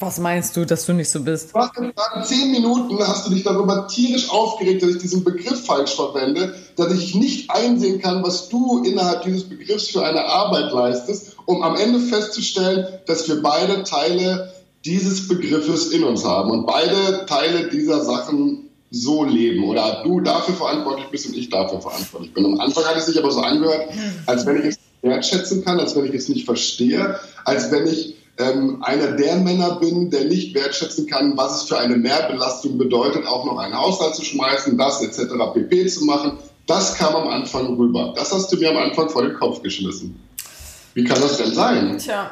Was 0.00 0.18
meinst 0.18 0.56
du, 0.56 0.64
dass 0.64 0.86
du 0.86 0.94
nicht 0.94 1.10
so 1.10 1.22
bist? 1.22 1.54
Du 1.54 1.58
hast 1.58 1.74
gerade 1.74 1.92
zehn 2.24 2.50
Minuten 2.52 2.98
hast 3.06 3.26
du 3.26 3.34
dich 3.34 3.42
darüber 3.44 3.86
tierisch 3.86 4.30
aufgeregt, 4.30 4.82
dass 4.82 4.92
ich 4.92 4.98
diesen 4.98 5.24
Begriff 5.24 5.66
falsch 5.66 5.94
verwende, 5.94 6.54
dass 6.76 6.90
ich 6.94 7.14
nicht 7.14 7.50
einsehen 7.50 8.00
kann, 8.00 8.22
was 8.22 8.48
du 8.48 8.82
innerhalb 8.82 9.24
dieses 9.24 9.46
Begriffs 9.46 9.88
für 9.88 10.02
eine 10.02 10.24
Arbeit 10.24 10.72
leistest, 10.72 11.36
um 11.44 11.62
am 11.62 11.76
Ende 11.76 12.00
festzustellen, 12.00 12.86
dass 13.06 13.28
wir 13.28 13.42
beide 13.42 13.84
Teile 13.84 14.54
dieses 14.86 15.28
Begriffes 15.28 15.88
in 15.88 16.02
uns 16.02 16.24
haben 16.24 16.50
und 16.50 16.64
beide 16.64 17.26
Teile 17.26 17.68
dieser 17.68 18.02
Sachen 18.02 18.70
so 18.90 19.24
leben 19.24 19.64
oder 19.64 20.02
du 20.02 20.20
dafür 20.20 20.54
verantwortlich 20.54 21.08
bist 21.08 21.26
und 21.26 21.36
ich 21.36 21.50
dafür 21.50 21.80
verantwortlich 21.80 22.32
bin. 22.32 22.46
Am 22.46 22.58
Anfang 22.58 22.84
hat 22.84 22.96
es 22.96 23.04
sich 23.06 23.18
aber 23.18 23.30
so 23.30 23.40
angehört, 23.40 23.90
als 24.24 24.46
wenn 24.46 24.56
ich 24.56 24.64
es 24.64 24.78
wertschätzen 25.02 25.64
kann, 25.64 25.80
als 25.80 25.96
wenn 25.96 26.04
ich 26.04 26.14
es 26.14 26.28
nicht 26.28 26.44
verstehe, 26.44 27.18
als 27.44 27.70
wenn 27.70 27.86
ich 27.86 28.16
ähm, 28.38 28.82
einer 28.82 29.12
der 29.12 29.36
Männer 29.36 29.78
bin, 29.80 30.10
der 30.10 30.24
nicht 30.24 30.54
wertschätzen 30.54 31.06
kann, 31.06 31.36
was 31.36 31.62
es 31.62 31.68
für 31.68 31.78
eine 31.78 31.96
Mehrbelastung 31.96 32.78
bedeutet, 32.78 33.26
auch 33.26 33.44
noch 33.44 33.58
einen 33.58 33.76
Haushalt 33.76 34.14
zu 34.14 34.24
schmeißen, 34.24 34.76
das 34.78 35.02
etc. 35.02 35.32
pp. 35.54 35.86
zu 35.86 36.04
machen. 36.04 36.38
Das 36.66 36.96
kam 36.96 37.14
am 37.14 37.28
Anfang 37.28 37.76
rüber. 37.76 38.12
Das 38.16 38.32
hast 38.32 38.52
du 38.52 38.56
mir 38.56 38.70
am 38.70 38.76
Anfang 38.76 39.10
vor 39.10 39.22
den 39.22 39.34
Kopf 39.34 39.62
geschmissen. 39.62 40.18
Wie 40.94 41.04
kann 41.04 41.20
das 41.20 41.36
denn 41.36 41.52
sein? 41.52 41.98
Tja. 41.98 42.30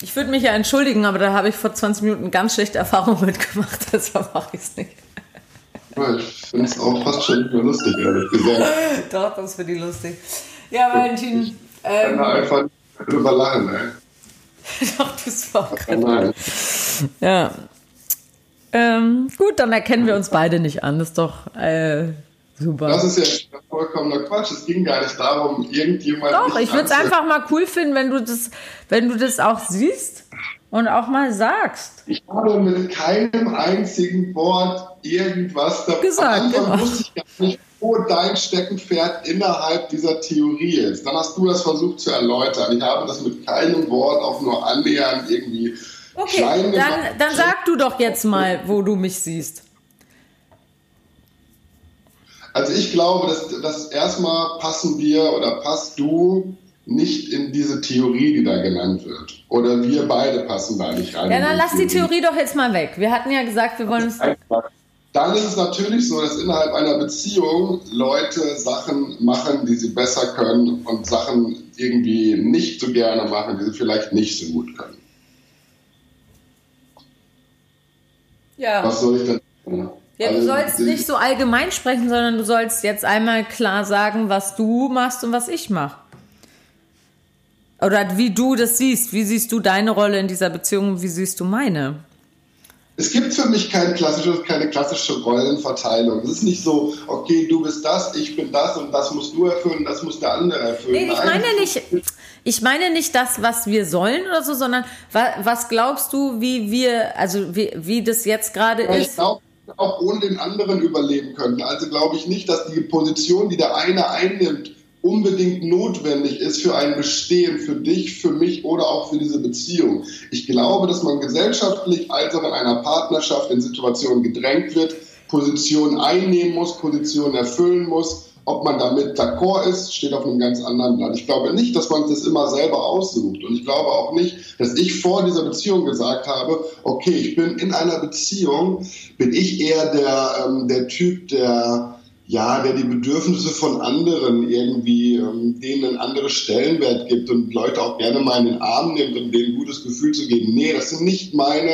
Ich 0.00 0.16
würde 0.16 0.30
mich 0.30 0.42
ja 0.42 0.52
entschuldigen, 0.52 1.04
aber 1.04 1.18
da 1.18 1.32
habe 1.32 1.50
ich 1.50 1.54
vor 1.54 1.74
20 1.74 2.04
Minuten 2.04 2.30
ganz 2.30 2.54
schlechte 2.54 2.78
Erfahrungen 2.78 3.26
mitgemacht, 3.26 3.80
deshalb 3.92 4.32
mache 4.32 4.50
ich 4.52 4.60
es 4.60 4.76
nicht. 4.76 4.90
Ja, 5.96 6.16
ich 6.16 6.24
finde 6.24 6.64
es 6.64 6.78
auch 6.80 7.04
fast 7.04 7.24
schon 7.24 7.42
nicht 7.42 7.52
mehr 7.52 7.62
lustig, 7.62 7.94
ehrlich 7.98 8.30
gesagt. 8.30 8.62
Doch, 9.12 9.36
das 9.36 9.54
finde 9.54 9.74
ich 9.74 9.80
lustig. 9.80 10.16
Ja, 10.70 10.92
Valentin. 10.92 11.56
Ähm, 11.84 12.20
einfach 12.20 12.64
drüber 13.06 13.32
lachen, 13.32 13.74
ey. 13.74 14.88
Doch, 14.98 15.12
das 15.24 15.52
war 15.54 15.72
auch 15.72 15.74
gerade. 15.74 16.34
Ja. 17.20 17.50
Ähm, 18.72 19.28
gut, 19.36 19.60
dann 19.60 19.72
erkennen 19.72 20.06
wir 20.06 20.16
uns 20.16 20.30
beide 20.30 20.58
nicht 20.58 20.82
an. 20.82 20.98
Das 20.98 21.08
ist 21.08 21.18
doch 21.18 21.54
äh, 21.54 22.08
super. 22.58 22.88
Das 22.88 23.04
ist 23.04 23.18
ja 23.52 23.58
vollkommener 23.68 24.24
Quatsch. 24.24 24.50
Es 24.50 24.66
ging 24.66 24.84
gar 24.84 25.02
nicht 25.02 25.18
darum, 25.18 25.68
irgendjemand. 25.70 26.32
Doch, 26.32 26.58
ich 26.58 26.72
würde 26.72 26.86
es 26.86 26.90
einfach 26.90 27.24
mal 27.24 27.44
cool 27.50 27.66
finden, 27.66 27.94
wenn 27.94 28.10
du 28.10 28.20
das, 28.20 28.50
wenn 28.88 29.08
du 29.08 29.16
das 29.16 29.38
auch 29.38 29.60
siehst 29.60 30.24
und 30.70 30.88
auch 30.88 31.06
mal 31.06 31.32
sagst. 31.32 32.02
Ich 32.06 32.22
habe 32.26 32.58
mit 32.58 32.90
keinem 32.90 33.54
einzigen 33.54 34.34
Wort 34.34 34.98
irgendwas 35.02 35.86
da 35.86 35.94
gesagt. 36.00 36.40
Am 36.40 36.44
Anfang 36.46 36.64
genau. 36.64 36.80
wusste 36.80 37.02
ich 37.02 37.14
gar 37.14 37.24
nicht, 37.38 37.60
wo 37.84 37.98
dein 38.08 38.34
Steckenpferd 38.34 39.28
innerhalb 39.28 39.90
dieser 39.90 40.20
Theorie 40.20 40.78
ist. 40.78 41.04
Dann 41.06 41.14
hast 41.14 41.36
du 41.36 41.46
das 41.46 41.62
versucht 41.62 42.00
zu 42.00 42.10
erläutern. 42.10 42.76
Ich 42.76 42.82
habe 42.82 43.06
das 43.06 43.20
mit 43.20 43.46
keinem 43.46 43.90
Wort 43.90 44.22
auch 44.22 44.40
nur 44.40 44.66
annähernd 44.66 45.30
irgendwie 45.30 45.74
Okay, 46.14 46.70
dann, 46.72 47.18
dann 47.18 47.34
sag 47.34 47.64
du 47.66 47.76
doch 47.76 47.98
jetzt 47.98 48.24
mal, 48.24 48.60
wo 48.66 48.82
du 48.82 48.94
mich 48.94 49.18
siehst. 49.18 49.64
Also 52.52 52.72
ich 52.72 52.92
glaube, 52.92 53.26
dass, 53.26 53.60
dass 53.60 53.88
erstmal 53.88 54.58
passen 54.60 54.98
wir 54.98 55.32
oder 55.32 55.60
passt 55.60 55.98
du 55.98 56.56
nicht 56.86 57.32
in 57.32 57.52
diese 57.52 57.80
Theorie, 57.80 58.34
die 58.34 58.44
da 58.44 58.62
genannt 58.62 59.04
wird. 59.04 59.42
Oder 59.48 59.82
wir 59.82 60.06
beide 60.06 60.44
passen 60.44 60.78
da 60.78 60.92
nicht 60.92 61.16
rein. 61.16 61.32
Ja, 61.32 61.40
dann 61.40 61.56
lass 61.56 61.70
Theorie. 61.70 61.86
die 61.86 61.94
Theorie 61.94 62.20
doch 62.20 62.36
jetzt 62.36 62.54
mal 62.54 62.72
weg. 62.72 62.92
Wir 62.96 63.10
hatten 63.10 63.32
ja 63.32 63.42
gesagt, 63.42 63.80
wir 63.80 63.88
wollen 63.88 64.06
es. 64.06 64.20
Dann 65.14 65.36
ist 65.36 65.44
es 65.44 65.56
natürlich 65.56 66.08
so, 66.08 66.20
dass 66.20 66.38
innerhalb 66.38 66.74
einer 66.74 66.98
Beziehung 66.98 67.80
Leute 67.92 68.58
Sachen 68.58 69.16
machen, 69.24 69.64
die 69.64 69.76
sie 69.76 69.90
besser 69.90 70.34
können 70.34 70.82
und 70.84 71.06
Sachen 71.06 71.70
irgendwie 71.76 72.34
nicht 72.34 72.80
so 72.80 72.92
gerne 72.92 73.30
machen, 73.30 73.56
die 73.56 73.64
sie 73.66 73.72
vielleicht 73.72 74.12
nicht 74.12 74.44
so 74.44 74.52
gut 74.52 74.76
können. 74.76 74.98
Ja. 78.56 78.82
Was 78.82 79.00
soll 79.00 79.20
ich 79.20 79.24
denn 79.24 79.40
sagen? 79.64 79.90
Ja, 80.18 80.30
du 80.30 80.34
also, 80.34 80.48
sollst 80.48 80.80
nicht 80.80 81.06
so 81.06 81.14
allgemein 81.14 81.70
sprechen, 81.70 82.08
sondern 82.08 82.36
du 82.36 82.44
sollst 82.44 82.82
jetzt 82.82 83.04
einmal 83.04 83.44
klar 83.44 83.84
sagen, 83.84 84.28
was 84.28 84.56
du 84.56 84.88
machst 84.88 85.22
und 85.22 85.30
was 85.30 85.46
ich 85.46 85.70
mache. 85.70 85.96
Oder 87.80 88.16
wie 88.16 88.30
du 88.30 88.56
das 88.56 88.78
siehst. 88.78 89.12
Wie 89.12 89.22
siehst 89.22 89.52
du 89.52 89.60
deine 89.60 89.92
Rolle 89.92 90.18
in 90.18 90.26
dieser 90.26 90.50
Beziehung 90.50 90.88
und 90.88 91.02
wie 91.02 91.08
siehst 91.08 91.38
du 91.38 91.44
meine? 91.44 92.00
Es 92.96 93.10
gibt 93.10 93.34
für 93.34 93.48
mich 93.48 93.70
kein 93.70 93.94
klassisches, 93.94 94.44
keine 94.44 94.70
klassische 94.70 95.20
Rollenverteilung. 95.22 96.20
Es 96.20 96.30
ist 96.30 96.42
nicht 96.44 96.62
so, 96.62 96.94
okay, 97.08 97.48
du 97.48 97.62
bist 97.62 97.84
das, 97.84 98.14
ich 98.14 98.36
bin 98.36 98.52
das 98.52 98.76
und 98.76 98.92
das 98.92 99.10
musst 99.12 99.34
du 99.34 99.46
erfüllen, 99.46 99.84
das 99.84 100.02
muss 100.04 100.20
der 100.20 100.34
andere 100.34 100.60
erfüllen. 100.60 100.92
Nee, 100.92 101.12
ich 101.12 101.24
meine 101.24 101.44
nicht, 101.58 101.82
ich 102.44 102.62
meine 102.62 102.90
nicht 102.92 103.12
das, 103.12 103.42
was 103.42 103.66
wir 103.66 103.84
sollen 103.84 104.22
oder 104.28 104.44
so, 104.44 104.54
sondern 104.54 104.84
was 105.10 105.68
glaubst 105.68 106.12
du, 106.12 106.40
wie 106.40 106.70
wir, 106.70 107.18
also 107.18 107.56
wie, 107.56 107.72
wie 107.74 108.04
das 108.04 108.24
jetzt 108.26 108.54
gerade 108.54 108.84
ist? 108.84 109.08
Ich 109.08 109.14
glaube, 109.14 109.40
auch 109.76 110.00
ohne 110.00 110.20
den 110.20 110.38
anderen 110.38 110.80
überleben 110.80 111.34
könnten. 111.34 111.62
Also 111.62 111.88
glaube 111.88 112.14
ich 112.14 112.28
nicht, 112.28 112.48
dass 112.48 112.66
die 112.66 112.80
Position, 112.82 113.48
die 113.48 113.56
der 113.56 113.74
eine 113.74 114.08
einnimmt, 114.08 114.70
unbedingt 115.04 115.62
notwendig 115.62 116.40
ist 116.40 116.62
für 116.62 116.74
ein 116.74 116.96
Bestehen, 116.96 117.58
für 117.58 117.74
dich, 117.74 118.20
für 118.20 118.30
mich 118.30 118.64
oder 118.64 118.86
auch 118.86 119.10
für 119.10 119.18
diese 119.18 119.38
Beziehung. 119.38 120.04
Ich 120.30 120.46
glaube, 120.46 120.86
dass 120.86 121.02
man 121.02 121.20
gesellschaftlich 121.20 122.10
als 122.10 122.34
auch 122.34 122.42
in 122.42 122.52
einer 122.52 122.76
Partnerschaft 122.76 123.50
in 123.50 123.60
Situationen 123.60 124.22
gedrängt 124.22 124.74
wird, 124.74 124.96
Positionen 125.28 126.00
einnehmen 126.00 126.54
muss, 126.54 126.78
Positionen 126.78 127.34
erfüllen 127.34 127.86
muss. 127.86 128.30
Ob 128.46 128.64
man 128.64 128.78
damit 128.78 129.18
d'accord 129.18 129.66
ist, 129.68 129.94
steht 129.94 130.14
auf 130.14 130.24
einem 130.24 130.38
ganz 130.38 130.62
anderen 130.64 130.96
Blatt. 130.96 131.16
Ich 131.16 131.26
glaube 131.26 131.52
nicht, 131.52 131.76
dass 131.76 131.90
man 131.90 132.08
das 132.08 132.24
immer 132.24 132.48
selber 132.48 132.82
aussucht. 132.82 133.44
Und 133.44 133.54
ich 133.54 133.64
glaube 133.64 133.88
auch 133.88 134.14
nicht, 134.14 134.58
dass 134.58 134.74
ich 134.74 135.00
vor 135.00 135.24
dieser 135.24 135.44
Beziehung 135.44 135.84
gesagt 135.84 136.26
habe, 136.26 136.64
okay, 136.82 137.12
ich 137.12 137.36
bin 137.36 137.58
in 137.58 137.74
einer 137.74 137.98
Beziehung, 137.98 138.86
bin 139.18 139.34
ich 139.34 139.60
eher 139.60 139.92
der, 139.92 140.46
ähm, 140.46 140.68
der 140.68 140.88
Typ, 140.88 141.28
der 141.28 141.94
ja, 142.26 142.62
der 142.62 142.72
die 142.72 142.84
Bedürfnisse 142.84 143.50
von 143.50 143.80
anderen 143.80 144.48
irgendwie, 144.48 145.16
ähm, 145.16 145.60
denen 145.60 145.84
einen 145.84 145.98
anderen 145.98 146.30
Stellenwert 146.30 147.08
gibt 147.08 147.28
und 147.28 147.52
Leute 147.52 147.82
auch 147.82 147.98
gerne 147.98 148.20
mal 148.20 148.38
in 148.40 148.46
den 148.46 148.62
Arm 148.62 148.94
nimmt, 148.94 149.16
um 149.16 149.30
denen 149.30 149.52
ein 149.52 149.58
gutes 149.58 149.84
Gefühl 149.84 150.12
zu 150.12 150.26
geben. 150.26 150.54
Nee, 150.54 150.72
das 150.72 150.90
sind 150.90 151.02
nicht 151.02 151.34
meine, 151.34 151.70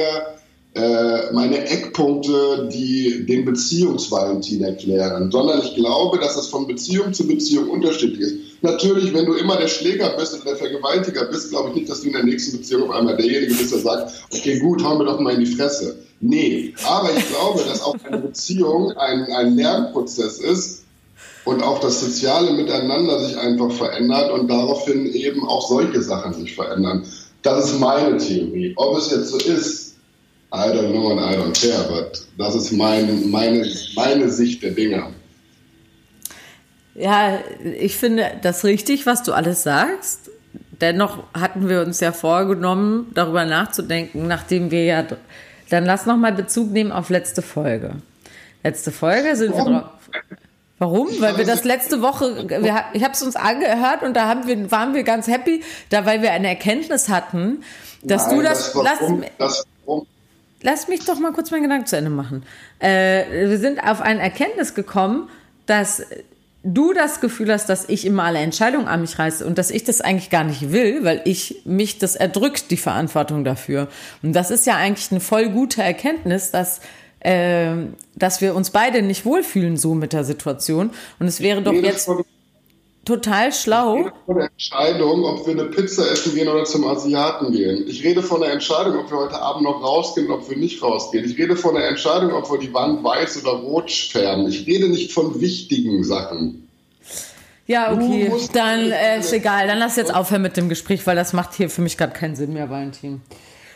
äh, 0.74 1.32
meine 1.32 1.68
Eckpunkte, 1.68 2.68
die 2.72 3.26
den 3.26 3.44
Beziehungsvalentin 3.44 4.64
erklären, 4.64 5.30
sondern 5.30 5.62
ich 5.62 5.74
glaube, 5.76 6.18
dass 6.18 6.34
das 6.34 6.48
von 6.48 6.66
Beziehung 6.66 7.12
zu 7.12 7.28
Beziehung 7.28 7.70
unterschiedlich 7.70 8.20
ist. 8.20 8.49
Natürlich, 8.62 9.14
wenn 9.14 9.24
du 9.24 9.34
immer 9.34 9.56
der 9.56 9.68
Schläger 9.68 10.10
bist 10.16 10.34
oder 10.34 10.44
der 10.44 10.56
Vergewaltiger 10.56 11.24
bist, 11.26 11.50
glaube 11.50 11.70
ich 11.70 11.74
nicht, 11.76 11.90
dass 11.90 12.02
du 12.02 12.08
in 12.08 12.12
der 12.12 12.24
nächsten 12.24 12.58
Beziehung 12.58 12.90
auf 12.90 12.96
einmal 12.96 13.16
derjenige 13.16 13.54
bist, 13.54 13.72
der 13.72 13.80
sagt, 13.80 14.12
okay, 14.32 14.58
gut, 14.58 14.84
hau 14.84 14.98
mir 14.98 15.06
doch 15.06 15.18
mal 15.20 15.34
in 15.34 15.40
die 15.40 15.54
Fresse. 15.54 15.96
Nee, 16.20 16.74
aber 16.84 17.10
ich 17.16 17.28
glaube, 17.28 17.64
dass 17.64 17.82
auch 17.82 17.96
eine 18.04 18.18
Beziehung 18.18 18.92
ein, 18.92 19.24
ein 19.32 19.56
Lernprozess 19.56 20.38
ist 20.38 20.84
und 21.44 21.62
auch 21.62 21.80
das 21.80 22.00
soziale 22.00 22.52
Miteinander 22.52 23.18
sich 23.20 23.38
einfach 23.38 23.72
verändert 23.72 24.30
und 24.30 24.48
daraufhin 24.48 25.06
eben 25.14 25.48
auch 25.48 25.66
solche 25.66 26.02
Sachen 26.02 26.34
sich 26.34 26.54
verändern. 26.54 27.06
Das 27.42 27.70
ist 27.70 27.80
meine 27.80 28.18
Theorie. 28.18 28.74
Ob 28.76 28.98
es 28.98 29.10
jetzt 29.10 29.28
so 29.30 29.38
ist, 29.38 29.94
I 30.52 30.68
don't 30.68 30.90
know 30.90 31.10
and 31.10 31.20
I 31.20 31.38
don't 31.38 31.58
care, 31.58 31.88
but 31.88 32.26
das 32.36 32.54
ist 32.54 32.72
mein, 32.72 33.30
meine, 33.30 33.66
meine 33.94 34.30
Sicht 34.30 34.62
der 34.62 34.72
Dinge. 34.72 35.06
Ja, 37.00 37.38
ich 37.62 37.96
finde 37.96 38.30
das 38.42 38.64
richtig, 38.64 39.06
was 39.06 39.22
du 39.22 39.32
alles 39.32 39.62
sagst. 39.62 40.30
Dennoch 40.80 41.22
hatten 41.32 41.68
wir 41.68 41.80
uns 41.80 42.00
ja 42.00 42.12
vorgenommen, 42.12 43.10
darüber 43.14 43.46
nachzudenken, 43.46 44.26
nachdem 44.26 44.70
wir 44.70 44.84
ja 44.84 45.04
dann 45.70 45.84
lass 45.86 46.04
noch 46.04 46.16
mal 46.16 46.32
Bezug 46.32 46.70
nehmen 46.70 46.92
auf 46.92 47.08
letzte 47.08 47.42
Folge. 47.42 47.94
Letzte 48.62 48.92
Folge 48.92 49.34
sind 49.36 49.54
Warum? 49.54 49.72
wir 49.72 49.80
drauf. 49.80 49.90
Warum? 50.78 51.08
Weil 51.20 51.38
wir 51.38 51.44
das 51.44 51.64
letzte 51.64 52.02
Woche, 52.02 52.48
wir, 52.48 52.84
ich 52.92 53.04
habe 53.04 53.12
es 53.12 53.22
uns 53.22 53.36
angehört 53.36 54.02
und 54.02 54.14
da 54.14 54.26
haben 54.26 54.46
wir, 54.46 54.70
waren 54.70 54.94
wir 54.94 55.02
ganz 55.02 55.26
happy, 55.26 55.62
da 55.90 56.04
weil 56.06 56.22
wir 56.22 56.32
eine 56.32 56.48
Erkenntnis 56.48 57.08
hatten, 57.08 57.62
dass 58.02 58.26
Nein, 58.26 58.36
du 58.36 58.42
das, 58.42 58.72
das, 58.72 58.82
lass, 58.82 58.98
das 59.38 59.66
warum? 59.84 60.06
lass 60.62 60.88
mich 60.88 61.04
doch 61.04 61.18
mal 61.18 61.32
kurz 61.32 61.50
meinen 61.50 61.62
Gedanken 61.62 61.86
zu 61.86 61.96
Ende 61.96 62.10
machen. 62.10 62.44
Äh, 62.78 63.48
wir 63.48 63.58
sind 63.58 63.82
auf 63.82 64.00
eine 64.00 64.20
Erkenntnis 64.20 64.74
gekommen, 64.74 65.28
dass 65.66 66.02
du 66.62 66.92
das 66.92 67.20
Gefühl 67.20 67.52
hast, 67.52 67.68
dass 67.68 67.88
ich 67.88 68.04
immer 68.04 68.24
alle 68.24 68.38
Entscheidungen 68.38 68.86
an 68.86 69.00
mich 69.00 69.18
reiße 69.18 69.46
und 69.46 69.56
dass 69.58 69.70
ich 69.70 69.84
das 69.84 70.00
eigentlich 70.00 70.30
gar 70.30 70.44
nicht 70.44 70.72
will, 70.72 71.04
weil 71.04 71.22
ich 71.24 71.62
mich 71.64 71.98
das 71.98 72.16
erdrückt, 72.16 72.70
die 72.70 72.76
Verantwortung 72.76 73.44
dafür. 73.44 73.88
Und 74.22 74.34
das 74.34 74.50
ist 74.50 74.66
ja 74.66 74.76
eigentlich 74.76 75.10
eine 75.10 75.20
voll 75.20 75.48
gute 75.48 75.82
Erkenntnis, 75.82 76.50
dass 76.50 76.80
äh, 77.20 77.74
dass 78.16 78.40
wir 78.40 78.54
uns 78.54 78.70
beide 78.70 79.02
nicht 79.02 79.26
wohlfühlen 79.26 79.76
so 79.76 79.94
mit 79.94 80.12
der 80.12 80.24
Situation. 80.24 80.90
Und 81.18 81.26
es 81.26 81.40
wäre 81.40 81.62
doch 81.62 81.74
jetzt 81.74 82.08
total 83.10 83.52
schlau. 83.52 83.96
Ich 83.96 84.04
rede 84.04 84.12
von 84.26 84.36
der 84.36 84.50
Entscheidung, 84.50 85.24
ob 85.24 85.46
wir 85.46 85.52
eine 85.52 85.64
Pizza 85.64 86.10
essen 86.10 86.34
gehen 86.34 86.48
oder 86.48 86.64
zum 86.64 86.86
Asiaten 86.86 87.52
gehen. 87.52 87.84
Ich 87.88 88.04
rede 88.04 88.22
von 88.22 88.40
der 88.40 88.52
Entscheidung, 88.52 88.98
ob 88.98 89.10
wir 89.10 89.18
heute 89.18 89.40
Abend 89.40 89.64
noch 89.64 89.82
rausgehen 89.82 90.28
oder 90.28 90.36
ob 90.36 90.48
wir 90.48 90.56
nicht 90.56 90.82
rausgehen. 90.82 91.24
Ich 91.24 91.36
rede 91.36 91.56
von 91.56 91.74
der 91.74 91.88
Entscheidung, 91.88 92.32
ob 92.32 92.50
wir 92.50 92.58
die 92.58 92.72
Wand 92.72 93.02
weiß 93.02 93.42
oder 93.42 93.58
rot 93.58 93.90
färben. 93.90 94.48
Ich 94.48 94.66
rede 94.66 94.88
nicht 94.88 95.12
von 95.12 95.40
wichtigen 95.40 96.04
Sachen. 96.04 96.68
Ja, 97.66 97.92
okay, 97.92 98.32
dann 98.52 98.90
äh, 98.90 99.20
ist 99.20 99.32
egal. 99.32 99.68
Dann 99.68 99.78
lass 99.78 99.96
jetzt 99.96 100.12
aufhören 100.12 100.42
mit 100.42 100.56
dem 100.56 100.68
Gespräch, 100.68 101.06
weil 101.06 101.14
das 101.14 101.32
macht 101.32 101.54
hier 101.54 101.70
für 101.70 101.82
mich 101.82 101.96
gerade 101.96 102.12
keinen 102.12 102.34
Sinn 102.34 102.52
mehr, 102.52 102.68
Valentin. 102.68 103.20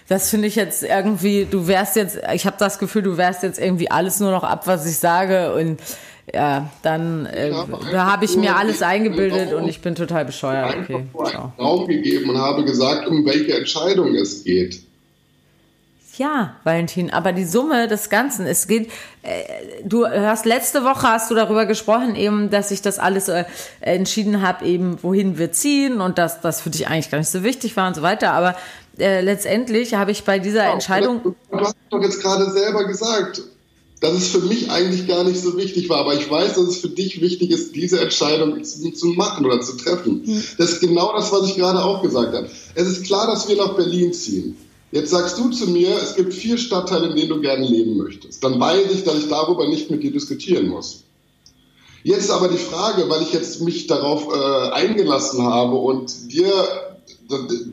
Das 0.09 0.29
finde 0.29 0.49
ich 0.49 0.57
jetzt 0.57 0.83
irgendwie, 0.83 1.47
du 1.51 1.67
wärst 1.67 1.97
jetzt, 1.97 2.19
ich 2.35 2.45
habe 2.45 2.57
das 2.59 2.79
Gefühl, 2.79 3.03
du 3.03 3.17
wärst 3.17 3.43
jetzt 3.43 3.59
irgendwie 3.59 3.91
alles 3.91 4.21
nur 4.21 4.31
noch 4.33 4.45
ab, 4.45 4.67
was 4.67 4.85
ich 4.85 4.99
sage 4.99 5.55
und 5.55 5.81
ja, 6.35 6.71
dann 6.83 7.27
äh, 7.27 7.53
da 7.93 8.07
habe 8.11 8.25
ich 8.25 8.37
mir 8.37 8.57
alles 8.57 8.83
eingebildet 8.83 9.53
und 9.53 9.69
ich 9.69 9.81
bin 9.81 9.95
total 9.95 10.25
bescheuert. 10.25 10.77
Okay, 10.83 11.07
ciao. 11.31 11.53
Raum 11.59 11.87
gegeben 11.87 12.31
und 12.31 12.39
habe 12.39 12.65
gesagt, 12.65 13.07
um 13.07 13.25
welche 13.25 13.57
Entscheidung 13.57 14.15
es 14.17 14.43
geht. 14.43 14.83
Ja, 16.17 16.57
Valentin, 16.63 17.11
aber 17.11 17.33
die 17.33 17.45
Summe 17.45 17.89
des 17.89 18.09
Ganzen, 18.09 18.47
es 18.47 18.69
geht, 18.69 18.91
äh, 19.23 19.43
du 19.85 20.07
hast 20.07 20.45
letzte 20.47 20.85
Woche 20.85 21.09
hast 21.09 21.31
du 21.31 21.35
darüber 21.35 21.67
gesprochen, 21.67 22.15
eben, 22.15 22.51
dass 22.51 22.71
ich 22.71 22.83
das 22.83 22.99
alles 23.01 23.29
äh, 23.29 23.45
entschieden 23.81 24.41
habe, 24.41 24.65
eben 24.65 25.03
wohin 25.03 25.39
wir 25.39 25.51
ziehen 25.51 26.01
und 26.01 26.19
dass 26.19 26.41
das 26.41 26.61
für 26.61 26.71
dich 26.71 26.87
eigentlich 26.87 27.11
gar 27.11 27.19
nicht 27.19 27.31
so 27.31 27.43
wichtig 27.43 27.77
war 27.77 27.89
und 27.89 27.95
so 27.95 28.03
weiter. 28.03 28.33
Aber 28.33 28.55
äh, 28.99 29.23
letztendlich 29.23 29.95
habe 29.95 30.13
ich 30.13 30.23
bei 30.25 30.39
dieser 30.39 30.65
ja, 30.65 30.73
Entscheidung. 30.73 31.21
Du, 31.23 31.35
du 31.51 31.61
hast 31.61 31.77
doch 31.91 32.01
jetzt 32.01 32.23
gerade 32.23 32.49
selber 32.49 32.85
gesagt, 32.85 33.43
dass 34.01 34.15
es 34.15 34.29
für 34.29 34.41
mich 34.41 34.71
eigentlich 34.71 35.07
gar 35.07 35.25
nicht 35.25 35.41
so 35.41 35.57
wichtig 35.57 35.89
war, 35.89 35.99
aber 35.99 36.15
ich 36.15 36.31
weiß, 36.31 36.55
dass 36.55 36.65
es 36.65 36.79
für 36.79 36.89
dich 36.89 37.21
wichtig 37.21 37.51
ist, 37.51 37.75
diese 37.75 38.01
Entscheidung 38.01 38.63
zu, 38.63 39.07
machen 39.09 39.47
oder 39.47 39.61
zu 39.61 39.77
treffen. 39.77 40.23
Hm. 40.25 40.43
Das 40.59 40.73
ist 40.73 40.81
genau 40.81 41.13
das, 41.17 41.33
was 41.33 41.49
ich 41.49 41.57
gerade 41.57 41.83
auch 41.83 42.03
gesagt 42.03 42.35
habe. 42.35 42.51
Es 42.75 42.89
ist 42.89 43.05
klar, 43.05 43.27
dass 43.27 43.49
wir 43.49 43.57
nach 43.57 43.75
Berlin 43.75 44.13
ziehen. 44.13 44.57
Jetzt 44.93 45.11
sagst 45.11 45.39
du 45.39 45.51
zu 45.51 45.69
mir, 45.69 45.97
es 45.97 46.15
gibt 46.15 46.33
vier 46.35 46.57
Stadtteile, 46.57 47.09
in 47.09 47.17
denen 47.17 47.31
du 47.31 47.41
gerne 47.41 47.67
leben 47.67 47.97
möchtest. 47.97 48.45
Dann 48.45 48.61
weiß 48.61 48.93
ich, 48.93 49.05
dass 49.05 49.19
ich 49.19 49.29
darüber 49.29 49.67
nicht 49.69 49.91
mit 49.91 50.03
dir 50.03 50.13
diskutieren 50.13 50.69
muss. 50.69 51.03
Jetzt 52.05 52.31
aber 52.31 52.49
die 52.49 52.59
Frage, 52.59 53.09
weil 53.09 53.23
ich 53.23 53.33
jetzt 53.33 53.63
mich 53.63 53.87
darauf 53.87 54.29
äh, 54.33 54.71
eingelassen 54.71 55.43
habe 55.43 55.77
und 55.77 56.31
dir 56.31 56.53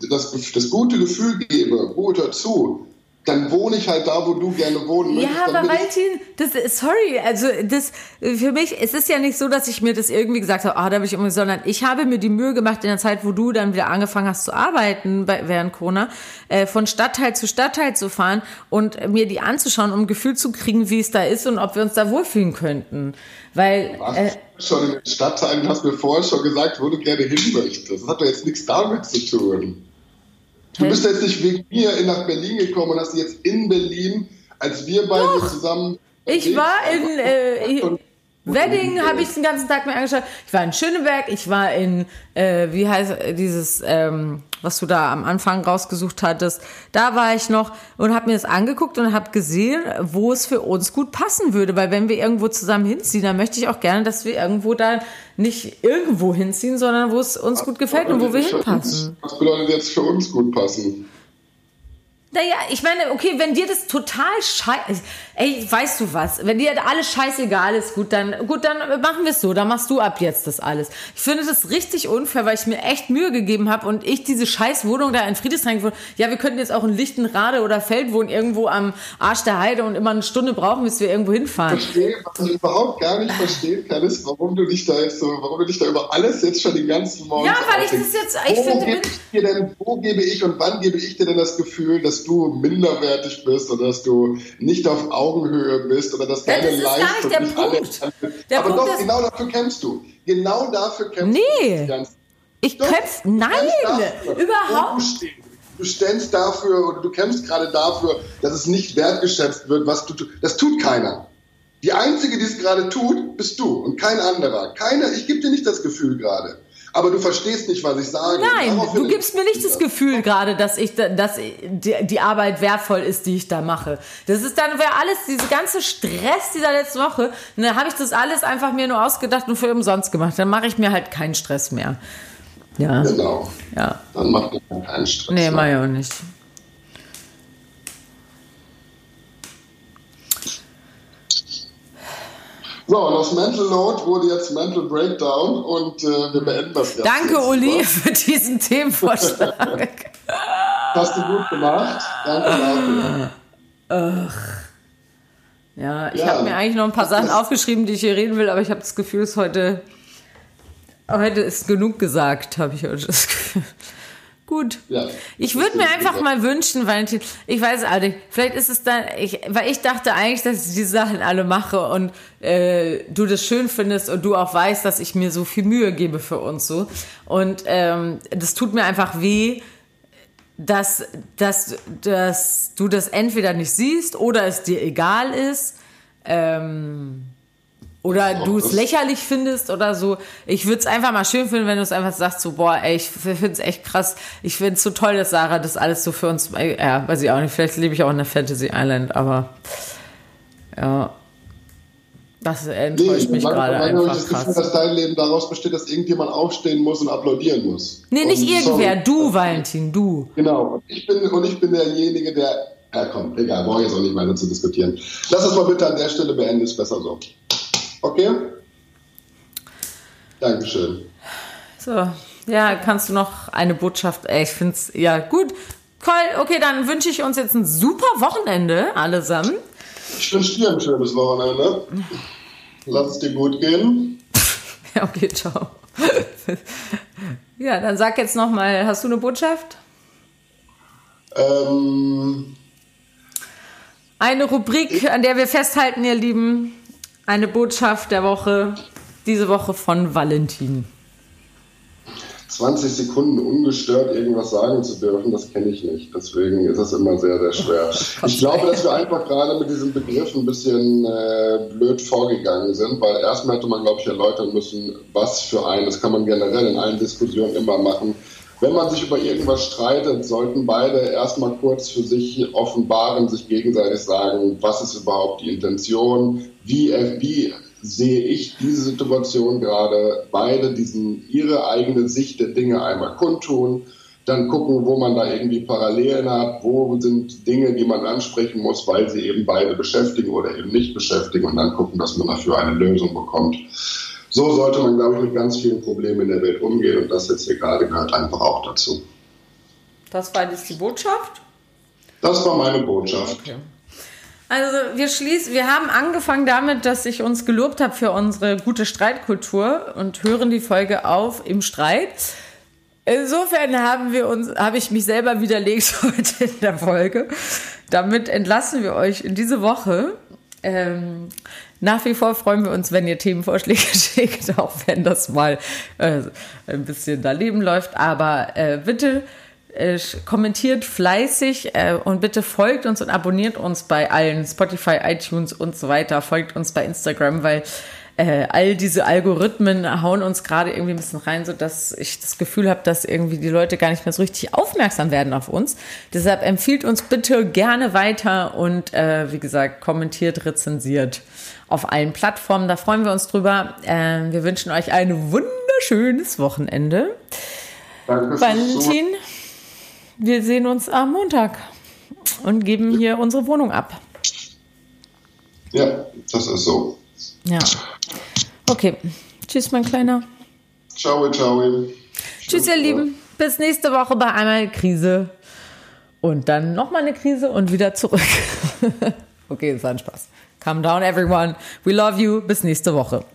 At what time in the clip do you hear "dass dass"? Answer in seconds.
180.58-181.78, 181.38-182.76